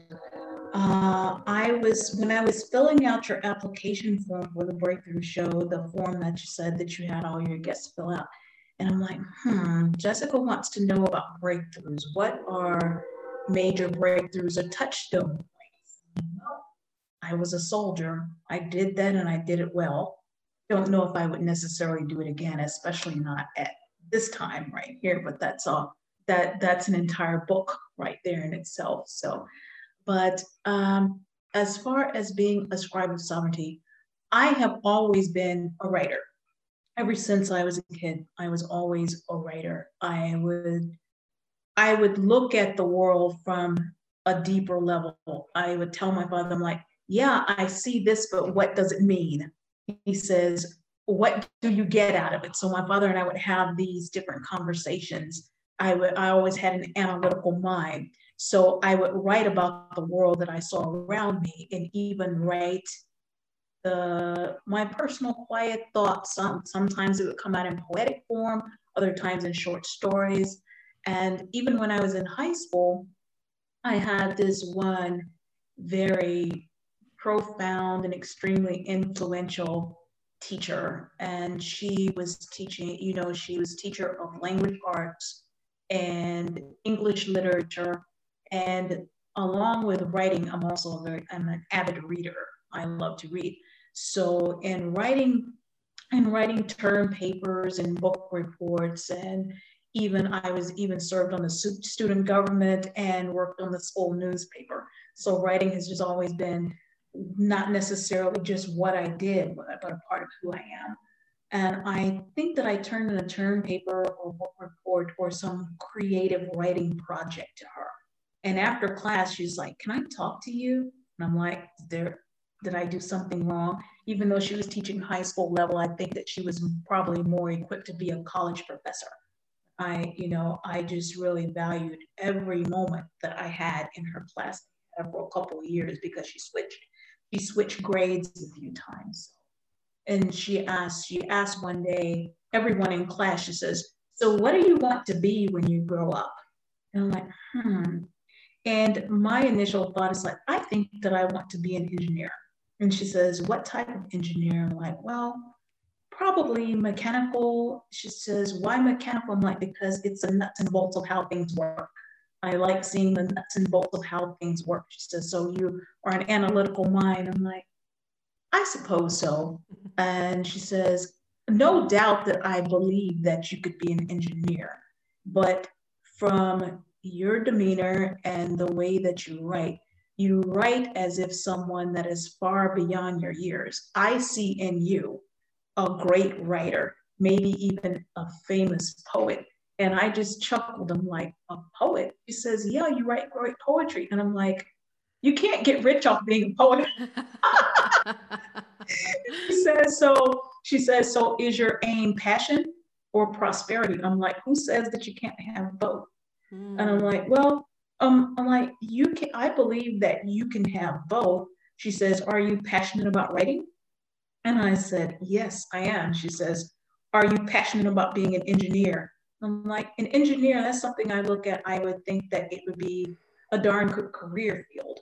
uh, 0.75 1.39
I 1.47 1.71
was, 1.71 2.15
when 2.19 2.31
I 2.31 2.43
was 2.43 2.67
filling 2.69 3.05
out 3.05 3.29
your 3.29 3.39
application 3.45 4.19
form 4.19 4.49
for 4.53 4.65
the 4.65 4.73
breakthrough 4.73 5.21
show, 5.21 5.47
the 5.47 5.89
form 5.95 6.19
that 6.19 6.39
you 6.41 6.47
said 6.47 6.77
that 6.77 6.99
you 6.99 7.07
had 7.07 7.23
all 7.23 7.41
your 7.41 7.57
guests 7.57 7.93
fill 7.95 8.11
out. 8.11 8.27
And 8.79 8.89
I'm 8.89 8.99
like, 8.99 9.19
hmm, 9.43 9.93
Jessica 9.95 10.37
wants 10.37 10.69
to 10.71 10.85
know 10.85 11.05
about 11.05 11.41
breakthroughs. 11.41 12.03
What 12.13 12.41
are 12.49 13.05
major 13.47 13.87
breakthroughs 13.87 14.57
or 14.57 14.67
touchstone 14.67 15.37
points? 15.37 16.25
I 17.23 17.35
was 17.35 17.53
a 17.53 17.59
soldier. 17.59 18.27
I 18.49 18.59
did 18.59 18.97
that 18.97 19.15
and 19.15 19.29
I 19.29 19.37
did 19.37 19.61
it 19.61 19.73
well. 19.73 20.19
Don't 20.69 20.89
know 20.89 21.07
if 21.07 21.15
I 21.15 21.25
would 21.25 21.41
necessarily 21.41 22.05
do 22.05 22.19
it 22.19 22.27
again, 22.27 22.59
especially 22.59 23.15
not 23.15 23.45
at 23.55 23.71
this 24.11 24.29
time 24.29 24.73
right 24.75 24.97
here, 25.01 25.21
but 25.23 25.39
that's 25.39 25.67
all 25.67 25.95
that 26.27 26.59
that's 26.59 26.87
an 26.87 26.95
entire 26.95 27.45
book 27.47 27.77
right 27.97 28.17
there 28.25 28.43
in 28.43 28.53
itself. 28.53 29.07
So, 29.07 29.47
but 30.05 30.43
um, 30.65 31.21
as 31.53 31.77
far 31.77 32.15
as 32.15 32.31
being 32.31 32.67
a 32.71 32.77
scribe 32.77 33.11
of 33.11 33.21
sovereignty, 33.21 33.81
I 34.31 34.47
have 34.47 34.79
always 34.83 35.29
been 35.29 35.73
a 35.81 35.89
writer. 35.89 36.19
Ever 36.97 37.15
since 37.15 37.51
I 37.51 37.63
was 37.63 37.77
a 37.77 37.93
kid, 37.93 38.25
I 38.39 38.47
was 38.47 38.63
always 38.63 39.23
a 39.29 39.35
writer. 39.35 39.89
I 40.01 40.35
would 40.35 40.91
I 41.77 41.93
would 41.93 42.17
look 42.17 42.55
at 42.55 42.77
the 42.77 42.85
world 42.85 43.37
from 43.43 43.77
a 44.25 44.41
deeper 44.41 44.79
level. 44.79 45.17
I 45.55 45.75
would 45.75 45.91
tell 45.91 46.11
my 46.11 46.25
father, 46.27 46.55
I'm 46.55 46.61
like, 46.61 46.81
yeah, 47.07 47.43
I 47.47 47.67
see 47.67 48.03
this, 48.03 48.29
but 48.31 48.55
what 48.55 48.75
does 48.75 48.91
it 48.91 49.01
mean? 49.01 49.51
He 50.05 50.13
says, 50.13 50.77
what 51.05 51.47
do 51.61 51.69
you 51.69 51.85
get 51.85 52.15
out 52.15 52.33
of 52.33 52.43
it? 52.43 52.55
So 52.55 52.69
my 52.69 52.85
father 52.87 53.07
and 53.07 53.19
I 53.19 53.23
would 53.23 53.37
have 53.37 53.77
these 53.77 54.09
different 54.09 54.43
conversations. 54.45 55.51
I 55.79 55.93
would 55.93 56.17
I 56.17 56.29
always 56.29 56.55
had 56.55 56.75
an 56.75 56.91
analytical 56.95 57.59
mind. 57.59 58.09
So 58.37 58.79
I 58.83 58.95
would 58.95 59.11
write 59.13 59.47
about 59.47 59.95
the 59.95 60.05
world 60.05 60.39
that 60.39 60.49
I 60.49 60.59
saw 60.59 60.89
around 60.89 61.41
me 61.41 61.67
and 61.71 61.89
even 61.93 62.39
write 62.39 62.87
the 63.83 64.57
my 64.65 64.83
personal 64.83 65.33
quiet 65.33 65.83
thoughts. 65.93 66.35
Some, 66.35 66.63
sometimes 66.65 67.19
it 67.19 67.27
would 67.27 67.37
come 67.37 67.55
out 67.55 67.67
in 67.67 67.81
poetic 67.91 68.23
form, 68.27 68.63
other 68.95 69.13
times 69.13 69.43
in 69.43 69.53
short 69.53 69.85
stories. 69.85 70.61
And 71.05 71.47
even 71.53 71.79
when 71.79 71.91
I 71.91 72.01
was 72.01 72.15
in 72.15 72.25
high 72.25 72.53
school, 72.53 73.07
I 73.83 73.95
had 73.95 74.35
this 74.35 74.71
one 74.73 75.21
very 75.77 76.69
profound 77.17 78.05
and 78.05 78.13
extremely 78.13 78.81
influential 78.87 79.99
teacher. 80.41 81.11
And 81.19 81.61
she 81.61 82.11
was 82.15 82.37
teaching, 82.51 82.97
you 82.99 83.13
know, 83.13 83.33
she 83.33 83.59
was 83.59 83.75
teacher 83.75 84.19
of 84.21 84.41
language 84.41 84.79
arts 84.85 85.43
and 85.89 86.61
English 86.83 87.27
literature. 87.27 88.01
And 88.51 89.05
along 89.35 89.85
with 89.85 90.01
writing, 90.13 90.49
I'm 90.49 90.63
also 90.63 90.99
a 90.99 91.03
very, 91.03 91.25
I'm 91.31 91.47
an 91.49 91.65
avid 91.71 92.03
reader. 92.03 92.35
I 92.73 92.85
love 92.85 93.17
to 93.19 93.27
read. 93.29 93.57
So 93.93 94.59
in 94.61 94.93
writing, 94.93 95.53
in 96.11 96.29
writing 96.29 96.63
term 96.65 97.09
papers 97.09 97.79
and 97.79 97.99
book 97.99 98.29
reports 98.31 99.09
and 99.09 99.53
even 99.95 100.27
I 100.27 100.51
was 100.51 100.73
even 100.73 100.99
served 100.99 101.33
on 101.33 101.41
the 101.41 101.49
student 101.49 102.25
government 102.25 102.87
and 102.97 103.31
worked 103.31 103.61
on 103.61 103.71
the 103.71 103.79
school 103.79 104.13
newspaper. 104.13 104.87
So 105.15 105.41
writing 105.41 105.71
has 105.71 105.87
just 105.87 106.01
always 106.01 106.33
been 106.33 106.75
not 107.37 107.71
necessarily 107.71 108.41
just 108.43 108.75
what 108.75 108.95
I 108.95 109.07
did, 109.07 109.55
but, 109.55 109.67
a 109.71 109.99
part 110.09 110.23
of 110.23 110.27
who 110.41 110.51
I 110.51 110.57
am. 110.57 110.97
And 111.51 111.81
I 111.85 112.21
think 112.35 112.57
that 112.57 112.65
I 112.65 112.75
turned 112.75 113.09
in 113.09 113.17
a 113.17 113.27
term 113.27 113.61
paper 113.61 114.03
or 114.21 114.33
book 114.33 114.51
report 114.59 115.13
or 115.17 115.31
some 115.31 115.75
creative 115.79 116.49
writing 116.55 116.97
project 116.97 117.57
to 117.59 117.65
her. 117.73 117.84
And 118.45 118.59
after 118.59 118.87
class, 118.93 119.33
she's 119.33 119.57
like, 119.57 119.77
Can 119.79 119.91
I 119.91 120.01
talk 120.15 120.41
to 120.45 120.51
you? 120.51 120.93
And 121.19 121.27
I'm 121.27 121.35
like, 121.35 121.65
there, 121.89 122.19
did 122.63 122.75
I 122.75 122.85
do 122.85 122.99
something 122.99 123.45
wrong? 123.47 123.81
Even 124.05 124.29
though 124.29 124.39
she 124.39 124.55
was 124.55 124.67
teaching 124.67 124.99
high 124.99 125.23
school 125.23 125.51
level, 125.51 125.77
I 125.77 125.87
think 125.87 126.13
that 126.13 126.29
she 126.29 126.41
was 126.41 126.63
probably 126.85 127.23
more 127.23 127.51
equipped 127.51 127.87
to 127.87 127.93
be 127.93 128.11
a 128.11 128.23
college 128.23 128.65
professor. 128.65 129.07
I, 129.79 130.13
you 130.15 130.29
know, 130.29 130.59
I 130.63 130.83
just 130.83 131.17
really 131.17 131.47
valued 131.47 131.97
every 132.17 132.63
moment 132.63 133.05
that 133.21 133.37
I 133.37 133.47
had 133.47 133.87
in 133.95 134.05
her 134.05 134.25
class 134.33 134.61
for 135.11 135.25
a 135.25 135.29
couple 135.29 135.59
of 135.59 135.65
years 135.65 135.97
because 136.01 136.27
she 136.27 136.39
switched. 136.39 136.79
She 137.33 137.43
switched 137.43 137.81
grades 137.81 138.29
a 138.43 138.59
few 138.59 138.73
times. 138.73 139.31
And 140.07 140.33
she 140.33 140.65
asked, 140.67 141.07
she 141.07 141.27
asked 141.27 141.63
one 141.63 141.83
day, 141.83 142.31
everyone 142.53 142.93
in 142.93 143.07
class, 143.07 143.43
she 143.43 143.53
says, 143.53 143.83
so 144.13 144.35
what 144.35 144.53
do 144.53 144.65
you 144.65 144.77
want 144.77 145.05
to 145.07 145.15
be 145.15 145.49
when 145.51 145.67
you 145.67 145.81
grow 145.81 146.11
up? 146.11 146.33
And 146.93 147.03
I'm 147.03 147.11
like, 147.11 147.27
hmm. 147.53 147.95
And 148.65 149.07
my 149.09 149.41
initial 149.41 149.93
thought 149.93 150.11
is 150.11 150.23
like, 150.23 150.37
I 150.47 150.59
think 150.59 150.89
that 151.01 151.13
I 151.13 151.25
want 151.25 151.49
to 151.51 151.57
be 151.57 151.75
an 151.75 151.87
engineer. 151.89 152.31
And 152.79 152.93
she 152.93 153.05
says, 153.05 153.41
what 153.43 153.63
type 153.63 153.89
of 153.89 154.05
engineer? 154.11 154.63
I'm 154.63 154.77
like, 154.77 155.01
well, 155.01 155.35
probably 156.11 156.75
mechanical. 156.75 157.85
She 157.91 158.09
says, 158.09 158.55
why 158.55 158.77
mechanical? 158.77 159.35
I'm 159.35 159.41
like, 159.41 159.59
because 159.59 160.03
it's 160.03 160.21
the 160.21 160.31
nuts 160.31 160.59
and 160.59 160.71
bolts 160.71 160.97
of 160.97 161.07
how 161.07 161.25
things 161.25 161.55
work. 161.55 161.89
I 162.41 162.53
like 162.53 162.83
seeing 162.83 163.13
the 163.13 163.23
nuts 163.23 163.55
and 163.55 163.69
bolts 163.69 163.97
of 163.97 164.03
how 164.05 164.37
things 164.39 164.65
work. 164.65 164.85
She 164.89 164.99
says, 164.99 165.31
so 165.31 165.51
you 165.51 165.81
are 166.03 166.13
an 166.13 166.29
analytical 166.29 166.85
mind. 166.85 167.27
I'm 167.27 167.43
like, 167.43 167.65
I 168.51 168.63
suppose 168.63 169.17
so. 169.17 169.61
And 169.97 170.45
she 170.45 170.59
says, 170.59 171.13
no 171.49 171.87
doubt 171.87 172.25
that 172.25 172.45
I 172.45 172.59
believe 172.59 173.23
that 173.23 173.49
you 173.49 173.61
could 173.61 173.77
be 173.77 173.93
an 173.93 174.11
engineer, 174.11 174.79
but 175.25 175.69
from 176.17 176.83
your 177.05 177.43
demeanor 177.43 178.19
and 178.23 178.57
the 178.57 178.71
way 178.71 178.97
that 178.97 179.27
you 179.27 179.39
write, 179.41 179.79
you 180.17 180.41
write 180.41 180.95
as 180.95 181.19
if 181.19 181.33
someone 181.33 181.93
that 181.93 182.05
is 182.05 182.35
far 182.39 182.75
beyond 182.75 183.21
your 183.21 183.31
years. 183.31 183.89
I 183.95 184.17
see 184.17 184.59
in 184.59 184.85
you 184.85 185.21
a 185.77 185.89
great 185.89 186.39
writer, 186.41 186.95
maybe 187.19 187.51
even 187.63 188.03
a 188.15 188.25
famous 188.47 188.95
poet. 189.11 189.45
And 189.77 189.93
I 189.93 190.09
just 190.09 190.41
chuckled. 190.41 190.89
I'm 190.89 191.05
like, 191.05 191.33
a 191.49 191.57
poet? 191.77 192.13
He 192.25 192.33
says, 192.33 192.65
yeah, 192.69 192.87
you 192.87 193.05
write 193.05 193.29
great 193.29 193.55
poetry. 193.63 194.07
And 194.11 194.21
I'm 194.21 194.33
like, 194.33 194.65
you 195.21 195.33
can't 195.33 195.65
get 195.65 195.83
rich 195.83 196.05
off 196.05 196.25
being 196.25 196.51
a 196.51 196.55
poet. 196.55 196.87
she 198.87 199.63
says, 199.63 199.99
so 199.99 200.41
she 200.63 200.79
says, 200.79 201.11
so 201.11 201.35
is 201.39 201.59
your 201.59 201.79
aim 201.83 202.15
passion 202.15 202.65
or 203.11 203.27
prosperity? 203.33 203.99
I'm 204.03 204.17
like, 204.17 204.37
who 204.45 204.55
says 204.55 204.89
that 204.91 205.05
you 205.07 205.13
can't 205.13 205.39
have 205.39 205.77
both? 205.77 206.05
Mm. 206.55 206.75
And 206.79 206.89
I'm 206.89 206.99
like, 206.99 207.29
well, 207.29 207.67
um, 207.99 208.35
I'm 208.37 208.47
like, 208.47 208.71
you 208.81 209.07
can, 209.07 209.29
I 209.33 209.49
believe 209.49 210.01
that 210.01 210.27
you 210.27 210.47
can 210.47 210.65
have 210.65 211.07
both. 211.07 211.47
She 211.77 211.91
says, 211.91 212.21
are 212.21 212.39
you 212.39 212.61
passionate 212.61 213.07
about 213.07 213.33
writing? 213.33 213.65
And 214.45 214.59
I 214.59 214.75
said, 214.75 215.17
Yes, 215.21 215.65
I 215.73 215.79
am. 215.79 216.13
She 216.13 216.29
says, 216.29 216.73
Are 217.13 217.25
you 217.25 217.37
passionate 217.45 217.87
about 217.87 218.15
being 218.15 218.35
an 218.35 218.43
engineer? 218.43 219.11
I'm 219.41 219.65
like, 219.65 219.89
An 219.97 220.07
engineer, 220.07 220.61
that's 220.61 220.79
something 220.79 221.11
I 221.11 221.21
look 221.21 221.47
at. 221.47 221.63
I 221.65 221.79
would 221.79 222.05
think 222.05 222.29
that 222.29 222.53
it 222.53 222.61
would 222.67 222.77
be 222.77 223.17
a 223.51 223.57
darn 223.57 223.87
good 223.87 224.13
career 224.13 224.65
field. 224.71 224.99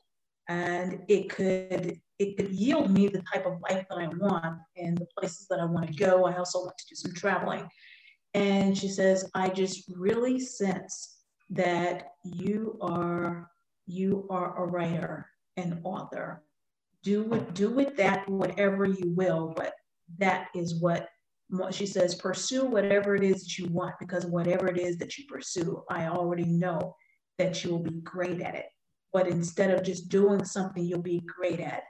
And 0.49 1.01
it 1.09 1.29
could 1.29 1.99
it 2.19 2.37
could 2.37 2.51
yield 2.51 2.89
me 2.89 3.07
the 3.07 3.23
type 3.33 3.45
of 3.45 3.59
life 3.69 3.85
that 3.89 3.97
I 3.97 4.07
want 4.07 4.59
and 4.77 4.97
the 4.97 5.07
places 5.17 5.47
that 5.49 5.59
I 5.59 5.65
want 5.65 5.87
to 5.87 5.93
go. 5.93 6.25
I 6.25 6.37
also 6.37 6.59
want 6.59 6.77
to 6.77 6.85
do 6.89 6.95
some 6.95 7.13
traveling. 7.13 7.67
And 8.33 8.77
she 8.77 8.87
says, 8.87 9.29
I 9.35 9.49
just 9.49 9.91
really 9.93 10.39
sense 10.39 11.12
that 11.53 12.11
you 12.23 12.77
are 12.81 13.49
you 13.85 14.25
are 14.29 14.63
a 14.63 14.65
writer, 14.65 15.27
an 15.57 15.81
author, 15.83 16.43
do 17.03 17.23
with 17.23 17.53
do 17.53 17.69
with 17.69 17.95
that 17.97 18.27
whatever 18.29 18.85
you 18.85 19.13
will 19.15 19.53
but 19.55 19.73
that 20.17 20.47
is 20.55 20.79
what 20.81 21.09
she 21.71 21.85
says 21.85 22.15
pursue 22.15 22.65
whatever 22.65 23.15
it 23.15 23.23
is 23.23 23.43
that 23.43 23.57
you 23.57 23.67
want 23.67 23.93
because 23.99 24.25
whatever 24.25 24.67
it 24.67 24.79
is 24.79 24.97
that 24.97 25.17
you 25.17 25.25
pursue 25.29 25.83
i 25.91 26.07
already 26.07 26.45
know 26.45 26.95
that 27.37 27.63
you'll 27.63 27.79
be 27.79 28.01
great 28.01 28.41
at 28.41 28.55
it. 28.55 28.65
But 29.11 29.27
instead 29.27 29.71
of 29.71 29.83
just 29.83 30.09
doing 30.09 30.43
something 30.43 30.83
you'll 30.83 31.01
be 31.01 31.21
great 31.21 31.59
at 31.59 31.83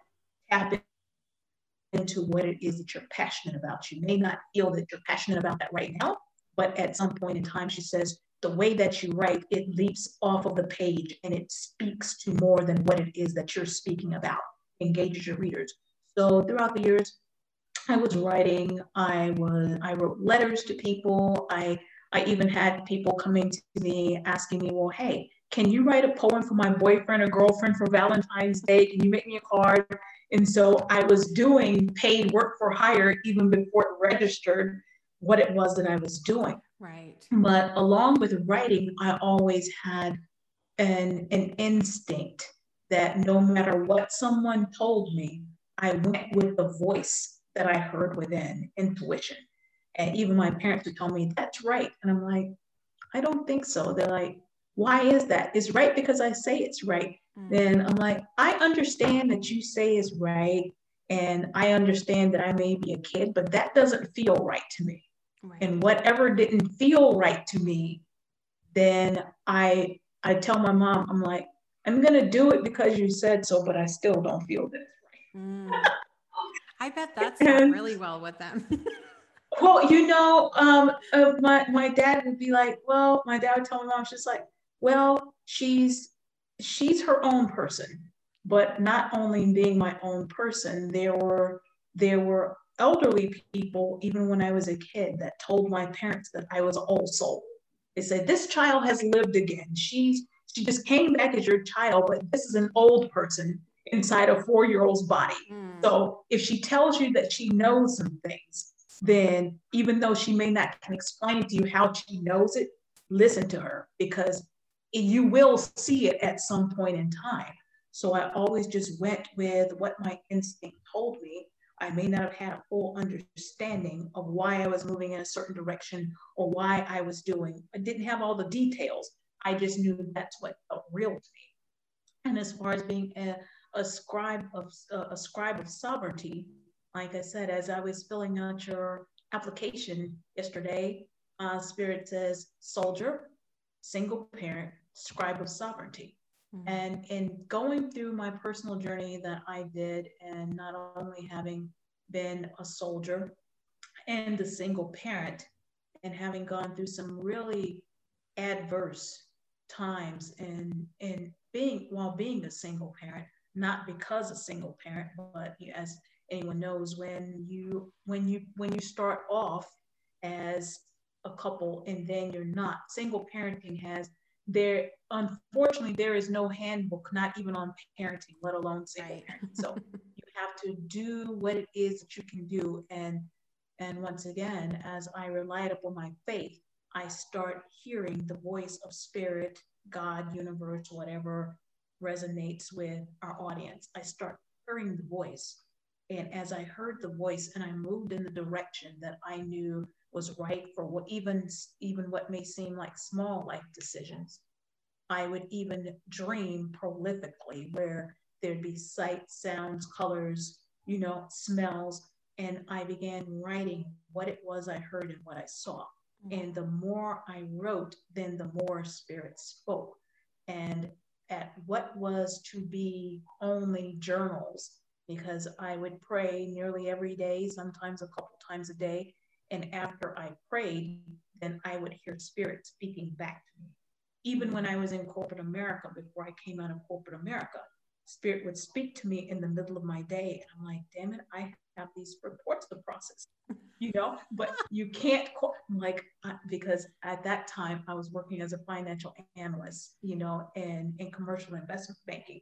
tap 0.51 0.81
into 1.93 2.21
what 2.23 2.45
it 2.45 2.57
is 2.61 2.79
that 2.79 2.93
you're 2.93 3.03
passionate 3.11 3.55
about. 3.55 3.91
You 3.91 4.01
may 4.01 4.17
not 4.17 4.39
feel 4.53 4.71
that 4.71 4.85
you're 4.91 5.01
passionate 5.07 5.39
about 5.39 5.59
that 5.59 5.73
right 5.73 5.93
now 6.01 6.17
but 6.55 6.77
at 6.77 6.95
some 6.95 7.13
point 7.15 7.37
in 7.37 7.43
time 7.43 7.69
she 7.69 7.81
says 7.81 8.19
the 8.43 8.51
way 8.51 8.73
that 8.75 9.01
you 9.01 9.11
write 9.13 9.43
it 9.49 9.75
leaps 9.75 10.17
off 10.21 10.45
of 10.45 10.55
the 10.55 10.65
page 10.65 11.17
and 11.23 11.33
it 11.33 11.51
speaks 11.51 12.17
to 12.19 12.33
more 12.35 12.59
than 12.59 12.77
what 12.83 12.99
it 12.99 13.11
is 13.15 13.33
that 13.33 13.55
you're 13.55 13.65
speaking 13.65 14.13
about 14.13 14.41
engages 14.81 15.25
your 15.25 15.37
readers. 15.37 15.73
So 16.17 16.43
throughout 16.43 16.75
the 16.75 16.83
years, 16.83 17.19
I 17.89 17.97
was 17.97 18.15
writing, 18.15 18.79
I 18.95 19.31
was 19.31 19.77
I 19.81 19.93
wrote 19.93 20.19
letters 20.19 20.63
to 20.65 20.73
people. 20.75 21.47
I 21.49 21.79
I 22.11 22.23
even 22.25 22.47
had 22.47 22.85
people 22.85 23.13
coming 23.13 23.49
to 23.49 23.61
me 23.81 24.21
asking 24.25 24.59
me, 24.59 24.69
well, 24.71 24.89
hey, 24.89 25.29
can 25.49 25.69
you 25.69 25.83
write 25.83 26.05
a 26.05 26.13
poem 26.13 26.43
for 26.43 26.53
my 26.53 26.69
boyfriend 26.69 27.23
or 27.23 27.27
girlfriend 27.27 27.77
for 27.77 27.87
Valentine's 27.89 28.61
Day? 28.61 28.85
Can 28.85 29.03
you 29.03 29.09
make 29.09 29.25
me 29.25 29.37
a 29.37 29.41
card? 29.41 29.85
And 30.31 30.47
so 30.47 30.85
I 30.89 31.03
was 31.03 31.31
doing 31.31 31.89
paid 31.95 32.31
work 32.31 32.55
for 32.57 32.71
hire 32.71 33.15
even 33.23 33.49
before 33.49 33.83
it 33.83 34.11
registered 34.11 34.81
what 35.23 35.39
it 35.39 35.53
was 35.53 35.75
that 35.75 35.89
I 35.89 35.95
was 35.95 36.19
doing. 36.19 36.59
Right. 36.79 37.25
But 37.31 37.71
along 37.75 38.19
with 38.19 38.43
writing, 38.45 38.93
I 38.99 39.17
always 39.21 39.69
had 39.81 40.17
an, 40.77 41.27
an 41.31 41.55
instinct 41.57 42.45
that 42.89 43.19
no 43.19 43.39
matter 43.39 43.83
what 43.83 44.11
someone 44.11 44.67
told 44.77 45.13
me, 45.15 45.43
I 45.77 45.93
went 45.93 46.35
with 46.35 46.57
the 46.57 46.75
voice 46.79 47.39
that 47.55 47.67
I 47.67 47.77
heard 47.77 48.17
within, 48.17 48.69
intuition. 48.77 49.37
And 49.95 50.15
even 50.15 50.35
my 50.35 50.51
parents 50.51 50.85
would 50.85 50.97
tell 50.97 51.09
me, 51.09 51.31
that's 51.35 51.63
right. 51.63 51.91
And 52.01 52.11
I'm 52.11 52.23
like, 52.23 52.47
I 53.13 53.21
don't 53.21 53.47
think 53.47 53.65
so. 53.65 53.93
They're 53.93 54.07
like, 54.07 54.37
why 54.75 55.03
is 55.03 55.25
that? 55.25 55.55
It's 55.55 55.71
right 55.71 55.95
because 55.95 56.19
I 56.19 56.31
say 56.31 56.57
it's 56.57 56.83
right. 56.83 57.15
Mm. 57.37 57.49
Then 57.49 57.85
I'm 57.85 57.95
like, 57.95 58.23
I 58.37 58.53
understand 58.53 59.31
that 59.31 59.49
you 59.49 59.61
say 59.61 59.97
it's 59.97 60.15
right. 60.19 60.71
And 61.09 61.51
I 61.53 61.73
understand 61.73 62.33
that 62.33 62.47
I 62.47 62.53
may 62.53 62.75
be 62.75 62.93
a 62.93 62.97
kid, 62.97 63.33
but 63.33 63.51
that 63.51 63.75
doesn't 63.75 64.13
feel 64.15 64.35
right 64.37 64.63
to 64.77 64.83
me. 64.83 65.03
Right. 65.43 65.61
And 65.61 65.83
whatever 65.83 66.33
didn't 66.33 66.69
feel 66.69 67.17
right 67.17 67.45
to 67.47 67.59
me 67.59 68.01
then 68.73 69.23
I 69.47 69.99
I 70.23 70.35
tell 70.35 70.57
my 70.59 70.71
mom, 70.71 71.09
I'm 71.09 71.21
like, 71.21 71.47
I'm 71.85 72.01
gonna 72.01 72.29
do 72.29 72.51
it 72.51 72.63
because 72.63 72.97
you 72.97 73.09
said 73.09 73.45
so, 73.45 73.63
but 73.63 73.75
I 73.75 73.85
still 73.85 74.21
don't 74.21 74.41
feel 74.41 74.69
this 74.69 74.81
right. 75.35 75.41
Mm. 75.41 75.71
I 76.79 76.89
bet 76.89 77.11
that's 77.15 77.41
and, 77.41 77.71
really 77.71 77.95
well 77.95 78.19
with 78.19 78.37
them. 78.39 78.67
well, 79.61 79.89
you 79.89 80.07
know, 80.07 80.51
um, 80.55 80.91
uh, 81.13 81.33
my 81.39 81.65
my 81.69 81.89
dad 81.89 82.23
would 82.25 82.39
be 82.39 82.51
like, 82.51 82.79
well, 82.87 83.23
my 83.25 83.37
dad 83.37 83.53
would 83.57 83.65
tell 83.65 83.85
my 83.85 83.95
mom, 83.95 84.05
she's 84.05 84.25
like, 84.25 84.45
well, 84.81 85.33
she's 85.45 86.09
she's 86.59 87.03
her 87.03 87.23
own 87.23 87.47
person, 87.47 88.03
but 88.45 88.81
not 88.81 89.13
only 89.13 89.53
being 89.53 89.77
my 89.77 89.97
own 90.01 90.27
person, 90.27 90.91
there 90.91 91.15
were 91.15 91.61
there 91.95 92.19
were 92.19 92.57
elderly 92.79 93.43
people, 93.53 93.99
even 94.01 94.29
when 94.29 94.41
I 94.41 94.51
was 94.51 94.67
a 94.67 94.77
kid, 94.77 95.19
that 95.19 95.39
told 95.39 95.69
my 95.69 95.85
parents 95.87 96.29
that 96.33 96.45
I 96.51 96.61
was 96.61 96.77
old 96.77 97.09
soul. 97.09 97.43
They 97.95 98.01
said, 98.01 98.27
This 98.27 98.47
child 98.47 98.85
has 98.85 99.03
lived 99.03 99.35
again. 99.35 99.75
She's 99.75 100.25
she 100.55 100.63
just 100.63 100.85
came 100.85 101.13
back 101.13 101.35
as 101.35 101.47
your 101.47 101.63
child, 101.63 102.05
but 102.07 102.31
this 102.31 102.45
is 102.45 102.55
an 102.55 102.69
old 102.75 103.09
person 103.11 103.59
inside 103.87 104.29
a 104.29 104.43
four-year-old's 104.43 105.03
body. 105.03 105.33
Mm. 105.51 105.81
So 105.81 106.25
if 106.29 106.41
she 106.41 106.61
tells 106.61 106.99
you 106.99 107.11
that 107.13 107.31
she 107.31 107.49
knows 107.49 107.97
some 107.97 108.19
things, 108.23 108.73
then 109.01 109.59
even 109.73 109.99
though 109.99 110.13
she 110.13 110.33
may 110.33 110.51
not 110.51 110.79
can 110.81 110.93
explain 110.93 111.47
to 111.47 111.55
you 111.55 111.65
how 111.65 111.91
she 111.91 112.21
knows 112.21 112.55
it, 112.55 112.69
listen 113.09 113.47
to 113.49 113.59
her 113.59 113.87
because 113.97 114.47
you 114.91 115.23
will 115.23 115.57
see 115.57 116.07
it 116.07 116.17
at 116.21 116.39
some 116.39 116.69
point 116.69 116.97
in 116.97 117.09
time. 117.09 117.53
So 117.91 118.13
I 118.13 118.31
always 118.33 118.67
just 118.67 119.01
went 119.01 119.27
with 119.35 119.73
what 119.77 119.99
my 119.99 120.19
instinct 120.29 120.77
told 120.91 121.17
me 121.21 121.47
I 121.79 121.89
may 121.89 122.07
not 122.07 122.21
have 122.21 122.33
had 122.33 122.53
a 122.53 122.63
full 122.69 122.95
understanding 122.97 124.09
of 124.15 124.27
why 124.27 124.61
I 124.61 124.67
was 124.67 124.85
moving 124.85 125.13
in 125.13 125.21
a 125.21 125.25
certain 125.25 125.55
direction 125.55 126.11
or 126.37 126.49
why 126.49 126.85
I 126.87 127.01
was 127.01 127.21
doing. 127.21 127.61
I 127.75 127.79
didn't 127.79 128.05
have 128.05 128.21
all 128.21 128.35
the 128.35 128.49
details. 128.49 129.11
I 129.43 129.53
just 129.55 129.79
knew 129.79 129.97
that's 130.13 130.41
what 130.41 130.55
felt 130.69 130.85
real 130.91 131.09
to 131.09 131.15
me. 131.15 131.43
And 132.25 132.37
as 132.37 132.53
far 132.53 132.71
as 132.71 132.83
being 132.83 133.11
a, 133.17 133.35
a 133.73 133.83
scribe 133.83 134.45
of 134.53 134.71
a 134.91 135.17
scribe 135.17 135.59
of 135.59 135.67
sovereignty, 135.67 136.47
like 136.95 137.15
I 137.15 137.21
said, 137.21 137.49
as 137.49 137.69
I 137.69 137.79
was 137.79 138.03
filling 138.03 138.39
out 138.39 138.65
your 138.65 139.07
application 139.33 140.17
yesterday, 140.37 141.05
uh, 141.39 141.59
Spirit 141.59 142.07
says 142.07 142.47
soldier, 142.59 143.31
single 143.81 144.29
parent, 144.37 144.71
scribe 144.93 145.41
of 145.41 145.49
sovereignty. 145.49 146.17
Mm-hmm. 146.53 146.67
And 146.67 147.05
in 147.09 147.37
going 147.47 147.91
through 147.91 148.13
my 148.13 148.29
personal 148.29 148.75
journey 148.75 149.19
that 149.23 149.41
I 149.47 149.63
did, 149.73 150.09
and 150.21 150.55
not 150.55 150.75
only 150.95 151.27
having 151.27 151.69
been 152.11 152.49
a 152.59 152.65
soldier 152.65 153.33
and 154.07 154.39
a 154.39 154.45
single 154.45 154.93
parent, 154.93 155.47
and 156.03 156.13
having 156.13 156.45
gone 156.45 156.75
through 156.75 156.87
some 156.87 157.19
really 157.19 157.81
adverse 158.37 159.27
times 159.69 160.33
and 160.39 160.85
and 161.01 161.31
being 161.53 161.87
while 161.89 162.15
being 162.15 162.45
a 162.45 162.51
single 162.51 162.93
parent, 162.99 163.25
not 163.55 163.87
because 163.87 164.29
a 164.29 164.35
single 164.35 164.77
parent, 164.83 165.09
but 165.33 165.55
as 165.73 165.97
anyone 166.29 166.59
knows, 166.59 166.97
when 166.97 167.45
you 167.47 167.91
when 168.05 168.27
you 168.27 168.41
when 168.57 168.73
you 168.73 168.81
start 168.81 169.21
off 169.29 169.65
as 170.23 170.79
a 171.25 171.31
couple 171.31 171.83
and 171.87 172.07
then 172.07 172.31
you're 172.31 172.43
not, 172.45 172.77
single 172.89 173.25
parenting 173.33 173.79
has 173.79 174.09
there 174.47 174.89
unfortunately 175.11 175.93
there 175.93 176.15
is 176.15 176.29
no 176.29 176.49
handbook 176.49 177.09
not 177.13 177.37
even 177.37 177.55
on 177.55 177.73
parenting 177.99 178.35
let 178.41 178.55
alone 178.55 178.85
single 178.85 179.15
right. 179.15 179.25
parent 179.25 179.55
so 179.55 179.75
you 179.93 180.23
have 180.35 180.55
to 180.61 180.75
do 180.87 181.35
what 181.39 181.55
it 181.55 181.69
is 181.75 182.01
that 182.01 182.17
you 182.17 182.23
can 182.23 182.45
do. 182.47 182.83
And 182.89 183.21
and 183.79 184.01
once 184.01 184.25
again 184.25 184.81
as 184.85 185.07
i 185.15 185.25
relied 185.27 185.71
upon 185.71 185.95
my 185.95 186.11
faith 186.27 186.59
i 186.93 187.07
start 187.07 187.63
hearing 187.83 188.21
the 188.27 188.35
voice 188.35 188.77
of 188.85 188.93
spirit 188.93 189.59
god 189.89 190.35
universe 190.35 190.91
whatever 190.91 191.57
resonates 192.03 192.73
with 192.73 193.07
our 193.21 193.37
audience. 193.39 193.89
I 193.95 194.01
start 194.01 194.37
hearing 194.67 194.95
the 194.97 195.03
voice. 195.03 195.61
And 196.09 196.31
as 196.33 196.51
i 196.51 196.63
heard 196.63 196.97
the 197.01 197.07
voice 197.07 197.51
and 197.55 197.63
i 197.63 197.71
moved 197.71 198.11
in 198.11 198.23
the 198.23 198.29
direction 198.29 198.91
that 199.01 199.17
i 199.25 199.37
knew 199.37 199.87
was 200.13 200.37
right 200.39 200.65
for 200.75 200.85
what 200.85 201.05
even 201.07 201.47
even 201.81 202.11
what 202.11 202.29
may 202.29 202.43
seem 202.43 202.75
like 202.75 202.97
small 202.97 203.45
life 203.47 203.65
decisions. 203.73 204.39
I 205.09 205.27
would 205.27 205.47
even 205.49 205.95
dream 206.09 206.71
prolifically 206.81 207.71
where 207.71 208.15
there'd 208.41 208.61
be 208.61 208.77
sights, 208.77 209.41
sounds, 209.41 209.85
colors, 209.85 210.59
you 210.85 210.97
know, 210.97 211.25
smells. 211.29 212.09
And 212.37 212.61
I 212.67 212.83
began 212.83 213.25
writing 213.27 213.85
what 214.11 214.27
it 214.27 214.39
was 214.43 214.67
I 214.67 214.77
heard 214.77 215.11
and 215.11 215.19
what 215.23 215.37
I 215.37 215.45
saw. 215.45 215.85
Mm-hmm. 216.25 216.39
And 216.39 216.55
the 216.55 216.65
more 216.65 217.23
I 217.27 217.43
wrote, 217.51 217.95
then 218.13 218.37
the 218.37 218.51
more 218.53 218.83
spirit 218.83 219.39
spoke. 219.39 219.95
And 220.47 220.89
at 221.29 221.53
what 221.65 221.95
was 221.95 222.41
to 222.51 222.59
be 222.59 223.23
only 223.41 223.95
journals, 223.99 224.71
because 225.07 225.47
I 225.59 225.77
would 225.77 226.01
pray 226.01 226.47
nearly 226.51 226.89
every 226.89 227.15
day, 227.15 227.49
sometimes 227.49 228.01
a 228.01 228.07
couple 228.07 228.37
times 228.49 228.69
a 228.69 228.73
day. 228.73 229.13
And 229.53 229.71
after 229.71 230.17
I 230.17 230.31
prayed, 230.49 231.03
then 231.39 231.61
I 231.63 231.77
would 231.77 231.95
hear 232.03 232.17
spirit 232.17 232.65
speaking 232.65 233.11
back 233.19 233.43
to 233.45 233.61
me. 233.61 233.69
Even 234.23 234.51
when 234.51 234.65
I 234.65 234.77
was 234.77 234.93
in 234.93 235.05
corporate 235.05 235.39
America, 235.39 235.89
before 235.93 236.25
I 236.25 236.31
came 236.43 236.59
out 236.59 236.71
of 236.71 236.77
corporate 236.87 237.21
America, 237.21 237.59
spirit 238.05 238.43
would 238.45 238.57
speak 238.57 238.95
to 238.95 239.07
me 239.07 239.29
in 239.29 239.39
the 239.39 239.47
middle 239.47 239.77
of 239.77 239.83
my 239.83 240.01
day. 240.01 240.41
And 240.41 240.59
I'm 240.59 240.65
like, 240.65 240.81
damn 240.91 241.13
it, 241.13 241.21
I 241.31 241.53
have 241.77 241.89
these 241.95 242.15
reports 242.23 242.65
to 242.69 242.77
process, 242.77 243.27
you 243.77 243.91
know, 243.93 244.17
but 244.31 244.55
you 244.71 244.87
can't, 244.87 245.29
like, 245.69 246.03
uh, 246.23 246.33
because 246.49 246.87
at 247.03 247.23
that 247.23 247.45
time 247.45 247.83
I 247.87 247.93
was 247.93 248.09
working 248.09 248.41
as 248.41 248.53
a 248.53 248.57
financial 248.59 249.13
analyst, 249.35 249.97
you 250.01 250.15
know, 250.15 250.49
and 250.55 250.95
in 250.97 251.11
commercial 251.11 251.53
investment 251.53 251.99
banking. 252.07 252.41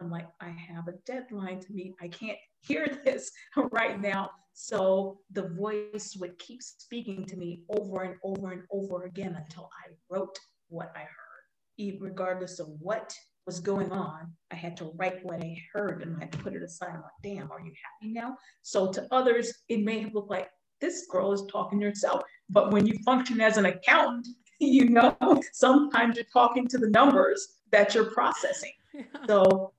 I'm 0.00 0.10
like, 0.10 0.28
I 0.40 0.48
have 0.48 0.88
a 0.88 0.92
deadline 1.06 1.60
to 1.60 1.72
meet. 1.72 1.94
I 2.00 2.08
can't 2.08 2.38
hear 2.60 2.86
this 3.04 3.30
right 3.72 4.00
now. 4.00 4.30
So 4.54 5.20
the 5.30 5.48
voice 5.48 6.16
would 6.18 6.38
keep 6.38 6.62
speaking 6.62 7.24
to 7.26 7.36
me 7.36 7.62
over 7.68 8.02
and 8.02 8.16
over 8.24 8.50
and 8.52 8.62
over 8.72 9.04
again 9.04 9.36
until 9.40 9.70
I 9.86 9.92
wrote 10.10 10.36
what 10.68 10.92
I 10.96 11.00
heard. 11.00 12.00
Regardless 12.00 12.58
of 12.58 12.66
what 12.80 13.14
was 13.46 13.60
going 13.60 13.92
on, 13.92 14.32
I 14.50 14.56
had 14.56 14.76
to 14.78 14.92
write 14.96 15.24
what 15.24 15.42
I 15.42 15.56
heard 15.72 16.02
and 16.02 16.16
I 16.16 16.20
had 16.20 16.32
to 16.32 16.38
put 16.38 16.54
it 16.54 16.62
aside. 16.62 16.90
I'm 16.92 17.02
like, 17.02 17.12
damn, 17.22 17.52
are 17.52 17.60
you 17.60 17.72
happy 17.82 18.12
now? 18.12 18.36
So 18.62 18.90
to 18.92 19.06
others, 19.12 19.52
it 19.68 19.84
may 19.84 20.00
have 20.00 20.12
looked 20.12 20.30
like 20.30 20.50
this 20.80 21.06
girl 21.06 21.32
is 21.32 21.44
talking 21.50 21.78
to 21.80 21.86
herself. 21.86 22.22
But 22.50 22.72
when 22.72 22.86
you 22.86 22.98
function 23.04 23.40
as 23.40 23.56
an 23.56 23.66
accountant, 23.66 24.26
you 24.60 24.88
know, 24.88 25.16
sometimes 25.52 26.16
you're 26.16 26.26
talking 26.32 26.66
to 26.68 26.78
the 26.78 26.90
numbers 26.90 27.46
that 27.70 27.94
you're 27.94 28.10
processing. 28.10 28.72
Yeah. 28.92 29.02
So 29.28 29.72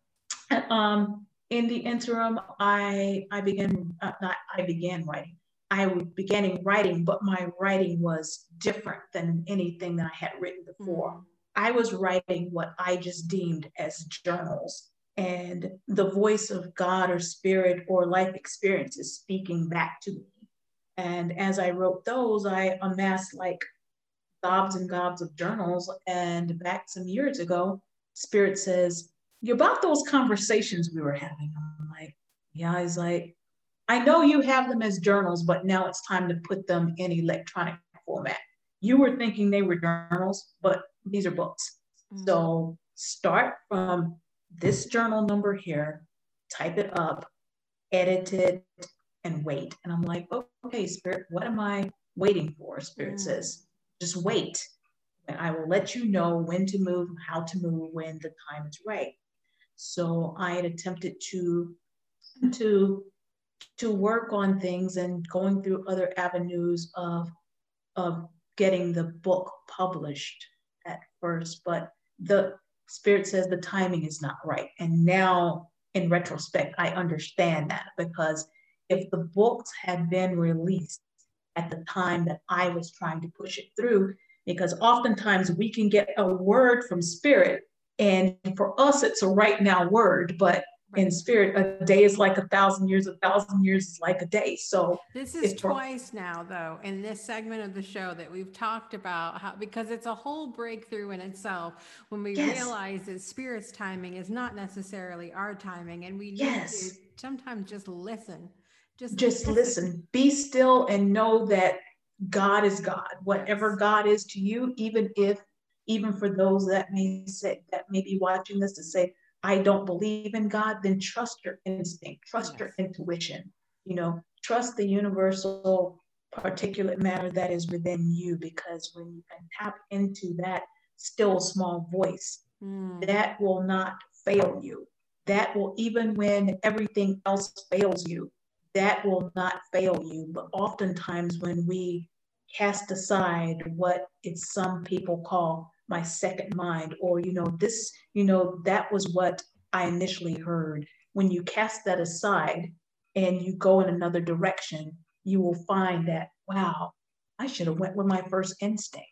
um, 0.70 1.26
in 1.50 1.68
the 1.68 1.78
interim, 1.78 2.40
I 2.60 3.26
I 3.32 3.42
began 3.42 3.94
uh, 4.02 4.12
not 4.22 4.36
I 4.56 4.62
began 4.64 5.06
writing. 5.06 5.36
I 5.72 5.86
was 5.86 6.04
beginning 6.16 6.64
writing, 6.64 7.04
but 7.04 7.24
my 7.24 7.48
writing 7.60 8.02
was 8.02 8.46
different 8.58 9.02
than 9.14 9.44
anything 9.48 9.96
that 9.98 10.12
I 10.12 10.16
had 10.16 10.32
written 10.40 10.66
before. 10.66 11.14
Mm. 11.14 11.24
I 11.56 11.72
was 11.72 11.94
writing 11.94 12.50
what 12.52 12.74
I 12.80 12.96
just 12.96 13.28
deemed 13.28 13.70
as 13.78 14.06
journals, 14.06 14.90
and 15.18 15.72
the 15.88 16.12
voice 16.12 16.50
of 16.52 16.74
God 16.76 17.10
or 17.10 17.20
spirit 17.20 17.86
or 17.88 18.06
life 18.06 18.36
experiences 18.36 19.16
speaking 19.16 19.68
back 19.68 20.00
to 20.02 20.12
me. 20.12 20.26
And 20.98 21.38
as 21.40 21.60
I 21.60 21.72
wrote 21.72 22.04
those, 22.06 22.46
I 22.46 22.78
amassed 22.82 23.34
like 23.34 23.64
gobs 24.44 24.76
and 24.76 24.90
gobs 24.90 25.22
of 25.22 25.36
journals. 25.36 25.92
And 26.08 26.60
back 26.60 26.86
some 26.88 27.08
years 27.08 27.40
ago, 27.40 27.82
Spirit 28.14 28.58
says, 28.58 29.09
about 29.48 29.82
those 29.82 30.04
conversations 30.08 30.92
we 30.94 31.02
were 31.02 31.14
having. 31.14 31.54
I'm 31.58 31.90
like, 31.90 32.16
yeah, 32.54 32.82
he's 32.82 32.98
like, 32.98 33.36
I 33.88 34.00
know 34.00 34.22
you 34.22 34.42
have 34.42 34.70
them 34.70 34.82
as 34.82 35.00
journals, 35.00 35.44
but 35.44 35.66
now 35.66 35.88
it's 35.88 36.06
time 36.08 36.28
to 36.30 36.36
put 36.48 36.68
them 36.68 36.94
in 36.98 37.12
electronic 37.12 37.76
format. 38.06 38.38
You 38.82 38.98
were 38.98 39.18
thinking 39.18 39.50
they 39.50 39.62
were 39.62 39.76
journals, 39.76 40.54
but 40.62 40.84
these 41.06 41.26
are 41.26 41.32
books. 41.32 41.80
Mm-hmm. 42.14 42.26
So 42.26 42.78
start 42.96 43.56
from 43.68 44.18
this 44.62 44.86
journal 44.86 45.24
number 45.24 45.54
here, 45.54 46.06
type 46.52 46.78
it 46.78 46.98
up, 46.98 47.26
edit 47.92 48.34
it, 48.34 48.66
and 49.24 49.44
wait. 49.44 49.76
And 49.84 49.94
I'm 49.94 50.02
like, 50.02 50.28
okay, 50.66 50.86
Spirit, 50.88 51.24
what 51.30 51.44
am 51.44 51.60
I 51.60 51.90
waiting 52.16 52.56
for? 52.58 52.80
Spirit 52.80 53.16
mm-hmm. 53.16 53.24
says, 53.24 53.66
just 54.02 54.18
wait. 54.18 54.62
And 55.28 55.38
I 55.38 55.52
will 55.52 55.68
let 55.68 55.96
you 55.96 56.06
know 56.06 56.38
when 56.38 56.66
to 56.68 56.80
move, 56.80 57.10
how 57.28 57.42
to 57.42 57.60
move, 57.60 57.90
when 57.92 58.20
the 58.22 58.32
time 58.50 58.68
is 58.68 58.80
right. 58.86 59.14
So 59.82 60.36
I 60.38 60.52
had 60.52 60.66
attempted 60.66 61.22
to 61.30 61.74
to 62.52 63.06
to 63.78 63.92
work 63.92 64.34
on 64.34 64.60
things 64.60 64.98
and 64.98 65.26
going 65.30 65.64
through 65.64 65.88
other 65.88 66.14
avenues 66.18 66.92
of 66.96 67.32
of 67.96 68.28
getting 68.58 68.92
the 68.92 69.06
book 69.06 69.50
published 69.70 70.46
at 70.86 71.00
first, 71.22 71.62
but 71.64 71.94
the 72.20 72.56
spirit 72.90 73.26
says 73.26 73.48
the 73.48 73.56
timing 73.56 74.04
is 74.04 74.22
not 74.22 74.36
right. 74.44 74.68
And 74.80 75.06
now 75.06 75.70
in 75.94 76.10
retrospect, 76.10 76.76
I 76.78 76.90
understand 76.90 77.72
that 77.72 77.86
because 77.98 78.50
if 78.90 79.10
the 79.12 79.30
books 79.34 79.72
had 79.82 80.10
been 80.10 80.38
released 80.38 81.00
at 81.56 81.70
the 81.70 81.86
time 81.88 82.26
that 82.26 82.42
I 82.50 82.68
was 82.68 82.92
trying 82.92 83.22
to 83.22 83.30
push 83.30 83.58
it 83.58 83.70
through, 83.80 84.16
because 84.46 84.78
oftentimes 84.82 85.54
we 85.54 85.72
can 85.72 85.88
get 85.88 86.10
a 86.18 86.28
word 86.28 86.84
from 86.84 87.02
spirit 87.02 87.69
and 88.00 88.36
for 88.56 88.80
us 88.80 89.04
it's 89.04 89.22
a 89.22 89.28
right 89.28 89.62
now 89.62 89.88
word 89.88 90.36
but 90.40 90.64
in 90.96 91.12
spirit 91.12 91.56
a 91.56 91.86
day 91.86 92.04
is 92.04 92.18
like 92.18 92.38
a 92.38 92.48
thousand 92.48 92.88
years 92.88 93.06
a 93.06 93.16
thousand 93.18 93.64
years 93.64 93.88
is 93.88 94.00
like 94.00 94.22
a 94.22 94.26
day 94.26 94.56
so 94.56 95.00
this 95.14 95.36
is 95.36 95.54
twice 95.54 96.14
now 96.14 96.44
though 96.44 96.80
in 96.84 97.02
this 97.02 97.22
segment 97.22 97.62
of 97.62 97.76
the 97.76 97.82
show 97.82 98.14
that 98.16 98.32
we've 98.32 98.52
talked 98.52 98.96
about 98.96 99.40
how 99.40 99.54
because 99.60 99.92
it's 99.92 100.08
a 100.08 100.16
whole 100.16 100.48
breakthrough 100.48 101.12
in 101.12 101.22
itself 101.22 101.74
when 102.10 102.24
we 102.24 102.36
yes. 102.36 102.58
realize 102.58 103.04
that 103.04 103.22
spirit's 103.22 103.72
timing 103.72 104.16
is 104.16 104.30
not 104.32 104.56
necessarily 104.56 105.32
our 105.34 105.54
timing 105.54 106.06
and 106.06 106.18
we 106.18 106.32
need 106.32 106.40
yes. 106.40 106.90
to 106.90 106.96
sometimes 107.18 107.70
just 107.70 107.88
listen 107.88 108.50
just 108.98 109.16
just 109.16 109.48
listen. 109.48 109.86
listen 109.86 110.08
be 110.12 110.32
still 110.32 110.88
and 110.88 111.14
know 111.14 111.46
that 111.46 111.76
god 112.32 112.66
is 112.66 112.80
god 112.80 113.08
whatever 113.24 113.76
god 113.76 114.08
is 114.08 114.26
to 114.26 114.40
you 114.40 114.74
even 114.76 115.10
if 115.16 115.40
even 115.90 116.14
for 116.14 116.30
those 116.30 116.68
that 116.68 116.94
may 116.94 117.24
say 117.26 117.62
that 117.72 117.86
may 117.90 118.02
be 118.02 118.20
watching 118.22 118.60
this 118.60 118.74
to 118.74 118.84
say 118.84 119.12
I 119.42 119.58
don't 119.58 119.86
believe 119.86 120.36
in 120.36 120.48
God, 120.48 120.78
then 120.84 121.00
trust 121.00 121.40
your 121.44 121.60
instinct, 121.66 122.28
trust 122.28 122.54
yes. 122.54 122.60
your 122.60 122.72
intuition, 122.78 123.52
you 123.86 123.96
know, 123.96 124.22
trust 124.44 124.78
the 124.78 124.88
universal 124.88 126.00
particulate 126.36 127.02
matter 127.02 127.32
that 127.32 127.52
is 127.52 127.70
within 127.70 128.14
you 128.14 128.38
because 128.38 128.92
when 128.94 129.08
you 129.14 129.24
can 129.32 129.48
tap 129.60 129.78
into 129.90 130.36
that 130.38 130.64
still 130.98 131.40
small 131.40 131.90
voice, 131.92 132.44
mm. 132.64 133.06
that 133.08 133.42
will 133.42 133.64
not 133.64 133.94
fail 134.24 134.60
you. 134.62 134.88
That 135.26 135.56
will, 135.56 135.74
even 135.78 136.14
when 136.14 136.60
everything 136.64 137.22
else 137.26 137.52
fails 137.72 138.08
you, 138.08 138.32
that 138.76 139.04
will 139.06 139.32
not 139.36 139.62
fail 139.72 140.04
you. 140.04 140.28
But 140.32 140.50
oftentimes, 140.54 141.40
when 141.40 141.66
we 141.66 142.10
cast 142.56 142.92
aside 142.92 143.62
what 143.76 144.08
it's 144.24 144.54
some 144.54 144.84
people 144.84 145.24
call 145.26 145.72
my 145.90 146.02
second 146.02 146.56
mind 146.56 146.96
or 147.02 147.20
you 147.20 147.34
know 147.34 147.48
this 147.60 147.92
you 148.14 148.24
know 148.24 148.60
that 148.66 148.92
was 148.92 149.10
what 149.14 149.42
i 149.74 149.88
initially 149.88 150.36
heard. 150.36 150.86
When 151.14 151.32
you 151.32 151.44
cast 151.44 151.86
that 151.86 152.00
aside 152.00 152.72
and 153.16 153.42
you 153.42 153.56
go 153.56 153.82
in 153.82 153.90
another 153.90 154.22
direction 154.22 154.98
you 155.24 155.42
will 155.42 155.66
find 155.68 156.08
that 156.08 156.30
wow 156.48 156.92
i 157.40 157.48
should 157.48 157.68
have 157.68 157.80
went 157.80 157.96
with 157.96 158.08
my 158.08 158.22
first 158.30 158.56
instinct. 158.62 159.08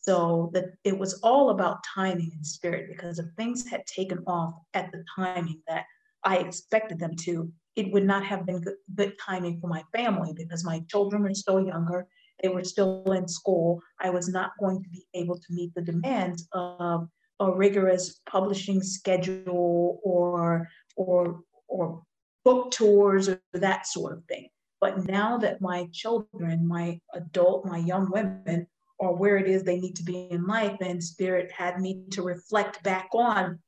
So 0.00 0.50
that 0.52 0.64
it 0.82 0.98
was 0.98 1.20
all 1.22 1.50
about 1.50 1.84
timing 1.94 2.32
and 2.34 2.46
spirit 2.46 2.88
because 2.88 3.18
if 3.18 3.26
things 3.36 3.68
had 3.68 3.86
taken 3.86 4.18
off 4.26 4.54
at 4.74 4.90
the 4.92 5.04
timing 5.16 5.62
that 5.68 5.84
i 6.24 6.38
expected 6.38 6.98
them 6.98 7.16
to 7.16 7.52
it 7.74 7.90
would 7.90 8.04
not 8.04 8.24
have 8.24 8.44
been 8.44 8.60
good, 8.60 8.74
good 8.94 9.14
timing 9.18 9.58
for 9.60 9.66
my 9.66 9.82
family 9.94 10.32
because 10.36 10.64
my 10.64 10.80
children 10.90 11.24
are 11.26 11.34
still 11.34 11.64
younger 11.64 12.06
they 12.42 12.48
were 12.48 12.64
still 12.64 13.04
in 13.12 13.28
school, 13.28 13.80
I 14.00 14.10
was 14.10 14.28
not 14.28 14.52
going 14.58 14.82
to 14.82 14.88
be 14.90 15.06
able 15.14 15.38
to 15.38 15.46
meet 15.50 15.74
the 15.74 15.82
demands 15.82 16.48
of 16.52 17.08
a 17.40 17.50
rigorous 17.50 18.20
publishing 18.28 18.82
schedule 18.82 20.00
or 20.02 20.68
or 20.96 21.40
or 21.68 22.02
book 22.44 22.70
tours 22.70 23.28
or 23.28 23.40
that 23.52 23.86
sort 23.86 24.12
of 24.12 24.24
thing. 24.24 24.48
But 24.80 25.06
now 25.06 25.38
that 25.38 25.60
my 25.60 25.88
children, 25.92 26.66
my 26.66 26.98
adult, 27.14 27.64
my 27.64 27.78
young 27.78 28.10
women 28.10 28.66
are 29.00 29.14
where 29.14 29.36
it 29.36 29.48
is 29.48 29.62
they 29.62 29.78
need 29.78 29.96
to 29.96 30.02
be 30.02 30.28
in 30.30 30.46
life, 30.46 30.76
and 30.80 31.02
Spirit 31.02 31.50
had 31.52 31.80
me 31.80 32.04
to 32.10 32.22
reflect 32.22 32.82
back 32.82 33.08
on 33.12 33.58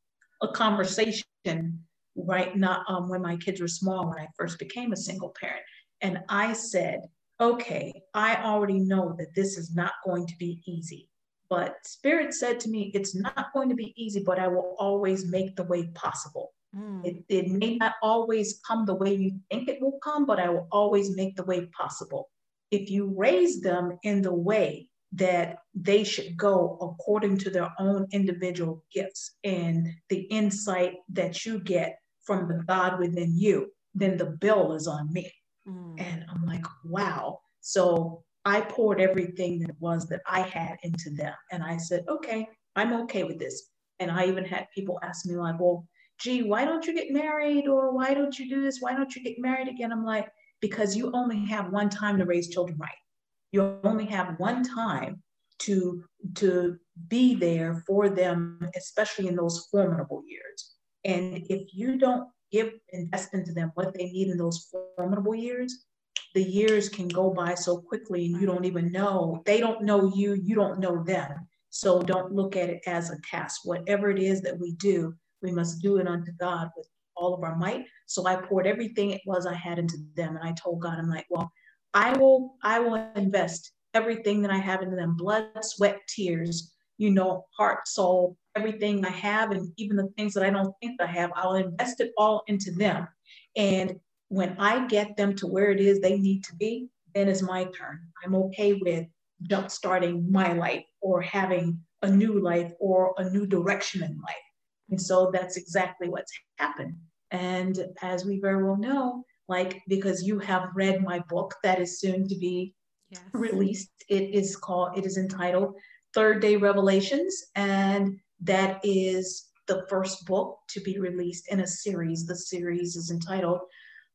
a 0.43 0.49
conversation, 0.49 1.25
right? 2.17 2.57
Not 2.57 2.85
um, 2.89 3.09
when 3.09 3.23
my 3.23 3.37
kids 3.37 3.61
were 3.61 3.69
small, 3.69 4.09
when 4.09 4.19
I 4.19 4.29
first 4.37 4.59
became 4.59 4.93
a 4.93 4.97
single 4.97 5.35
parent. 5.41 5.63
And 6.01 6.19
I 6.29 6.53
said, 6.53 7.01
okay, 7.41 8.03
I 8.15 8.37
already 8.37 8.79
know 8.79 9.15
that 9.19 9.35
this 9.35 9.59
is 9.59 9.75
not 9.75 9.93
going 10.05 10.27
to 10.27 10.37
be 10.39 10.63
easy. 10.67 11.09
But 11.51 11.77
Spirit 11.85 12.35
said 12.35 12.59
to 12.61 12.69
me, 12.69 12.91
it's 12.95 13.15
not 13.15 13.53
going 13.53 13.69
to 13.69 13.75
be 13.75 13.95
easy, 13.97 14.23
but 14.25 14.39
I 14.39 14.49
will 14.49 14.75
always 14.79 15.27
make 15.31 15.57
the 15.57 15.65
way 15.65 15.87
possible. 15.95 16.53
Mm. 16.77 17.05
It, 17.05 17.25
it 17.29 17.51
may 17.51 17.77
not 17.77 17.95
always 18.03 18.61
come 18.67 18.85
the 18.85 18.95
way 18.95 19.15
you 19.15 19.39
think 19.51 19.69
it 19.69 19.81
will 19.81 19.99
come, 20.03 20.27
but 20.27 20.41
I 20.41 20.49
will 20.49 20.67
always 20.73 21.15
make 21.15 21.37
the 21.37 21.45
way 21.45 21.67
possible. 21.67 22.31
If 22.71 22.91
you 22.91 23.15
raise 23.17 23.61
them 23.61 23.99
in 24.03 24.23
the 24.23 24.35
way 24.35 24.89
that 25.13 25.59
they 25.75 26.03
should 26.03 26.37
go 26.37 26.77
according 26.81 27.39
to 27.39 27.51
their 27.51 27.73
own 27.79 28.09
individual 28.11 28.83
gifts 28.93 29.37
and 29.45 29.89
the 30.09 30.23
insight 30.23 30.95
that 31.11 31.47
you 31.47 31.61
get 31.61 31.99
from 32.25 32.49
the 32.49 32.65
God 32.67 32.99
within 32.99 33.37
you, 33.37 33.71
then 33.95 34.17
the 34.17 34.27
bill 34.27 34.73
is 34.73 34.89
on 34.89 35.13
me. 35.13 35.33
Mm. 35.69 36.01
And 36.01 36.25
I'm 36.31 36.45
like, 36.45 36.65
wow. 36.85 37.41
So 37.61 38.23
I 38.45 38.61
poured 38.61 39.01
everything 39.01 39.61
that 39.61 39.75
was 39.81 40.07
that 40.09 40.21
I 40.27 40.41
had 40.41 40.77
into 40.83 41.11
them. 41.11 41.35
And 41.51 41.63
I 41.63 41.77
said, 41.77 42.05
okay, 42.09 42.49
I'm 42.77 42.93
okay 43.03 43.25
with 43.25 43.39
this. 43.39 43.71
And 44.01 44.11
I 44.11 44.27
even 44.27 44.45
had 44.45 44.67
people 44.75 44.99
ask 45.03 45.25
me, 45.25 45.37
like, 45.37 45.59
well, 45.59 45.87
gee, 46.19 46.43
why 46.43 46.65
don't 46.65 46.87
you 46.87 46.95
get 46.95 47.11
married? 47.11 47.67
Or 47.69 47.93
why 47.93 48.13
don't 48.13 48.39
you 48.39 48.49
do 48.49 48.63
this? 48.63 48.79
Why 48.81 48.95
don't 48.95 49.15
you 49.15 49.23
get 49.23 49.39
married 49.39 49.69
again? 49.69 49.93
I'm 49.93 50.05
like, 50.05 50.29
because 50.61 50.97
you 50.97 51.11
only 51.13 51.45
have 51.47 51.71
one 51.71 51.91
time 51.91 52.19
to 52.19 52.25
raise 52.25 52.49
children 52.49 52.79
right. 52.79 52.91
You 53.53 53.79
only 53.85 54.07
have 54.07 54.39
one 54.39 54.63
time 54.63 55.23
to 55.61 56.03
to 56.35 56.77
be 57.09 57.35
there 57.35 57.83
for 57.87 58.09
them, 58.09 58.69
especially 58.77 59.29
in 59.29 59.37
those 59.37 59.69
formidable 59.71 60.23
years. 60.27 60.75
And 61.05 61.45
if 61.49 61.69
you 61.73 61.99
don't 61.99 62.29
give 62.55 62.73
invest 62.91 63.35
into 63.35 63.53
them 63.53 63.73
what 63.75 63.93
they 63.95 64.05
need 64.05 64.29
in 64.29 64.39
those 64.39 64.73
formidable 64.97 65.35
years, 65.35 65.87
the 66.35 66.43
years 66.43 66.89
can 66.89 67.09
go 67.09 67.31
by 67.31 67.55
so 67.55 67.79
quickly 67.79 68.27
and 68.27 68.41
you 68.41 68.47
don't 68.47 68.65
even 68.65 68.93
know. 68.93 69.43
They 69.45 69.61
don't 69.61 69.83
know 69.83 70.13
you, 70.15 70.35
you 70.35 70.55
don't 70.55 70.79
know 70.79 71.03
them. 71.03 71.49
So 71.71 72.01
don't 72.01 72.33
look 72.33 72.55
at 72.57 72.71
it 72.71 72.83
as 72.87 73.11
a 73.11 73.21
task. 73.29 73.63
Whatever 73.65 74.11
it 74.11 74.21
is 74.21 74.41
that 74.43 74.59
we 74.59 74.73
do, 74.73 75.15
we 75.43 75.51
must 75.51 75.83
do 75.83 75.97
it 75.97 76.07
unto 76.07 76.31
God 76.39 76.71
with 76.77 76.89
all 77.17 77.35
of 77.35 77.43
our 77.43 77.57
might. 77.57 77.87
So 78.07 78.27
I 78.27 78.37
poured 78.37 78.67
everything 78.67 79.11
it 79.11 79.23
was 79.27 79.47
I 79.47 79.55
had 79.55 79.81
into 79.81 79.97
them. 80.15 80.37
And 80.37 80.49
I 80.49 80.53
told 80.53 80.81
God, 80.81 80.99
I'm 80.99 81.11
like, 81.11 81.27
well, 81.31 81.51
I 81.93 82.17
will, 82.17 82.55
I 82.63 82.79
will 82.79 82.95
invest 83.17 83.73
everything 83.95 84.43
that 84.43 84.53
I 84.53 84.59
have 84.59 84.83
into 84.83 84.97
them, 84.97 85.17
blood, 85.17 85.49
sweat, 85.63 86.01
tears, 86.09 86.74
you 86.99 87.11
know, 87.11 87.45
heart, 87.57 87.87
soul, 87.89 88.37
everything 88.57 89.05
I 89.05 89.11
have, 89.11 89.51
and 89.51 89.73
even 89.77 89.97
the 89.97 90.09
things 90.17 90.35
that 90.35 90.45
I 90.45 90.51
don't 90.51 90.75
think 90.81 91.01
I 91.01 91.07
have, 91.07 91.31
I'll 91.35 91.55
invest 91.55 92.01
it 92.01 92.13
all 92.17 92.43
into 92.47 92.71
them. 92.71 93.09
And 93.57 93.99
when 94.29 94.57
I 94.59 94.87
get 94.87 95.17
them 95.17 95.35
to 95.37 95.47
where 95.47 95.71
it 95.71 95.81
is 95.81 96.01
they 96.01 96.19
need 96.19 96.45
to 96.45 96.57
be, 96.57 96.89
then 97.15 97.29
it's 97.29 97.43
my 97.43 97.65
turn. 97.65 98.01
I'm 98.25 98.35
okay 98.35 98.75
with 98.75 99.07
jump 99.43 99.71
starting 99.71 100.31
my 100.31 100.53
life 100.53 100.85
or 101.01 101.21
having 101.21 101.79
a 102.03 102.11
new 102.11 102.41
life 102.41 102.73
or 102.81 103.15
a 103.19 103.29
new 103.31 103.47
direction 103.47 104.03
in 104.03 104.11
life. 104.21 104.37
And 104.91 105.01
so 105.01 105.31
that's 105.33 105.57
exactly 105.57 106.09
what's 106.09 106.33
happened. 106.59 106.97
And 107.31 107.87
as 108.03 108.25
we 108.25 108.41
very 108.41 108.63
well 108.63 108.77
know, 108.77 109.25
like 109.49 109.83
because 109.89 110.23
you 110.23 110.39
have 110.39 110.71
read 110.75 111.03
my 111.03 111.21
book 111.29 111.55
that 111.63 111.81
is 111.81 112.01
soon 112.01 112.29
to 112.29 112.37
be 112.37 112.75
yes. 113.11 113.23
released, 113.33 113.91
it 114.09 114.35
is 114.35 114.57
called, 114.57 114.97
it 114.97 115.05
is 115.05 115.19
entitled 115.19 115.75
Third 116.15 116.41
Day 116.41 116.57
Revelations. 116.57 117.47
And 117.55 118.19
that 118.41 118.81
is 118.85 119.51
the 119.67 119.87
first 119.89 120.27
book 120.27 120.59
to 120.69 120.81
be 120.81 120.99
released 120.99 121.49
in 121.51 121.61
a 121.61 121.67
series. 121.67 122.27
The 122.27 122.37
series 122.37 122.97
is 122.97 123.11
entitled 123.11 123.61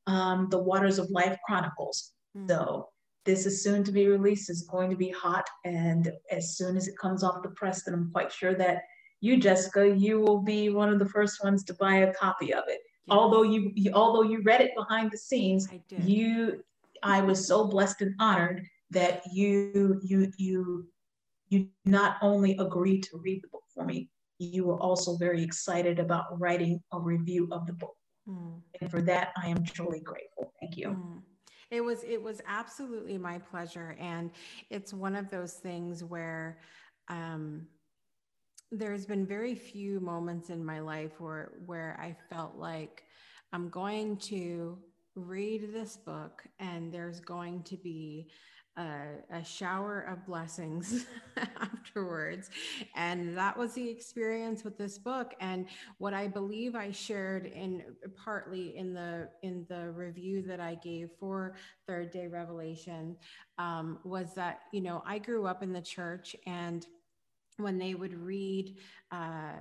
um, 0.08 0.48
The 0.50 0.60
Waters 0.60 1.00
of 1.00 1.10
Life 1.10 1.38
Chronicles. 1.46 2.14
Mm. 2.38 2.48
So 2.48 2.90
this 3.26 3.46
is 3.46 3.64
soon 3.64 3.84
to 3.84 3.92
be 3.92 4.08
released. 4.08 4.50
It's 4.50 4.64
going 4.64 4.90
to 4.90 4.96
be 4.96 5.10
hot. 5.10 5.48
And 5.66 6.12
as 6.32 6.58
soon 6.58 6.78
as 6.78 6.88
it 6.88 6.98
comes 6.98 7.24
off 7.24 7.44
the 7.44 7.50
press, 7.50 7.84
then 7.84 7.94
I'm 7.94 8.12
quite 8.12 8.32
sure 8.32 8.56
that 8.56 8.84
you, 9.22 9.38
Jessica, 9.38 9.90
you 9.90 10.20
will 10.20 10.42
be 10.42 10.70
one 10.70 10.90
of 10.90 11.00
the 11.00 11.10
first 11.10 11.44
ones 11.44 11.64
to 11.66 11.74
buy 11.74 11.96
a 11.98 12.14
copy 12.14 12.54
of 12.54 12.64
it. 12.68 12.80
Yes. 13.06 13.18
Although 13.18 13.44
you, 13.44 13.72
you, 13.76 13.92
although 13.94 14.24
you 14.24 14.42
read 14.44 14.62
it 14.62 14.72
behind 14.76 15.12
the 15.12 15.18
scenes, 15.18 15.68
I 15.72 15.82
did. 15.90 16.04
you, 16.04 16.64
I 17.04 17.22
was 17.22 17.46
so 17.46 17.66
blessed 17.66 18.02
and 18.02 18.16
honored 18.20 18.66
that 18.92 19.22
you, 19.32 20.00
you, 20.04 20.32
you, 20.38 20.88
you 21.50 21.68
not 21.86 22.18
only 22.22 22.56
agreed 22.58 23.04
to 23.04 23.18
read 23.18 23.42
the 23.44 23.48
book 23.50 23.64
for 23.74 23.84
me, 23.84 24.10
you 24.40 24.64
were 24.64 24.80
also 24.80 25.18
very 25.18 25.44
excited 25.44 26.00
about 26.00 26.40
writing 26.40 26.82
a 26.94 27.00
review 27.00 27.48
of 27.52 27.66
the 27.68 27.74
book. 27.74 27.96
Mm. 28.28 28.62
And 28.80 28.90
for 28.90 29.02
that, 29.02 29.34
I 29.42 29.48
am 29.48 29.64
truly 29.64 30.00
grateful. 30.00 30.54
Thank 30.60 30.78
you. 30.78 30.90
Mm. 30.90 31.22
It 31.72 31.82
was 31.82 32.04
it 32.04 32.22
was 32.22 32.42
absolutely 32.48 33.18
my 33.18 33.38
pleasure, 33.38 33.96
and 34.00 34.32
it's 34.72 34.92
one 34.92 35.16
of 35.16 35.30
those 35.30 35.54
things 35.54 36.04
where 36.04 36.60
um, 37.10 37.68
there's 38.72 39.06
been 39.06 39.26
very 39.26 39.54
few 39.54 40.00
moments 40.00 40.50
in 40.50 40.66
my 40.66 40.80
life 40.80 41.20
where 41.20 41.52
where 41.68 41.96
I 42.02 42.16
felt 42.34 42.56
like 42.56 43.04
I'm 43.54 43.70
going 43.70 44.18
to 44.18 44.80
read 45.16 45.72
this 45.72 45.96
book, 45.96 46.44
and 46.60 46.92
there's 46.92 47.20
going 47.20 47.62
to 47.64 47.78
be 47.78 48.30
a, 48.80 49.38
a 49.38 49.44
shower 49.44 50.02
of 50.02 50.26
blessings 50.26 51.06
afterwards. 51.38 52.50
And 52.96 53.38
that 53.38 53.58
was 53.58 53.74
the 53.74 53.88
experience 53.88 54.64
with 54.64 54.78
this 54.78 54.98
book. 54.98 55.36
And 55.42 55.68
what 55.98 56.14
I 56.14 56.28
believe 56.28 56.76
I 56.76 56.92
shared 56.92 57.46
in 57.46 57.84
partly 58.16 58.78
in 58.78 58.94
the 58.94 59.30
in 59.44 59.66
the 59.70 59.92
review 59.92 60.42
that 60.44 60.60
I 60.60 60.76
gave 60.76 61.10
for 61.20 61.56
Third 61.88 62.12
Day 62.12 62.28
Revelation 62.28 63.18
um, 63.58 64.00
was 64.04 64.34
that 64.36 64.62
you 64.72 64.82
know 64.82 65.04
I 65.06 65.20
grew 65.20 65.46
up 65.46 65.62
in 65.62 65.74
the 65.74 65.82
church 65.82 66.36
and 66.48 66.86
when 67.58 67.78
they 67.78 67.94
would 67.94 68.14
read 68.14 68.78
uh, 69.12 69.56